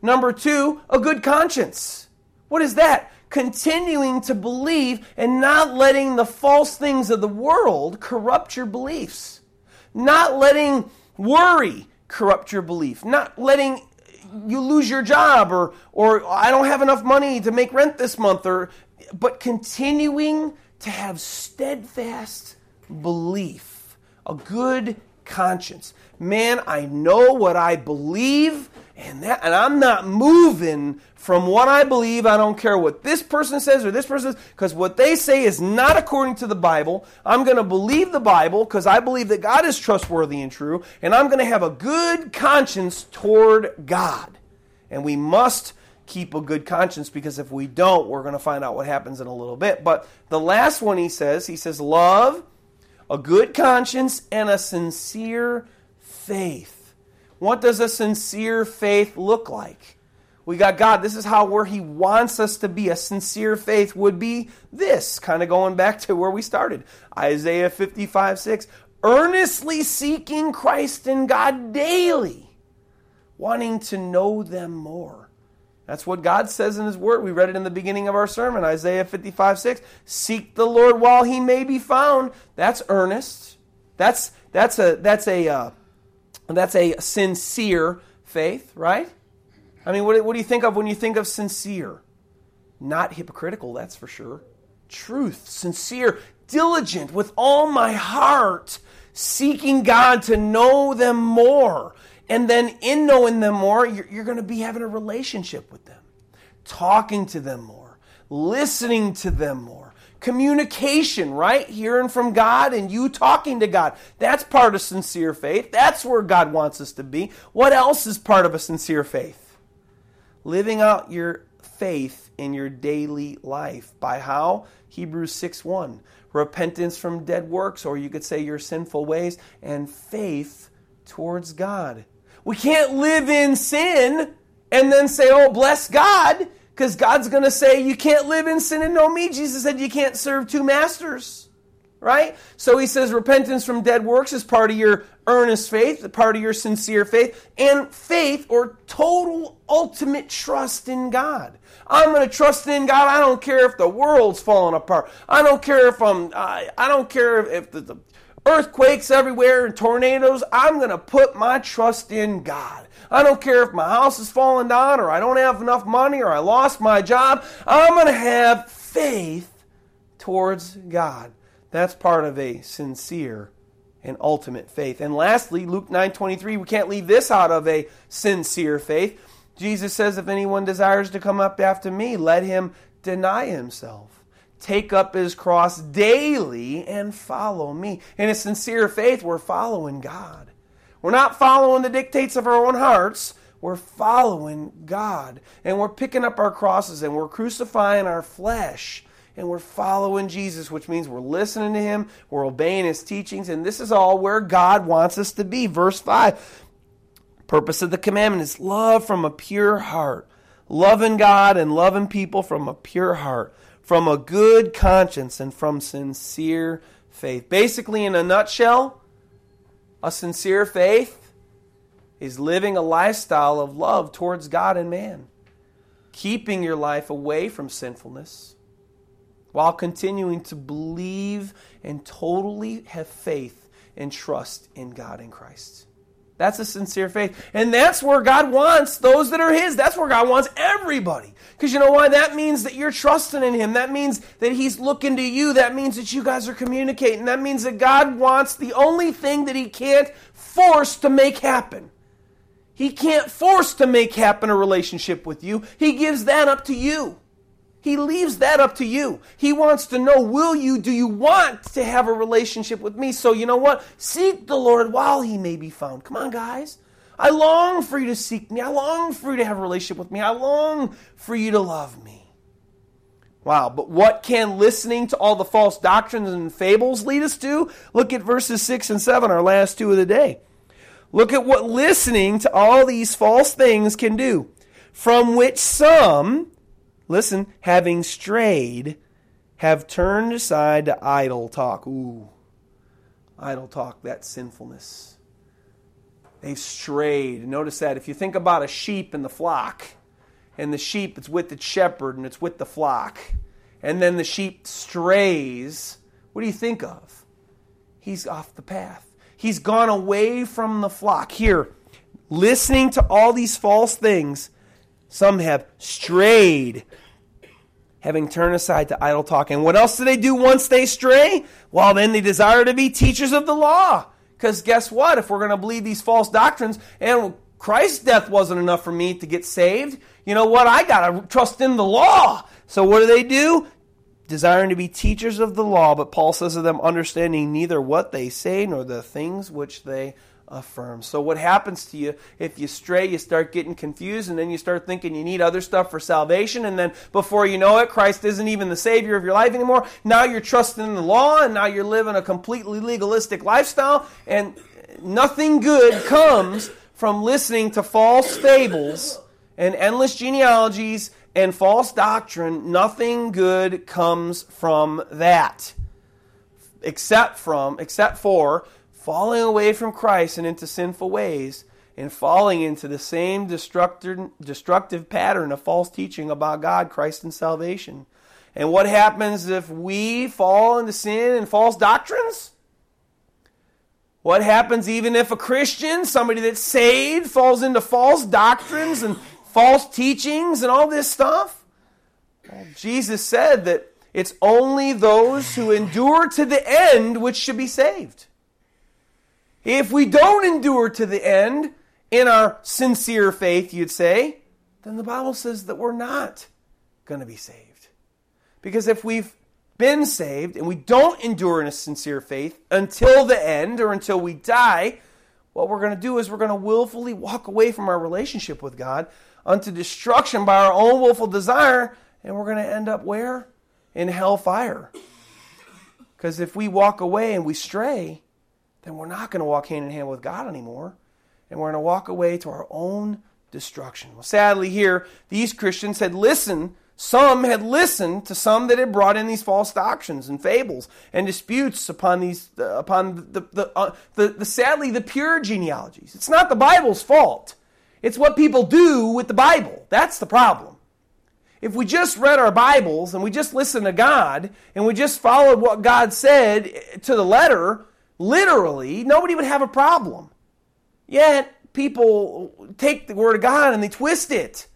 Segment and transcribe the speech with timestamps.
[0.02, 2.08] Number two, a good conscience.
[2.48, 3.12] What is that?
[3.30, 9.42] Continuing to believe and not letting the false things of the world corrupt your beliefs.
[9.94, 13.06] Not letting worry corrupt your belief.
[13.06, 13.82] Not letting
[14.48, 18.18] you lose your job or or I don't have enough money to make rent this
[18.18, 18.70] month or
[19.14, 22.56] but continuing to have steadfast
[23.02, 24.96] belief, a good
[25.26, 25.94] conscience.
[26.20, 28.70] Man, I know what I believe
[29.00, 32.26] and that and I'm not moving from what I believe.
[32.26, 35.44] I don't care what this person says or this person says, because what they say
[35.44, 37.06] is not according to the Bible.
[37.26, 40.84] I'm going to believe the Bible because I believe that God is trustworthy and true,
[41.02, 44.38] and I'm going to have a good conscience toward God.
[44.92, 45.74] And we must
[46.06, 49.22] keep a good conscience because if we don't, we're going to find out what happens
[49.22, 49.84] in a little bit.
[49.84, 52.44] But the last one he says, he says, love,
[53.10, 55.68] a good conscience, and a sincere
[56.00, 56.79] faith.
[57.40, 59.98] What does a sincere faith look like?
[60.46, 61.02] We got God.
[61.04, 62.90] This is how where He wants us to be.
[62.90, 66.84] A sincere faith would be this, kind of going back to where we started.
[67.18, 68.68] Isaiah 55 6.
[69.04, 72.50] Earnestly seeking Christ and God daily,
[73.38, 75.30] wanting to know them more.
[75.86, 77.24] That's what God says in His Word.
[77.24, 79.82] We read it in the beginning of our sermon, Isaiah 55 6.
[80.06, 82.32] Seek the Lord while He may be found.
[82.56, 83.58] That's earnest.
[83.98, 85.72] That's, that's a, that's a, uh,
[86.58, 89.10] that's a sincere faith, right?
[89.86, 92.02] I mean, what, what do you think of when you think of sincere?
[92.80, 94.42] Not hypocritical, that's for sure.
[94.88, 98.80] Truth, sincere, diligent with all my heart,
[99.14, 101.96] seeking God to know them more.
[102.28, 105.86] And then in knowing them more, you're, you're going to be having a relationship with
[105.86, 106.02] them,
[106.64, 107.98] talking to them more,
[108.30, 109.89] listening to them more
[110.20, 111.68] communication, right?
[111.68, 113.94] Hearing from God and you talking to God.
[114.18, 115.72] That's part of sincere faith.
[115.72, 117.32] That's where God wants us to be.
[117.54, 119.58] What else is part of a sincere faith?
[120.44, 123.94] Living out your faith in your daily life.
[124.00, 124.66] By how?
[124.90, 126.02] Hebrews 6 1.
[126.32, 130.70] Repentance from dead works, or you could say your sinful ways, and faith
[131.06, 132.06] towards God.
[132.44, 134.34] We can't live in sin
[134.72, 136.48] and then say, oh, bless God
[136.80, 139.28] because God's going to say, You can't live in sin and know me.
[139.28, 141.50] Jesus said, You can't serve two masters.
[142.00, 142.38] Right?
[142.56, 146.42] So he says, Repentance from dead works is part of your earnest faith, part of
[146.42, 151.60] your sincere faith, and faith or total ultimate trust in God.
[151.86, 153.10] I'm going to trust in God.
[153.10, 155.12] I don't care if the world's falling apart.
[155.28, 157.98] I don't care if I'm, I, I don't care if the, the
[158.46, 160.46] earthquakes everywhere and tornadoes.
[160.54, 162.88] I'm going to put my trust in God.
[163.12, 166.22] I don't care if my house is falling down or I don't have enough money
[166.22, 167.44] or I lost my job.
[167.66, 169.64] I'm going to have faith
[170.18, 171.32] towards God.
[171.72, 173.52] That's part of a sincere
[174.04, 175.02] and ultimate faith.
[175.02, 179.20] And lastly, Luke 9:23, we can't leave this out of a sincere faith.
[179.58, 184.24] Jesus says if anyone desires to come up after me, let him deny himself.
[184.60, 188.02] Take up his cross daily and follow me.
[188.18, 190.49] In a sincere faith, we're following God.
[191.02, 193.34] We're not following the dictates of our own hearts.
[193.62, 195.42] We're following God.
[195.64, 199.04] And we're picking up our crosses and we're crucifying our flesh.
[199.38, 203.66] And we're following Jesus, which means we're listening to Him, we're obeying His teachings, and
[203.66, 205.66] this is all where God wants us to be.
[205.66, 206.66] Verse 5
[207.48, 210.28] Purpose of the commandment is love from a pure heart.
[210.68, 215.80] Loving God and loving people from a pure heart, from a good conscience, and from
[215.80, 217.48] sincere faith.
[217.50, 218.99] Basically, in a nutshell,
[220.02, 221.32] a sincere faith
[222.20, 225.28] is living a lifestyle of love towards God and man,
[226.12, 228.56] keeping your life away from sinfulness
[229.52, 235.88] while continuing to believe and totally have faith and trust in God and Christ.
[236.40, 237.38] That's a sincere faith.
[237.54, 239.76] And that's where God wants those that are His.
[239.76, 241.34] That's where God wants everybody.
[241.52, 242.08] Because you know why?
[242.08, 243.74] That means that you're trusting in Him.
[243.74, 245.52] That means that He's looking to you.
[245.52, 247.26] That means that you guys are communicating.
[247.26, 251.92] That means that God wants the only thing that He can't force to make happen.
[252.74, 255.64] He can't force to make happen a relationship with you.
[255.78, 257.20] He gives that up to you.
[257.82, 259.22] He leaves that up to you.
[259.38, 263.12] He wants to know, will you, do you want to have a relationship with me?
[263.12, 263.84] So, you know what?
[263.98, 266.04] Seek the Lord while he may be found.
[266.04, 266.78] Come on, guys.
[267.18, 268.62] I long for you to seek me.
[268.62, 270.20] I long for you to have a relationship with me.
[270.20, 272.20] I long for you to love me.
[273.44, 277.72] Wow, but what can listening to all the false doctrines and fables lead us to?
[277.94, 280.40] Look at verses 6 and 7, our last two of the day.
[281.12, 284.50] Look at what listening to all these false things can do,
[284.92, 286.52] from which some
[287.10, 288.98] listen, having strayed,
[289.58, 291.86] have turned aside to idle talk.
[291.86, 292.30] Ooh,
[293.38, 295.18] idle talk, that sinfulness.
[296.40, 297.46] They've strayed.
[297.46, 299.84] Notice that if you think about a sheep in the flock,
[300.58, 303.18] and the sheep, it's with the shepherd and it's with the flock,
[303.82, 305.98] and then the sheep strays,
[306.34, 307.26] what do you think of?
[308.00, 309.06] He's off the path.
[309.36, 311.32] He's gone away from the flock.
[311.32, 311.70] Here,
[312.30, 314.50] listening to all these false things,
[315.08, 316.84] some have strayed,
[318.00, 319.52] having turned aside to idle talk.
[319.52, 321.46] And what else do they do once they stray?
[321.72, 324.06] Well, then they desire to be teachers of the law.
[324.38, 325.18] Because guess what?
[325.18, 329.14] If we're going to believe these false doctrines, and Christ's death wasn't enough for me
[329.16, 330.66] to get saved, you know what?
[330.66, 332.48] I got to trust in the law.
[332.68, 333.68] So what do they do?
[334.28, 338.12] Desiring to be teachers of the law, but Paul says of them, understanding neither what
[338.12, 340.16] they say nor the things which they
[340.50, 341.02] affirm.
[341.02, 344.58] So, what happens to you if you stray, you start getting confused, and then you
[344.58, 348.26] start thinking you need other stuff for salvation, and then before you know it, Christ
[348.26, 349.88] isn't even the Savior of your life anymore.
[350.04, 354.56] Now you're trusting in the law, and now you're living a completely legalistic lifestyle, and
[355.02, 359.22] nothing good comes from listening to false fables
[359.58, 362.72] and endless genealogies and false doctrine.
[362.72, 365.74] Nothing good comes from that.
[366.82, 368.66] Except from, except for
[369.00, 371.64] falling away from Christ and into sinful ways
[371.96, 377.34] and falling into the same destructive, destructive pattern of false teaching about God, Christ, and
[377.34, 378.06] salvation.
[378.56, 382.52] And what happens if we fall into sin and false doctrines?
[384.22, 389.88] What happens even if a Christian, somebody that's saved, falls into false doctrines and false
[389.90, 391.64] teachings and all this stuff?
[392.52, 397.68] Well, Jesus said that it's only those who endure to the end which should be
[397.68, 398.26] saved.
[399.70, 401.76] If we don't endure to the end
[402.10, 404.40] in our sincere faith, you'd say,
[404.82, 406.48] then the Bible says that we're not
[407.06, 407.90] going to be saved.
[408.64, 409.32] Because if we've
[409.78, 414.20] been saved and we don't endure in a sincere faith until the end or until
[414.20, 415.02] we die,
[415.54, 418.64] what we're going to do is we're going to willfully walk away from our relationship
[418.64, 419.06] with God
[419.46, 423.48] unto destruction by our own willful desire, and we're going to end up where?
[423.94, 424.92] In hellfire.
[426.18, 428.24] Because if we walk away and we stray,
[428.84, 430.96] then we're not going to walk hand in hand with God anymore.
[431.50, 434.12] And we're going to walk away to our own destruction.
[434.14, 436.76] Well, sadly, here, these Christians had listened.
[436.96, 441.26] Some had listened to some that had brought in these false doctrines and fables and
[441.26, 446.14] disputes upon these, uh, upon the, the, uh, the, the, sadly, the pure genealogies.
[446.14, 447.56] It's not the Bible's fault.
[448.02, 449.86] It's what people do with the Bible.
[449.90, 450.76] That's the problem.
[451.62, 455.20] If we just read our Bibles and we just listened to God and we just
[455.20, 457.86] followed what God said to the letter,
[458.20, 460.30] literally, nobody would have a problem.
[461.08, 464.68] Yet, people take the Word of God and they twist it.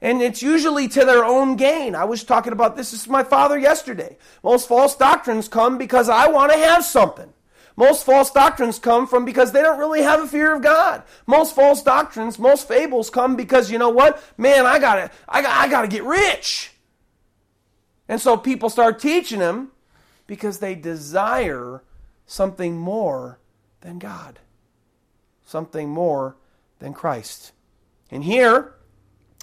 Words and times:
And 0.00 0.20
it's 0.20 0.42
usually 0.42 0.88
to 0.88 1.04
their 1.04 1.24
own 1.24 1.56
gain. 1.56 1.94
I 1.94 2.04
was 2.04 2.24
talking 2.24 2.52
about 2.52 2.76
this 2.76 2.92
with 2.92 3.08
my 3.08 3.24
father 3.24 3.58
yesterday. 3.58 4.18
Most 4.42 4.68
false 4.68 4.96
doctrines 4.96 5.48
come 5.48 5.78
because 5.78 6.08
I 6.08 6.28
want 6.28 6.52
to 6.52 6.58
have 6.58 6.84
something. 6.84 7.32
Most 7.76 8.04
false 8.04 8.30
doctrines 8.30 8.78
come 8.78 9.06
from 9.06 9.24
because 9.24 9.52
they 9.52 9.60
don't 9.60 9.78
really 9.78 10.02
have 10.02 10.22
a 10.22 10.26
fear 10.26 10.54
of 10.54 10.62
God. 10.62 11.02
Most 11.26 11.54
false 11.54 11.82
doctrines, 11.82 12.38
most 12.38 12.66
fables 12.66 13.10
come 13.10 13.36
because 13.36 13.70
you 13.70 13.78
know 13.78 13.90
what? 13.90 14.22
Man, 14.38 14.64
I 14.64 14.78
gotta, 14.78 15.10
I 15.28 15.42
got, 15.42 15.60
I 15.60 15.68
gotta 15.68 15.88
get 15.88 16.02
rich. 16.04 16.72
And 18.08 18.20
so 18.20 18.36
people 18.36 18.70
start 18.70 18.98
teaching 18.98 19.40
them 19.40 19.72
because 20.26 20.58
they 20.58 20.74
desire 20.74 21.82
something 22.26 22.76
more 22.76 23.38
than 23.80 23.98
God, 23.98 24.40
something 25.44 25.88
more 25.88 26.36
than 26.78 26.92
Christ. 26.92 27.52
And 28.10 28.24
here, 28.24 28.74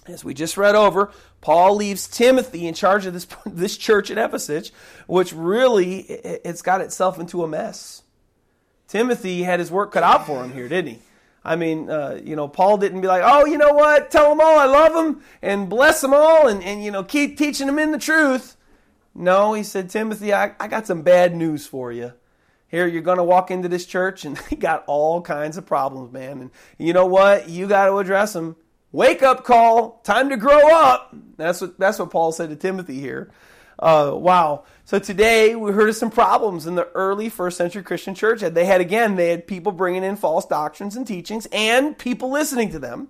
as 0.06 0.24
we 0.24 0.34
just 0.34 0.56
read 0.56 0.74
over, 0.74 1.10
Paul 1.40 1.76
leaves 1.76 2.06
Timothy 2.06 2.66
in 2.66 2.74
charge 2.74 3.06
of 3.06 3.14
this, 3.14 3.26
this 3.46 3.76
church 3.76 4.10
at 4.10 4.18
Ephesus, 4.18 4.70
which 5.06 5.32
really 5.32 6.00
it's 6.00 6.62
got 6.62 6.80
itself 6.80 7.18
into 7.18 7.42
a 7.42 7.48
mess. 7.48 8.02
Timothy 8.86 9.42
had 9.42 9.60
his 9.60 9.70
work 9.70 9.92
cut 9.92 10.02
out 10.02 10.26
for 10.26 10.44
him 10.44 10.52
here, 10.52 10.68
didn't 10.68 10.92
he? 10.92 10.98
I 11.46 11.56
mean, 11.56 11.90
uh, 11.90 12.20
you 12.24 12.36
know, 12.36 12.48
Paul 12.48 12.78
didn't 12.78 13.02
be 13.02 13.08
like, 13.08 13.22
oh, 13.24 13.44
you 13.44 13.58
know 13.58 13.74
what? 13.74 14.10
Tell 14.10 14.30
them 14.30 14.40
all 14.40 14.58
I 14.58 14.64
love 14.64 14.94
them 14.94 15.22
and 15.42 15.68
bless 15.68 16.00
them 16.00 16.14
all 16.14 16.48
and, 16.48 16.62
and 16.62 16.82
you 16.82 16.90
know, 16.90 17.04
keep 17.04 17.36
teaching 17.36 17.66
them 17.66 17.78
in 17.78 17.92
the 17.92 17.98
truth. 17.98 18.56
No, 19.14 19.52
he 19.52 19.62
said, 19.62 19.90
Timothy, 19.90 20.32
I, 20.32 20.54
I 20.58 20.68
got 20.68 20.86
some 20.86 21.02
bad 21.02 21.36
news 21.36 21.66
for 21.66 21.92
you. 21.92 22.12
Here, 22.74 22.88
you're 22.88 23.02
going 23.02 23.18
to 23.18 23.24
walk 23.24 23.52
into 23.52 23.68
this 23.68 23.86
church 23.86 24.24
and 24.24 24.36
they 24.50 24.56
got 24.56 24.82
all 24.88 25.22
kinds 25.22 25.56
of 25.56 25.64
problems, 25.64 26.12
man. 26.12 26.40
And 26.40 26.50
you 26.76 26.92
know 26.92 27.06
what? 27.06 27.48
You 27.48 27.68
got 27.68 27.86
to 27.86 27.98
address 27.98 28.32
them. 28.32 28.56
Wake 28.90 29.22
up 29.22 29.44
call. 29.44 30.00
Time 30.02 30.28
to 30.30 30.36
grow 30.36 30.74
up. 30.74 31.14
That's 31.36 31.60
what, 31.60 31.78
that's 31.78 32.00
what 32.00 32.10
Paul 32.10 32.32
said 32.32 32.48
to 32.48 32.56
Timothy 32.56 32.98
here. 32.98 33.30
Uh, 33.78 34.10
wow. 34.14 34.64
So 34.86 34.98
today 34.98 35.54
we 35.54 35.70
heard 35.70 35.88
of 35.88 35.94
some 35.94 36.10
problems 36.10 36.66
in 36.66 36.74
the 36.74 36.88
early 36.96 37.28
first 37.28 37.58
century 37.58 37.84
Christian 37.84 38.16
church. 38.16 38.40
They 38.40 38.64
had, 38.64 38.80
again, 38.80 39.14
they 39.14 39.28
had 39.28 39.46
people 39.46 39.70
bringing 39.70 40.02
in 40.02 40.16
false 40.16 40.44
doctrines 40.44 40.96
and 40.96 41.06
teachings 41.06 41.46
and 41.52 41.96
people 41.96 42.32
listening 42.32 42.72
to 42.72 42.80
them. 42.80 43.06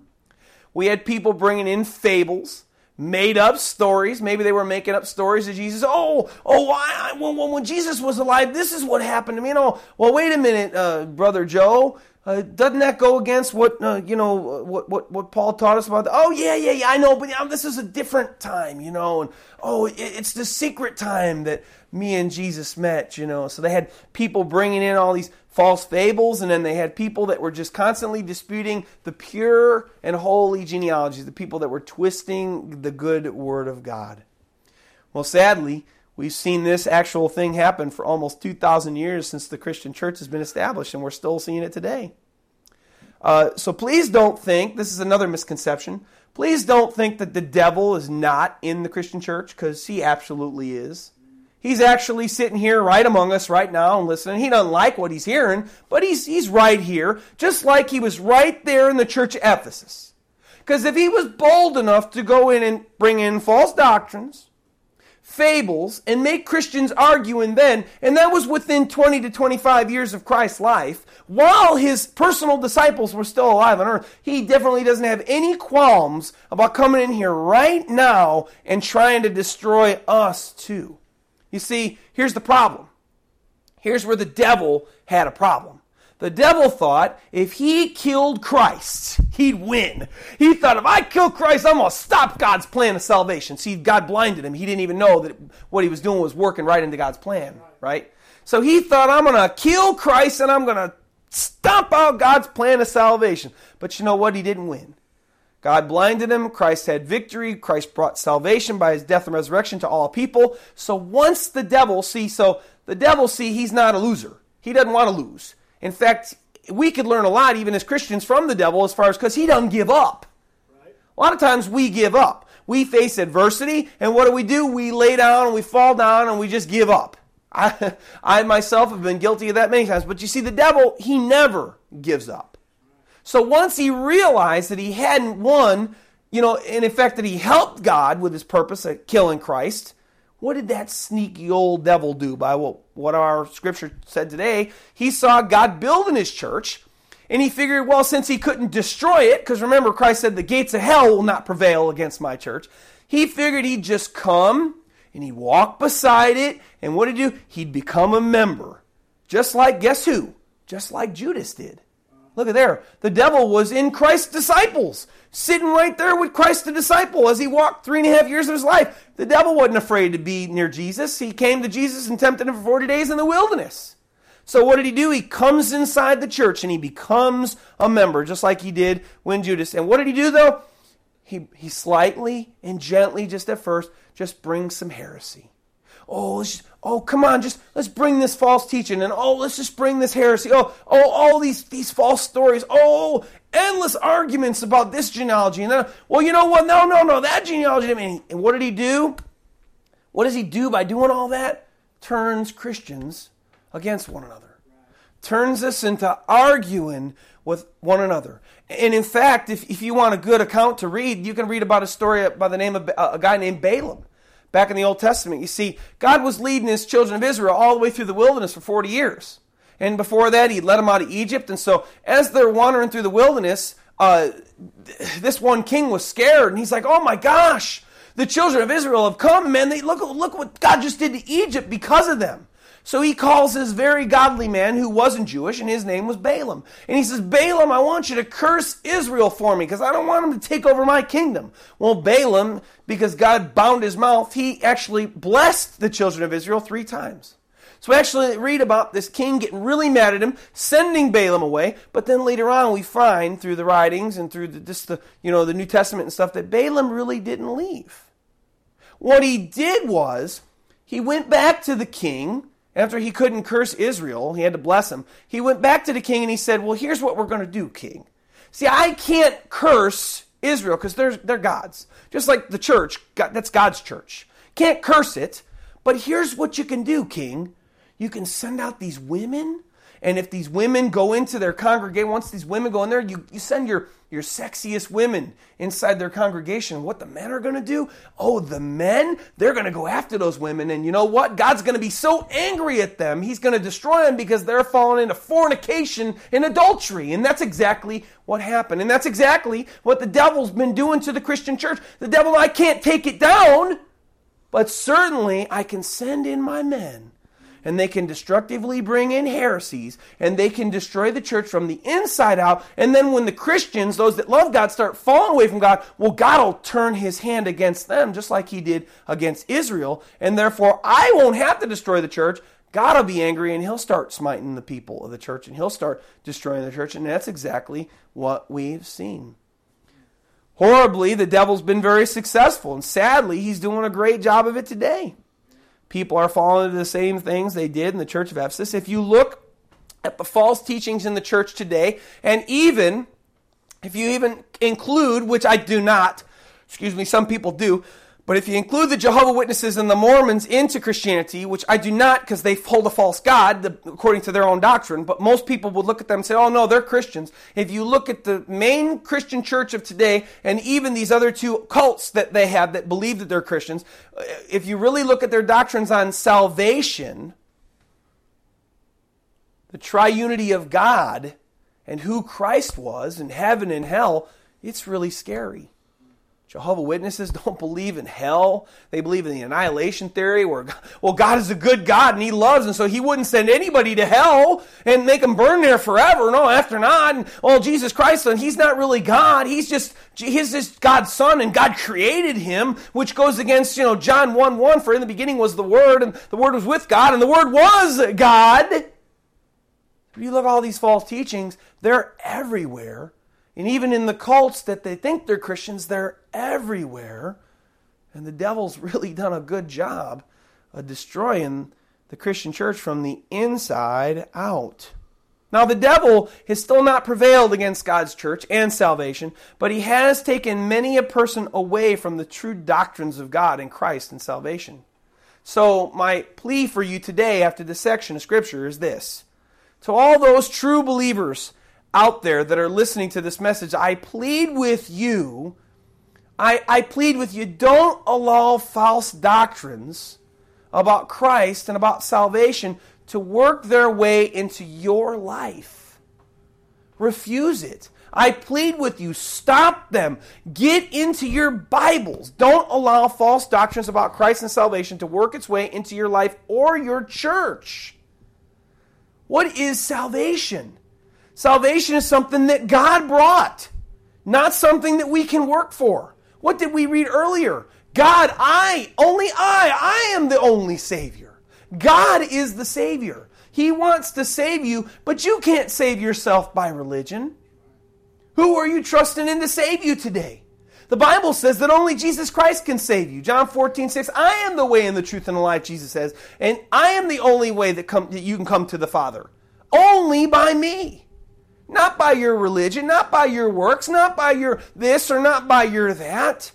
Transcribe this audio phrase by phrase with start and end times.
[0.75, 2.64] We had people bringing in fables,
[2.97, 4.21] made up stories.
[4.21, 5.83] Maybe they were making up stories of Jesus.
[5.85, 7.13] Oh, oh, why?
[7.17, 9.49] When, when, when Jesus was alive, this is what happened to me.
[9.49, 11.99] You know, well, wait a minute, uh, brother Joe.
[12.25, 15.87] Uh, doesn't that go against what uh, you know what, what what Paul taught us
[15.87, 16.05] about?
[16.05, 19.21] The, oh yeah yeah yeah I know, but this is a different time, you know,
[19.21, 19.29] and
[19.61, 23.47] oh it, it's the secret time that me and Jesus met, you know.
[23.47, 27.25] So they had people bringing in all these false fables, and then they had people
[27.27, 32.81] that were just constantly disputing the pure and holy genealogies, the people that were twisting
[32.81, 34.23] the good word of God.
[35.13, 35.85] Well, sadly,
[36.17, 40.27] we've seen this actual thing happen for almost 2,000 years since the Christian church has
[40.27, 42.11] been established, and we're still seeing it today.
[43.21, 47.95] Uh, so please don't think, this is another misconception, please don't think that the devil
[47.95, 51.11] is not in the Christian church, because he absolutely is.
[51.65, 54.39] He's actually sitting here right among us right now and listening.
[54.39, 58.19] He doesn't like what he's hearing, but he's, he's right here, just like he was
[58.19, 60.13] right there in the church of Ephesus.
[60.59, 64.51] Because if he was bold enough to go in and bring in false doctrines,
[65.23, 70.13] fables, and make Christians argue and then, and that was within 20 to 25 years
[70.13, 75.03] of Christ's life, while his personal disciples were still alive on earth, he definitely doesn't
[75.03, 80.99] have any qualms about coming in here right now and trying to destroy us too.
[81.55, 82.87] You see, here's the problem.
[83.79, 85.79] Here's where the devil had a problem.
[86.19, 90.09] The devil thought if he killed Christ, he'd win.
[90.37, 93.55] He thought if I kill Christ, I'm going to stop God's plan of salvation.
[93.55, 94.53] See, God blinded him.
[94.53, 95.37] He didn't even know that
[95.69, 98.11] what he was doing was working right into God's plan, right?
[98.43, 100.93] So he thought, I'm going to kill Christ and I'm going to
[101.29, 103.53] stomp out God's plan of salvation.
[103.79, 104.35] But you know what?
[104.35, 104.95] He didn't win.
[105.65, 106.51] God blinded him.
[106.51, 107.55] Christ had victory.
[107.55, 110.55] Christ brought salvation by his death and resurrection to all people.
[110.75, 114.37] So once the devil, see, so the devil, see, he's not a loser.
[114.61, 115.55] He doesn't want to lose.
[115.81, 116.35] In fact,
[116.69, 119.33] we could learn a lot, even as Christians, from the devil as far as because
[119.33, 120.27] he doesn't give up.
[120.83, 120.95] Right.
[121.17, 122.47] A lot of times we give up.
[122.67, 124.67] We face adversity, and what do we do?
[124.67, 127.17] We lay down and we fall down and we just give up.
[127.51, 130.05] I, I myself have been guilty of that many times.
[130.05, 132.54] But you see, the devil, he never gives up.
[133.25, 135.95] So once he realized that he hadn't won,
[136.29, 139.95] you know, in effect that he helped God with his purpose of killing Christ,
[140.37, 144.71] what did that sneaky old devil do by what, what our scripture said today?
[144.93, 146.83] He saw God building his church,
[147.27, 150.75] and he figured, well, since he couldn't destroy it, because remember, Christ said, the gates
[150.75, 152.67] of hell will not prevail against my church,
[153.07, 154.75] he figured he'd just come
[155.15, 157.39] and he'd walk beside it, and what did he do?
[157.47, 158.83] He'd become a member.
[159.27, 160.35] Just like, guess who?
[160.67, 161.81] Just like Judas did.
[162.35, 162.83] Look at there.
[162.99, 167.47] The devil was in Christ's disciples, sitting right there with Christ the disciple as he
[167.47, 169.09] walked three and a half years of his life.
[169.15, 171.17] The devil wasn't afraid to be near Jesus.
[171.17, 173.95] He came to Jesus and tempted him for 40 days in the wilderness.
[174.43, 175.09] So what did he do?
[175.11, 179.41] He comes inside the church and he becomes a member, just like he did when
[179.41, 179.73] Judas.
[179.73, 180.61] And what did he do though?
[181.23, 185.49] He, he slightly and gently, just at first, just brings some heresy.
[186.07, 186.43] Oh,
[186.83, 190.13] oh, come on, just let's bring this false teaching, and oh, let's just bring this
[190.13, 190.51] heresy.
[190.53, 192.63] Oh, oh, all these these false stories.
[192.69, 196.67] Oh, endless arguments about this genealogy, and then, well, you know what?
[196.67, 197.89] No, no, no, that genealogy.
[197.89, 199.15] I mean, and what did he do?
[200.11, 201.67] What does he do by doing all that?
[202.01, 203.29] Turns Christians
[203.73, 204.59] against one another.
[205.21, 208.41] Turns us into arguing with one another.
[208.69, 211.63] And in fact, if, if you want a good account to read, you can read
[211.63, 214.05] about a story by the name of a guy named Balaam
[214.55, 215.41] back in the Old Testament.
[215.41, 218.53] You see, God was leading his children of Israel all the way through the wilderness
[218.53, 219.41] for 40 years.
[219.81, 221.49] And before that, he led them out of Egypt.
[221.49, 224.29] And so, as they're wandering through the wilderness, uh,
[225.19, 226.53] this one king was scared.
[226.53, 227.83] And he's like, oh my gosh,
[228.15, 229.67] the children of Israel have come, man.
[229.67, 232.47] They, look, look what God just did to Egypt because of them.
[232.85, 236.63] So he calls this very godly man who wasn't Jewish, and his name was Balaam.
[236.87, 240.05] And he says, Balaam, I want you to curse Israel for me because I don't
[240.05, 241.51] want him to take over my kingdom.
[241.79, 246.83] Well, Balaam, because God bound his mouth, he actually blessed the children of Israel three
[246.83, 247.37] times.
[247.79, 251.77] So we actually read about this king getting really mad at him, sending Balaam away.
[251.91, 255.31] But then later on, we find through the writings and through the, just the you
[255.31, 258.03] know the New Testament and stuff that Balaam really didn't leave.
[258.99, 260.41] What he did was
[260.85, 262.45] he went back to the king
[262.75, 265.05] after he couldn't curse Israel, he had to bless him.
[265.27, 267.47] He went back to the king and he said, Well, here's what we're going to
[267.47, 268.05] do, king.
[268.51, 271.87] See, I can't curse Israel because they're, they're God's.
[272.11, 274.27] Just like the church, God, that's God's church.
[274.55, 275.41] Can't curse it,
[275.83, 277.53] but here's what you can do, king.
[277.97, 279.61] You can send out these women
[280.05, 283.25] and if these women go into their congregation, once these women go in there, you,
[283.31, 286.83] you send your, your sexiest women inside their congregation.
[286.83, 287.89] What the men are going to do?
[288.19, 290.69] Oh, the men, they're going to go after those women.
[290.69, 291.37] And you know what?
[291.37, 294.63] God's going to be so angry at them, He's going to destroy them because they're
[294.63, 297.11] falling into fornication and adultery.
[297.11, 298.81] And that's exactly what happened.
[298.81, 301.79] And that's exactly what the devil's been doing to the Christian church.
[301.97, 303.79] The devil, I can't take it down,
[304.51, 307.11] but certainly I can send in my men
[307.65, 311.81] and they can destructively bring in heresies and they can destroy the church from the
[311.83, 312.63] inside out.
[312.77, 316.11] And then when the Christians, those that love God, start falling away from God, well,
[316.11, 320.03] God will turn his hand against them just like he did against Israel.
[320.21, 322.39] And therefore, I won't have to destroy the church.
[322.71, 325.69] God will be angry and he'll start smiting the people of the church and he'll
[325.69, 326.93] start destroying the church.
[326.93, 329.35] And that's exactly what we've seen.
[330.55, 334.65] Horribly, the devil's been very successful, and sadly, he's doing a great job of it
[334.65, 335.15] today
[335.89, 338.73] people are falling into the same things they did in the church of Ephesus.
[338.73, 339.41] If you look
[340.03, 343.07] at the false teachings in the church today, and even
[343.83, 346.23] if you even include, which I do not,
[346.67, 347.83] excuse me, some people do,
[348.25, 351.91] but if you include the Jehovah Witnesses and the Mormons into Christianity, which I do
[351.91, 355.69] not because they hold a false God according to their own doctrine, but most people
[355.71, 357.31] would look at them and say, oh no, they're Christians.
[357.55, 361.59] If you look at the main Christian church of today and even these other two
[361.69, 363.85] cults that they have that believe that they're Christians,
[364.49, 367.35] if you really look at their doctrines on salvation,
[369.69, 371.35] the triunity of God,
[371.85, 374.27] and who Christ was, and heaven and hell,
[374.63, 375.69] it's really scary.
[376.55, 378.65] Jehovah Witnesses don't believe in hell.
[378.89, 380.65] They believe in the annihilation theory where,
[381.01, 383.93] well, God is a good God and He loves, and so He wouldn't send anybody
[383.95, 386.31] to hell and make them burn there forever.
[386.31, 387.15] No, after not.
[387.15, 389.47] And, well, Jesus Christ, and He's not really God.
[389.47, 393.97] He's just, He's just God's Son, and God created Him, which goes against, you know,
[393.97, 396.87] John 1 1, for in the beginning was the Word, and the Word was with
[396.87, 398.71] God, and the Word was God.
[398.71, 398.85] If
[400.23, 403.11] you look at all these false teachings, they're everywhere
[403.55, 407.37] and even in the cults that they think they're Christians, they're everywhere.
[408.13, 410.23] And the devil's really done a good job
[410.73, 411.71] of destroying
[412.09, 414.91] the Christian church from the inside out.
[415.51, 420.21] Now, the devil has still not prevailed against God's church and salvation, but he has
[420.21, 424.83] taken many a person away from the true doctrines of God and Christ and salvation.
[425.43, 429.23] So, my plea for you today after this section of Scripture is this
[429.81, 431.53] To all those true believers
[431.95, 435.55] out there that are listening to this message, I plead with you,
[436.37, 440.19] I, I plead with you, don't allow false doctrines
[440.73, 442.77] about Christ and about salvation
[443.07, 445.99] to work their way into your life.
[446.99, 447.89] Refuse it.
[448.11, 450.19] I plead with you, stop them.
[450.53, 452.29] Get into your Bibles.
[452.29, 456.35] Don't allow false doctrines about Christ and salvation to work its way into your life
[456.47, 457.95] or your church.
[459.27, 460.77] What is salvation?
[461.35, 463.69] Salvation is something that God brought,
[464.23, 466.15] not something that we can work for.
[466.39, 467.67] What did we read earlier?
[467.93, 471.39] God, I, only I, I am the only Savior.
[471.77, 473.27] God is the Savior.
[473.51, 477.35] He wants to save you, but you can't save yourself by religion.
[478.35, 480.43] Who are you trusting in to save you today?
[480.87, 483.21] The Bible says that only Jesus Christ can save you.
[483.21, 484.09] John 14, 6.
[484.15, 487.07] I am the way and the truth and the life, Jesus says, and I am
[487.07, 489.29] the only way that, come, that you can come to the Father.
[489.71, 491.04] Only by me.
[491.67, 495.63] Not by your religion, not by your works, not by your this or not by
[495.63, 496.51] your that.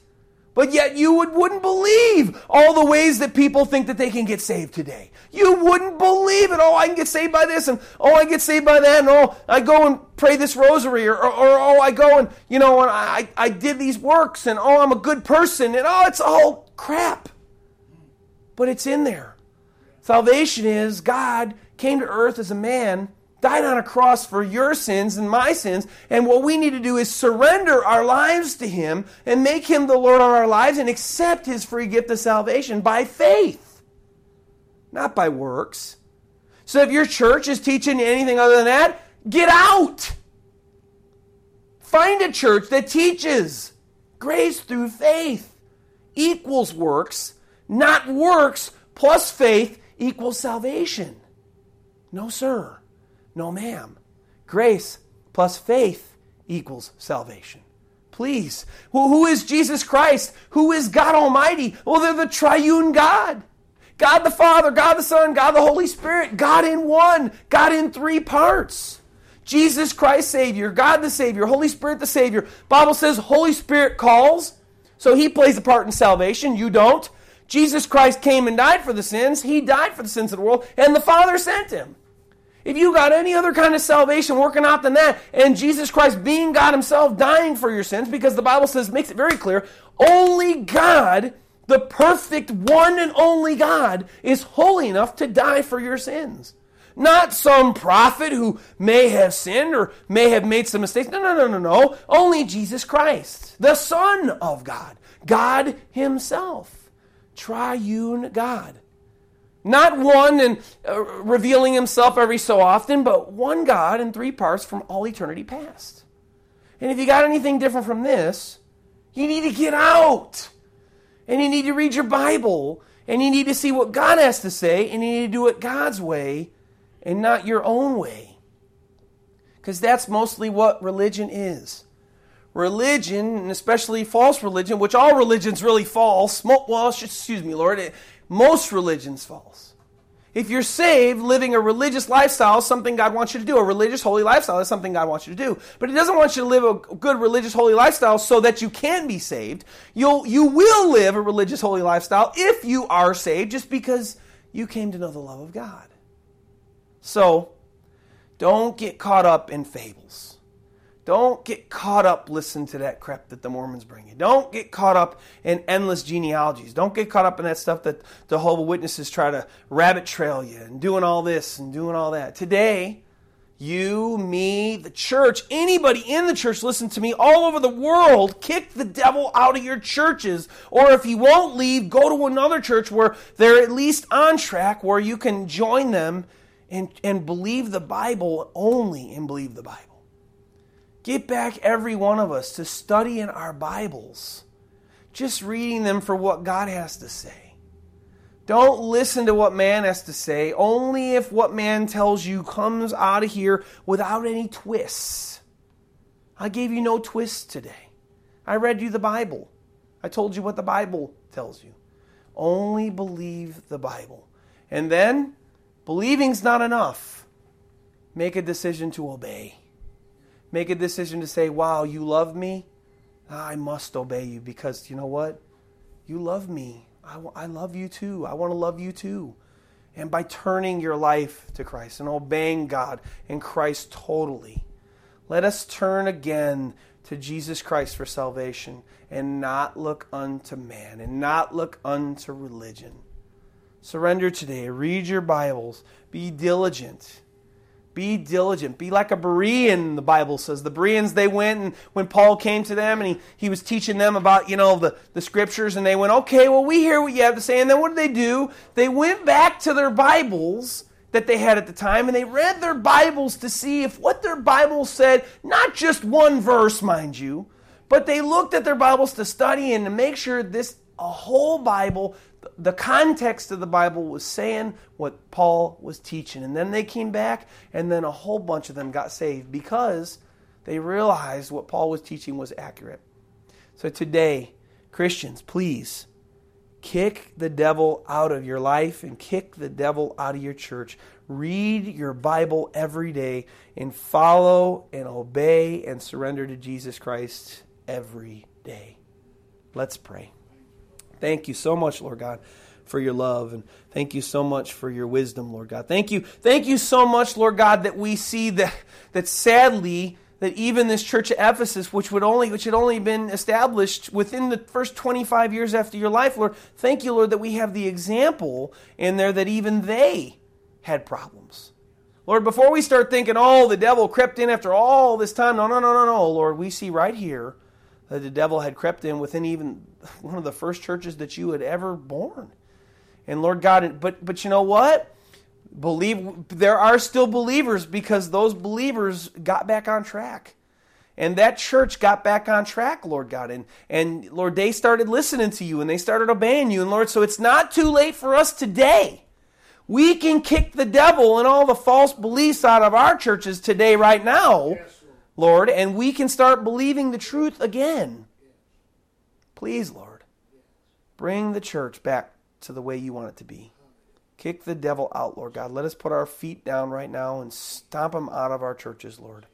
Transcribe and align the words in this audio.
But 0.54 0.72
yet 0.72 0.96
you 0.96 1.14
would, 1.14 1.32
wouldn't 1.32 1.62
believe 1.62 2.44
all 2.50 2.74
the 2.74 2.84
ways 2.84 3.20
that 3.20 3.34
people 3.34 3.64
think 3.64 3.86
that 3.86 3.98
they 3.98 4.10
can 4.10 4.24
get 4.24 4.40
saved 4.40 4.74
today. 4.74 5.10
You 5.30 5.54
wouldn't 5.54 5.98
believe 5.98 6.50
it. 6.50 6.58
Oh, 6.60 6.76
I 6.76 6.86
can 6.86 6.96
get 6.96 7.08
saved 7.08 7.32
by 7.32 7.46
this, 7.46 7.68
and 7.68 7.80
oh, 8.00 8.14
I 8.14 8.24
get 8.24 8.40
saved 8.40 8.64
by 8.64 8.80
that, 8.80 9.00
and 9.00 9.08
oh, 9.08 9.36
I 9.48 9.60
go 9.60 9.86
and 9.86 10.00
pray 10.16 10.36
this 10.36 10.56
rosary, 10.56 11.06
or, 11.06 11.16
or, 11.16 11.30
or 11.30 11.58
oh, 11.58 11.80
I 11.80 11.92
go 11.92 12.18
and, 12.18 12.28
you 12.48 12.58
know, 12.58 12.80
and 12.82 12.90
I, 12.90 13.28
I 13.36 13.48
did 13.48 13.78
these 13.78 13.96
works, 13.96 14.46
and 14.46 14.58
oh, 14.58 14.82
I'm 14.82 14.92
a 14.92 14.96
good 14.96 15.24
person, 15.24 15.74
and 15.74 15.86
oh, 15.86 16.04
it's 16.06 16.20
all 16.20 16.68
crap. 16.76 17.28
But 18.56 18.68
it's 18.68 18.86
in 18.86 19.04
there. 19.04 19.36
Salvation 20.00 20.66
is 20.66 21.00
God 21.00 21.54
came 21.76 22.00
to 22.00 22.06
earth 22.06 22.38
as 22.38 22.50
a 22.50 22.56
man 22.56 23.08
died 23.40 23.64
on 23.64 23.78
a 23.78 23.82
cross 23.82 24.26
for 24.26 24.42
your 24.42 24.74
sins 24.74 25.16
and 25.16 25.28
my 25.28 25.52
sins. 25.52 25.86
And 26.08 26.26
what 26.26 26.42
we 26.42 26.56
need 26.56 26.70
to 26.70 26.80
do 26.80 26.96
is 26.96 27.14
surrender 27.14 27.84
our 27.84 28.04
lives 28.04 28.56
to 28.56 28.68
Him 28.68 29.04
and 29.24 29.42
make 29.42 29.66
Him 29.66 29.86
the 29.86 29.98
Lord 29.98 30.20
of 30.20 30.28
our 30.28 30.46
lives 30.46 30.78
and 30.78 30.88
accept 30.88 31.46
His 31.46 31.64
free 31.64 31.86
gift 31.86 32.10
of 32.10 32.18
salvation 32.18 32.80
by 32.80 33.04
faith, 33.04 33.82
not 34.92 35.14
by 35.14 35.28
works. 35.28 35.96
So 36.64 36.82
if 36.82 36.90
your 36.90 37.06
church 37.06 37.48
is 37.48 37.60
teaching 37.60 38.00
anything 38.00 38.38
other 38.38 38.56
than 38.56 38.66
that, 38.66 39.02
get 39.28 39.48
out. 39.48 40.12
Find 41.80 42.22
a 42.22 42.30
church 42.30 42.68
that 42.68 42.86
teaches 42.86 43.72
grace 44.18 44.60
through 44.60 44.90
faith 44.90 45.56
equals 46.14 46.72
works, 46.72 47.34
not 47.68 48.06
works 48.06 48.70
plus 48.94 49.30
faith 49.30 49.80
equals 49.98 50.38
salvation. 50.38 51.16
No, 52.12 52.28
sir. 52.28 52.79
No, 53.40 53.50
ma'am. 53.50 53.96
Grace 54.46 54.98
plus 55.32 55.56
faith 55.56 56.14
equals 56.46 56.92
salvation. 56.98 57.62
Please. 58.10 58.66
who 58.92 59.24
is 59.24 59.44
Jesus 59.44 59.82
Christ? 59.82 60.34
Who 60.50 60.72
is 60.72 60.88
God 60.88 61.14
Almighty? 61.14 61.74
Well, 61.86 62.02
they're 62.02 62.26
the 62.26 62.30
triune 62.30 62.92
God. 62.92 63.42
God 63.96 64.18
the 64.24 64.30
Father, 64.30 64.70
God 64.70 64.98
the 64.98 65.02
Son, 65.02 65.32
God 65.32 65.52
the 65.52 65.62
Holy 65.62 65.86
Spirit, 65.86 66.36
God 66.36 66.66
in 66.66 66.84
one, 66.84 67.32
God 67.48 67.72
in 67.72 67.90
three 67.90 68.20
parts. 68.20 69.00
Jesus 69.42 69.94
Christ 69.94 70.30
Savior, 70.30 70.70
God 70.70 70.98
the 70.98 71.08
Savior, 71.08 71.46
Holy 71.46 71.68
Spirit 71.68 71.98
the 71.98 72.06
Savior. 72.06 72.46
Bible 72.68 72.92
says 72.92 73.16
Holy 73.16 73.54
Spirit 73.54 73.96
calls, 73.96 74.52
so 74.98 75.14
he 75.14 75.30
plays 75.30 75.56
a 75.56 75.62
part 75.62 75.86
in 75.86 75.92
salvation, 75.92 76.56
you 76.56 76.68
don't. 76.68 77.08
Jesus 77.46 77.86
Christ 77.86 78.20
came 78.20 78.46
and 78.46 78.58
died 78.58 78.82
for 78.82 78.92
the 78.92 79.02
sins. 79.02 79.40
He 79.40 79.62
died 79.62 79.94
for 79.94 80.02
the 80.02 80.10
sins 80.10 80.30
of 80.30 80.38
the 80.38 80.44
world, 80.44 80.66
and 80.76 80.94
the 80.94 81.00
Father 81.00 81.38
sent 81.38 81.70
him. 81.70 81.96
If 82.64 82.76
you 82.76 82.92
got 82.92 83.12
any 83.12 83.34
other 83.34 83.52
kind 83.52 83.74
of 83.74 83.80
salvation 83.80 84.36
working 84.36 84.64
out 84.64 84.82
than 84.82 84.94
that, 84.94 85.18
and 85.32 85.56
Jesus 85.56 85.90
Christ 85.90 86.22
being 86.22 86.52
God 86.52 86.72
Himself 86.72 87.16
dying 87.16 87.56
for 87.56 87.70
your 87.70 87.84
sins, 87.84 88.08
because 88.08 88.34
the 88.34 88.42
Bible 88.42 88.66
says, 88.66 88.90
makes 88.90 89.10
it 89.10 89.16
very 89.16 89.36
clear, 89.36 89.66
only 89.98 90.62
God, 90.62 91.34
the 91.66 91.80
perfect 91.80 92.50
one 92.50 92.98
and 92.98 93.12
only 93.14 93.56
God, 93.56 94.08
is 94.22 94.42
holy 94.42 94.88
enough 94.88 95.16
to 95.16 95.26
die 95.26 95.62
for 95.62 95.80
your 95.80 95.98
sins. 95.98 96.54
Not 96.96 97.32
some 97.32 97.72
prophet 97.72 98.32
who 98.32 98.60
may 98.78 99.08
have 99.08 99.32
sinned 99.32 99.74
or 99.74 99.92
may 100.08 100.30
have 100.30 100.44
made 100.44 100.68
some 100.68 100.82
mistakes. 100.82 101.08
No, 101.08 101.22
no, 101.22 101.34
no, 101.34 101.46
no, 101.46 101.58
no. 101.58 101.96
Only 102.08 102.44
Jesus 102.44 102.84
Christ, 102.84 103.56
the 103.58 103.74
Son 103.74 104.30
of 104.30 104.64
God, 104.64 104.98
God 105.24 105.76
Himself, 105.90 106.90
triune 107.36 108.30
God. 108.32 108.79
Not 109.62 109.98
one 109.98 110.40
and 110.40 110.58
uh, 110.88 111.00
revealing 111.02 111.74
himself 111.74 112.16
every 112.16 112.38
so 112.38 112.60
often, 112.60 113.04
but 113.04 113.32
one 113.32 113.64
God 113.64 114.00
in 114.00 114.12
three 114.12 114.32
parts 114.32 114.64
from 114.64 114.84
all 114.88 115.06
eternity 115.06 115.44
past. 115.44 116.04
And 116.80 116.90
if 116.90 116.98
you 116.98 117.04
got 117.04 117.24
anything 117.24 117.58
different 117.58 117.86
from 117.86 118.02
this, 118.02 118.58
you 119.12 119.26
need 119.26 119.42
to 119.42 119.52
get 119.52 119.74
out. 119.74 120.48
And 121.28 121.42
you 121.42 121.48
need 121.48 121.66
to 121.66 121.72
read 121.72 121.94
your 121.94 122.04
Bible. 122.04 122.82
And 123.06 123.22
you 123.22 123.30
need 123.30 123.46
to 123.46 123.54
see 123.54 123.70
what 123.70 123.92
God 123.92 124.18
has 124.18 124.40
to 124.40 124.50
say. 124.50 124.88
And 124.88 125.02
you 125.04 125.10
need 125.10 125.26
to 125.26 125.32
do 125.32 125.48
it 125.48 125.60
God's 125.60 126.00
way 126.00 126.50
and 127.02 127.20
not 127.20 127.46
your 127.46 127.62
own 127.62 127.98
way. 127.98 128.38
Because 129.56 129.78
that's 129.78 130.08
mostly 130.08 130.48
what 130.48 130.82
religion 130.82 131.28
is. 131.28 131.84
Religion, 132.54 133.36
and 133.36 133.50
especially 133.50 134.04
false 134.04 134.42
religion, 134.42 134.78
which 134.78 134.94
all 134.94 135.16
religion's 135.16 135.62
really 135.62 135.84
false. 135.84 136.42
Well, 136.42 136.88
excuse 136.88 137.44
me, 137.44 137.54
Lord 137.54 137.92
most 138.30 138.72
religions 138.72 139.24
false. 139.24 139.74
If 140.32 140.48
you're 140.48 140.62
saved, 140.62 141.20
living 141.20 141.56
a 141.56 141.60
religious 141.60 142.08
lifestyle 142.08 142.60
something 142.60 142.94
God 142.94 143.12
wants 143.12 143.34
you 143.34 143.40
to 143.40 143.46
do. 143.46 143.58
A 143.58 143.64
religious, 143.64 144.00
holy 144.00 144.22
lifestyle 144.22 144.60
is 144.60 144.68
something 144.68 144.92
God 144.92 145.08
wants 145.08 145.26
you 145.26 145.34
to 145.34 145.44
do. 145.44 145.58
But 145.80 145.88
He 145.88 145.94
doesn't 145.94 146.16
want 146.16 146.36
you 146.36 146.44
to 146.44 146.48
live 146.48 146.62
a 146.62 146.94
good 146.94 147.20
religious, 147.20 147.52
holy 147.52 147.74
lifestyle 147.74 148.16
so 148.16 148.40
that 148.40 148.62
you 148.62 148.70
can 148.70 149.08
be 149.08 149.18
saved. 149.18 149.64
You'll, 149.92 150.24
you 150.26 150.44
will 150.44 150.92
live 150.92 151.16
a 151.16 151.20
religious, 151.20 151.60
holy 151.60 151.82
lifestyle 151.82 152.32
if 152.36 152.64
you 152.64 152.86
are 152.86 153.12
saved 153.12 153.50
just 153.50 153.68
because 153.68 154.16
you 154.52 154.68
came 154.68 154.92
to 154.92 154.98
know 154.98 155.10
the 155.10 155.18
love 155.18 155.40
of 155.40 155.52
God. 155.52 155.88
So, 157.00 157.50
don't 158.38 158.78
get 158.78 158.98
caught 158.98 159.26
up 159.26 159.50
in 159.50 159.64
fables. 159.64 160.36
Don't 161.04 161.44
get 161.44 161.70
caught 161.70 162.04
up 162.04 162.28
listening 162.28 162.66
to 162.68 162.78
that 162.78 163.00
crap 163.00 163.28
that 163.28 163.42
the 163.42 163.48
Mormons 163.48 163.84
bring 163.84 164.06
you. 164.06 164.14
Don't 164.14 164.52
get 164.52 164.70
caught 164.70 164.96
up 164.96 165.20
in 165.42 165.64
endless 165.66 166.02
genealogies. 166.02 166.74
Don't 166.74 166.94
get 166.94 167.08
caught 167.08 167.24
up 167.24 167.40
in 167.40 167.46
that 167.46 167.56
stuff 167.56 167.82
that 167.84 168.00
the 168.28 168.36
Jehovah 168.36 168.62
Witnesses 168.62 169.08
try 169.08 169.30
to 169.30 169.46
rabbit 169.70 170.04
trail 170.04 170.44
you 170.44 170.58
and 170.58 170.80
doing 170.80 171.02
all 171.02 171.22
this 171.22 171.58
and 171.58 171.72
doing 171.72 171.96
all 171.96 172.10
that. 172.10 172.34
Today, 172.34 173.02
you, 173.60 174.16
me, 174.18 174.76
the 174.76 174.90
church, 174.90 175.42
anybody 175.50 176.00
in 176.00 176.26
the 176.26 176.34
church, 176.34 176.62
listen 176.62 176.88
to 176.90 177.00
me, 177.00 177.12
all 177.12 177.44
over 177.44 177.60
the 177.60 177.68
world, 177.68 178.40
kick 178.40 178.72
the 178.72 178.86
devil 178.86 179.30
out 179.34 179.56
of 179.56 179.64
your 179.64 179.78
churches. 179.78 180.48
Or 180.70 180.92
if 180.92 181.04
you 181.04 181.18
won't 181.18 181.56
leave, 181.56 181.90
go 181.90 182.16
to 182.16 182.26
another 182.26 182.60
church 182.60 182.90
where 182.90 183.16
they're 183.36 183.62
at 183.62 183.70
least 183.70 184.06
on 184.10 184.38
track, 184.38 184.82
where 184.82 184.98
you 184.98 185.16
can 185.16 185.46
join 185.46 185.90
them 185.90 186.24
and, 186.70 186.88
and 187.04 187.26
believe 187.26 187.70
the 187.70 187.80
Bible 187.80 188.50
only 188.54 189.14
and 189.14 189.26
believe 189.26 189.54
the 189.54 189.62
Bible. 189.62 189.89
Get 191.10 191.26
back, 191.26 191.58
every 191.64 191.96
one 191.96 192.20
of 192.20 192.30
us, 192.30 192.52
to 192.52 192.64
studying 192.64 193.30
our 193.30 193.52
Bibles, 193.52 194.44
just 195.12 195.42
reading 195.42 195.82
them 195.82 196.00
for 196.00 196.14
what 196.14 196.44
God 196.44 196.68
has 196.68 196.98
to 196.98 197.08
say. 197.08 197.54
Don't 198.46 198.78
listen 198.78 199.26
to 199.26 199.34
what 199.34 199.52
man 199.52 199.82
has 199.82 200.04
to 200.04 200.12
say, 200.12 200.52
only 200.52 201.16
if 201.16 201.32
what 201.32 201.52
man 201.52 201.88
tells 201.88 202.24
you 202.24 202.44
comes 202.44 202.92
out 202.92 203.24
of 203.24 203.32
here 203.32 203.64
without 203.86 204.24
any 204.24 204.46
twists. 204.46 205.40
I 206.38 206.48
gave 206.48 206.70
you 206.70 206.80
no 206.80 207.00
twists 207.00 207.42
today. 207.42 207.88
I 208.46 208.54
read 208.54 208.80
you 208.80 208.88
the 208.88 209.00
Bible. 209.00 209.50
I 210.04 210.08
told 210.08 210.36
you 210.36 210.42
what 210.42 210.54
the 210.54 210.62
Bible 210.62 211.12
tells 211.32 211.64
you. 211.64 211.74
Only 212.36 212.88
believe 212.88 213.68
the 213.68 213.80
Bible. 213.80 214.28
And 214.70 214.92
then, 214.92 215.34
believing's 215.86 216.44
not 216.44 216.62
enough. 216.62 217.26
Make 218.14 218.36
a 218.36 218.42
decision 218.42 218.92
to 218.92 219.10
obey 219.10 219.56
make 220.52 220.70
a 220.70 220.74
decision 220.74 221.20
to 221.20 221.26
say, 221.26 221.48
wow, 221.48 221.84
you 221.84 222.04
love 222.04 222.34
me? 222.34 222.66
Ah, 223.30 223.48
I 223.48 223.56
must 223.56 223.96
obey 223.96 224.24
you 224.24 224.40
because 224.40 224.90
you 224.90 224.96
know 224.96 225.06
what? 225.06 225.40
You 226.06 226.20
love 226.20 226.48
me. 226.48 226.88
I, 227.04 227.20
I 227.34 227.46
love 227.46 227.76
you 227.76 227.88
too. 227.88 228.26
I 228.26 228.34
want 228.34 228.50
to 228.50 228.56
love 228.56 228.80
you 228.80 228.92
too. 228.92 229.34
And 229.96 230.10
by 230.10 230.22
turning 230.22 230.80
your 230.80 230.96
life 230.96 231.46
to 231.54 231.64
Christ 231.64 232.00
and 232.00 232.08
obeying 232.08 232.66
God 232.66 233.00
and 233.28 233.40
Christ 233.40 233.92
totally, 233.92 234.64
let 235.28 235.44
us 235.44 235.64
turn 235.64 236.06
again 236.06 236.74
to 237.04 237.16
Jesus 237.16 237.62
Christ 237.62 237.96
for 237.96 238.06
salvation 238.06 238.82
and 239.10 239.40
not 239.40 239.76
look 239.76 240.06
unto 240.12 240.56
man 240.56 241.00
and 241.00 241.20
not 241.20 241.54
look 241.54 241.78
unto 241.84 242.32
religion. 242.32 242.92
Surrender 243.82 244.30
today. 244.30 244.68
Read 244.68 245.06
your 245.06 245.20
Bibles. 245.20 245.82
Be 246.10 246.30
diligent 246.30 247.22
be 248.00 248.16
diligent. 248.16 248.78
Be 248.78 248.90
like 248.90 249.10
a 249.10 249.16
Berean, 249.16 249.94
the 249.94 250.00
Bible 250.00 250.38
says. 250.38 250.62
The 250.62 250.70
Bereans, 250.70 251.12
they 251.12 251.28
went 251.28 251.60
and 251.60 251.74
when 251.92 252.06
Paul 252.06 252.34
came 252.34 252.64
to 252.64 252.74
them 252.74 253.02
and 253.02 253.08
he, 253.08 253.20
he 253.36 253.50
was 253.50 253.62
teaching 253.62 253.98
them 253.98 254.16
about, 254.16 254.48
you 254.48 254.56
know, 254.56 254.76
the, 254.76 254.96
the 255.12 255.20
scriptures, 255.20 255.76
and 255.76 255.84
they 255.84 255.96
went, 255.96 256.10
okay, 256.10 256.48
well, 256.48 256.64
we 256.64 256.78
hear 256.78 257.02
what 257.02 257.12
you 257.12 257.20
have 257.24 257.34
to 257.34 257.42
say. 257.42 257.60
And 257.60 257.68
then 257.68 257.78
what 257.78 257.90
did 257.90 257.98
they 257.98 258.08
do? 258.08 258.52
They 258.74 258.88
went 258.88 259.26
back 259.26 259.60
to 259.60 259.74
their 259.74 259.90
Bibles 259.90 260.84
that 261.12 261.26
they 261.26 261.36
had 261.36 261.58
at 261.58 261.66
the 261.66 261.74
time 261.74 262.08
and 262.08 262.16
they 262.16 262.24
read 262.24 262.62
their 262.62 262.72
Bibles 262.72 263.36
to 263.36 263.50
see 263.50 263.82
if 263.82 264.00
what 264.00 264.22
their 264.22 264.36
Bible 264.36 264.86
said, 264.86 265.26
not 265.42 265.74
just 265.74 266.02
one 266.02 266.40
verse, 266.40 266.80
mind 266.80 267.18
you, 267.18 267.48
but 267.90 268.06
they 268.06 268.22
looked 268.22 268.54
at 268.54 268.64
their 268.64 268.74
Bibles 268.74 269.12
to 269.14 269.26
study 269.26 269.74
and 269.74 269.84
to 269.84 269.90
make 269.90 270.16
sure 270.16 270.42
this 270.42 270.76
a 270.98 271.08
whole 271.08 271.58
Bible 271.58 272.16
the 272.62 272.72
context 272.72 273.50
of 273.50 273.60
the 273.60 273.66
Bible 273.66 274.04
was 274.04 274.24
saying 274.24 274.74
what 274.96 275.30
Paul 275.30 275.78
was 275.80 275.98
teaching. 275.98 276.44
And 276.44 276.56
then 276.56 276.70
they 276.70 276.84
came 276.84 277.10
back, 277.10 277.48
and 277.72 277.90
then 277.90 278.04
a 278.04 278.10
whole 278.10 278.38
bunch 278.38 278.68
of 278.68 278.74
them 278.74 278.90
got 278.90 279.12
saved 279.12 279.50
because 279.50 280.18
they 280.64 280.78
realized 280.78 281.50
what 281.50 281.68
Paul 281.68 281.90
was 281.90 282.02
teaching 282.02 282.36
was 282.36 282.52
accurate. 282.58 283.00
So 283.74 283.88
today, 283.88 284.52
Christians, 284.92 285.40
please 285.40 286.06
kick 286.82 287.32
the 287.36 287.48
devil 287.48 288.04
out 288.08 288.32
of 288.32 288.44
your 288.44 288.60
life 288.60 289.02
and 289.02 289.18
kick 289.18 289.56
the 289.56 289.68
devil 289.68 290.14
out 290.18 290.34
of 290.34 290.42
your 290.42 290.54
church. 290.54 290.98
Read 291.28 291.86
your 291.86 292.12
Bible 292.12 292.70
every 292.74 293.12
day 293.12 293.46
and 293.76 293.94
follow 293.94 294.86
and 294.92 295.06
obey 295.06 295.84
and 295.84 296.02
surrender 296.02 296.46
to 296.46 296.56
Jesus 296.56 296.98
Christ 296.98 297.62
every 297.86 298.46
day. 298.64 298.98
Let's 299.74 299.96
pray. 299.96 300.32
Thank 301.20 301.48
you 301.48 301.54
so 301.54 301.76
much, 301.76 302.00
Lord 302.00 302.18
God, 302.18 302.40
for 302.84 302.98
your 302.98 303.12
love. 303.12 303.52
And 303.52 303.62
thank 303.90 304.14
you 304.14 304.22
so 304.22 304.42
much 304.42 304.72
for 304.72 304.90
your 304.90 305.06
wisdom, 305.06 305.52
Lord 305.52 305.68
God. 305.68 305.86
Thank 305.86 306.10
you. 306.10 306.20
Thank 306.20 306.66
you 306.66 306.78
so 306.78 307.06
much, 307.06 307.36
Lord 307.36 307.56
God, 307.56 307.84
that 307.84 307.96
we 307.96 308.16
see 308.16 308.50
that, 308.50 308.74
that 309.12 309.28
sadly, 309.28 310.16
that 310.40 310.54
even 310.54 310.88
this 310.88 311.02
church 311.02 311.30
of 311.30 311.36
Ephesus, 311.38 311.92
which 311.92 312.10
would 312.10 312.22
only 312.22 312.50
which 312.50 312.64
had 312.64 312.74
only 312.74 312.98
been 312.98 313.28
established 313.28 314.12
within 314.12 314.48
the 314.48 314.58
first 314.58 314.96
25 314.96 315.52
years 315.52 315.74
after 315.74 315.98
your 315.98 316.08
life, 316.08 316.36
Lord, 316.36 316.56
thank 316.76 317.04
you, 317.04 317.12
Lord, 317.12 317.30
that 317.30 317.38
we 317.38 317.54
have 317.54 317.74
the 317.74 317.86
example 317.86 318.72
in 318.96 319.18
there 319.18 319.32
that 319.32 319.48
even 319.48 319.82
they 319.82 320.38
had 320.82 321.04
problems. 321.04 321.72
Lord, 322.26 322.44
before 322.44 322.70
we 322.70 322.80
start 322.80 323.10
thinking, 323.10 323.34
oh, 323.36 323.68
the 323.68 323.76
devil 323.76 324.08
crept 324.08 324.38
in 324.38 324.50
after 324.50 324.72
all 324.72 325.16
this 325.16 325.32
time, 325.32 325.56
no, 325.56 325.66
no, 325.66 325.78
no, 325.78 325.92
no, 325.92 326.06
no, 326.06 326.28
Lord, 326.28 326.56
we 326.56 326.70
see 326.70 326.88
right 326.88 327.14
here 327.14 327.56
that 328.08 328.20
the 328.20 328.30
devil 328.30 328.60
had 328.60 328.74
crept 328.74 329.04
in 329.04 329.18
within 329.18 329.44
even 329.44 329.86
one 330.22 330.36
of 330.36 330.44
the 330.44 330.52
first 330.52 330.82
churches 330.82 331.18
that 331.18 331.36
you 331.36 331.50
had 331.50 331.62
ever 331.62 331.96
born. 331.96 332.52
And 333.26 333.42
Lord 333.42 333.60
God, 333.60 334.00
but 334.00 334.24
but 334.24 334.44
you 334.44 334.50
know 334.50 334.62
what? 334.62 335.14
Believe 335.78 336.48
there 336.48 336.78
are 336.78 336.98
still 336.98 337.26
believers 337.26 337.86
because 337.86 338.30
those 338.30 338.54
believers 338.54 339.28
got 339.28 339.66
back 339.66 339.86
on 339.86 340.02
track. 340.02 340.56
And 341.16 341.36
that 341.36 341.58
church 341.58 342.00
got 342.00 342.24
back 342.24 342.48
on 342.48 342.64
track, 342.64 343.04
Lord 343.04 343.28
God. 343.28 343.50
And, 343.50 343.66
and 343.90 344.30
Lord, 344.32 344.56
they 344.56 344.72
started 344.72 345.06
listening 345.06 345.50
to 345.50 345.64
you 345.64 345.82
and 345.82 345.90
they 345.90 345.98
started 345.98 346.30
obeying 346.30 346.70
you. 346.70 346.80
And 346.80 346.90
Lord, 346.90 347.10
so 347.10 347.20
it's 347.20 347.38
not 347.38 347.70
too 347.70 347.90
late 347.90 348.14
for 348.14 348.34
us 348.34 348.54
today. 348.54 349.24
We 349.86 350.14
can 350.14 350.40
kick 350.40 350.72
the 350.72 350.86
devil 350.86 351.38
and 351.38 351.46
all 351.46 351.66
the 351.66 351.74
false 351.74 352.14
beliefs 352.14 352.64
out 352.64 352.82
of 352.82 352.94
our 352.94 353.18
churches 353.18 353.60
today, 353.60 353.96
right 353.96 354.24
now. 354.24 354.68
Yes. 354.68 355.02
Lord, 355.36 355.68
and 355.68 355.94
we 355.94 356.12
can 356.12 356.28
start 356.28 356.64
believing 356.64 357.10
the 357.10 357.18
truth 357.18 357.60
again. 357.60 358.26
Please, 359.60 359.90
Lord, 359.90 360.24
bring 361.18 361.52
the 361.52 361.60
church 361.60 362.02
back 362.02 362.32
to 362.62 362.72
the 362.72 362.80
way 362.80 362.96
you 362.96 363.12
want 363.12 363.28
it 363.28 363.36
to 363.36 363.44
be. 363.44 363.72
Kick 364.38 364.64
the 364.64 364.74
devil 364.74 365.12
out, 365.14 365.36
Lord 365.36 365.52
God. 365.52 365.70
Let 365.70 365.84
us 365.84 365.94
put 365.94 366.12
our 366.12 366.24
feet 366.24 366.64
down 366.64 366.88
right 366.88 367.10
now 367.10 367.42
and 367.42 367.52
stomp 367.52 368.14
him 368.14 368.30
out 368.30 368.52
of 368.52 368.62
our 368.62 368.74
churches, 368.74 369.18
Lord. 369.18 369.44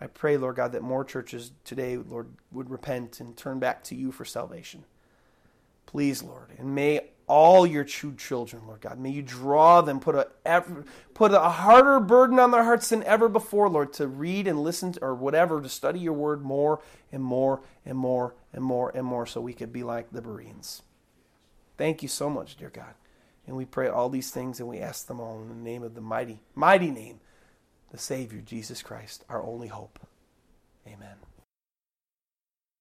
I 0.00 0.08
pray, 0.08 0.36
Lord 0.36 0.56
God, 0.56 0.72
that 0.72 0.82
more 0.82 1.04
churches 1.04 1.52
today, 1.62 1.96
Lord, 1.96 2.30
would 2.50 2.68
repent 2.68 3.20
and 3.20 3.36
turn 3.36 3.60
back 3.60 3.84
to 3.84 3.94
you 3.94 4.10
for 4.10 4.24
salvation. 4.24 4.82
Please, 5.86 6.24
Lord, 6.24 6.48
and 6.58 6.74
may 6.74 7.02
all 7.28 7.64
your 7.66 7.84
true 7.84 8.14
children, 8.14 8.62
Lord 8.66 8.80
God, 8.80 8.98
may 8.98 9.10
you 9.10 9.22
draw 9.22 9.82
them, 9.82 10.00
put 10.00 10.14
a 10.14 10.64
put 11.14 11.32
a 11.32 11.40
harder 11.40 12.00
burden 12.00 12.38
on 12.38 12.50
their 12.50 12.64
hearts 12.64 12.88
than 12.88 13.02
ever 13.04 13.28
before, 13.28 13.68
Lord, 13.68 13.92
to 13.94 14.06
read 14.06 14.46
and 14.46 14.62
listen 14.62 14.92
to, 14.92 15.02
or 15.02 15.14
whatever, 15.14 15.60
to 15.60 15.68
study 15.68 16.00
your 16.00 16.12
word 16.12 16.42
more 16.42 16.80
and 17.12 17.22
more 17.22 17.62
and 17.84 17.96
more 17.98 18.34
and 18.56 18.64
more 18.64 18.90
and 18.92 19.06
more, 19.06 19.26
so 19.26 19.40
we 19.40 19.52
could 19.52 19.72
be 19.72 19.84
like 19.84 20.10
the 20.10 20.22
Bereans. 20.22 20.82
Thank 21.76 22.02
you 22.02 22.08
so 22.08 22.28
much, 22.28 22.56
dear 22.56 22.70
God. 22.70 22.94
And 23.46 23.54
we 23.56 23.64
pray 23.64 23.86
all 23.86 24.08
these 24.08 24.30
things 24.30 24.58
and 24.58 24.68
we 24.68 24.80
ask 24.80 25.06
them 25.06 25.20
all 25.20 25.40
in 25.40 25.48
the 25.48 25.54
name 25.54 25.84
of 25.84 25.94
the 25.94 26.00
mighty, 26.00 26.40
mighty 26.56 26.90
name, 26.90 27.20
the 27.92 27.98
Savior, 27.98 28.40
Jesus 28.40 28.82
Christ, 28.82 29.24
our 29.28 29.44
only 29.44 29.68
hope. 29.68 30.00
Amen. 30.88 31.16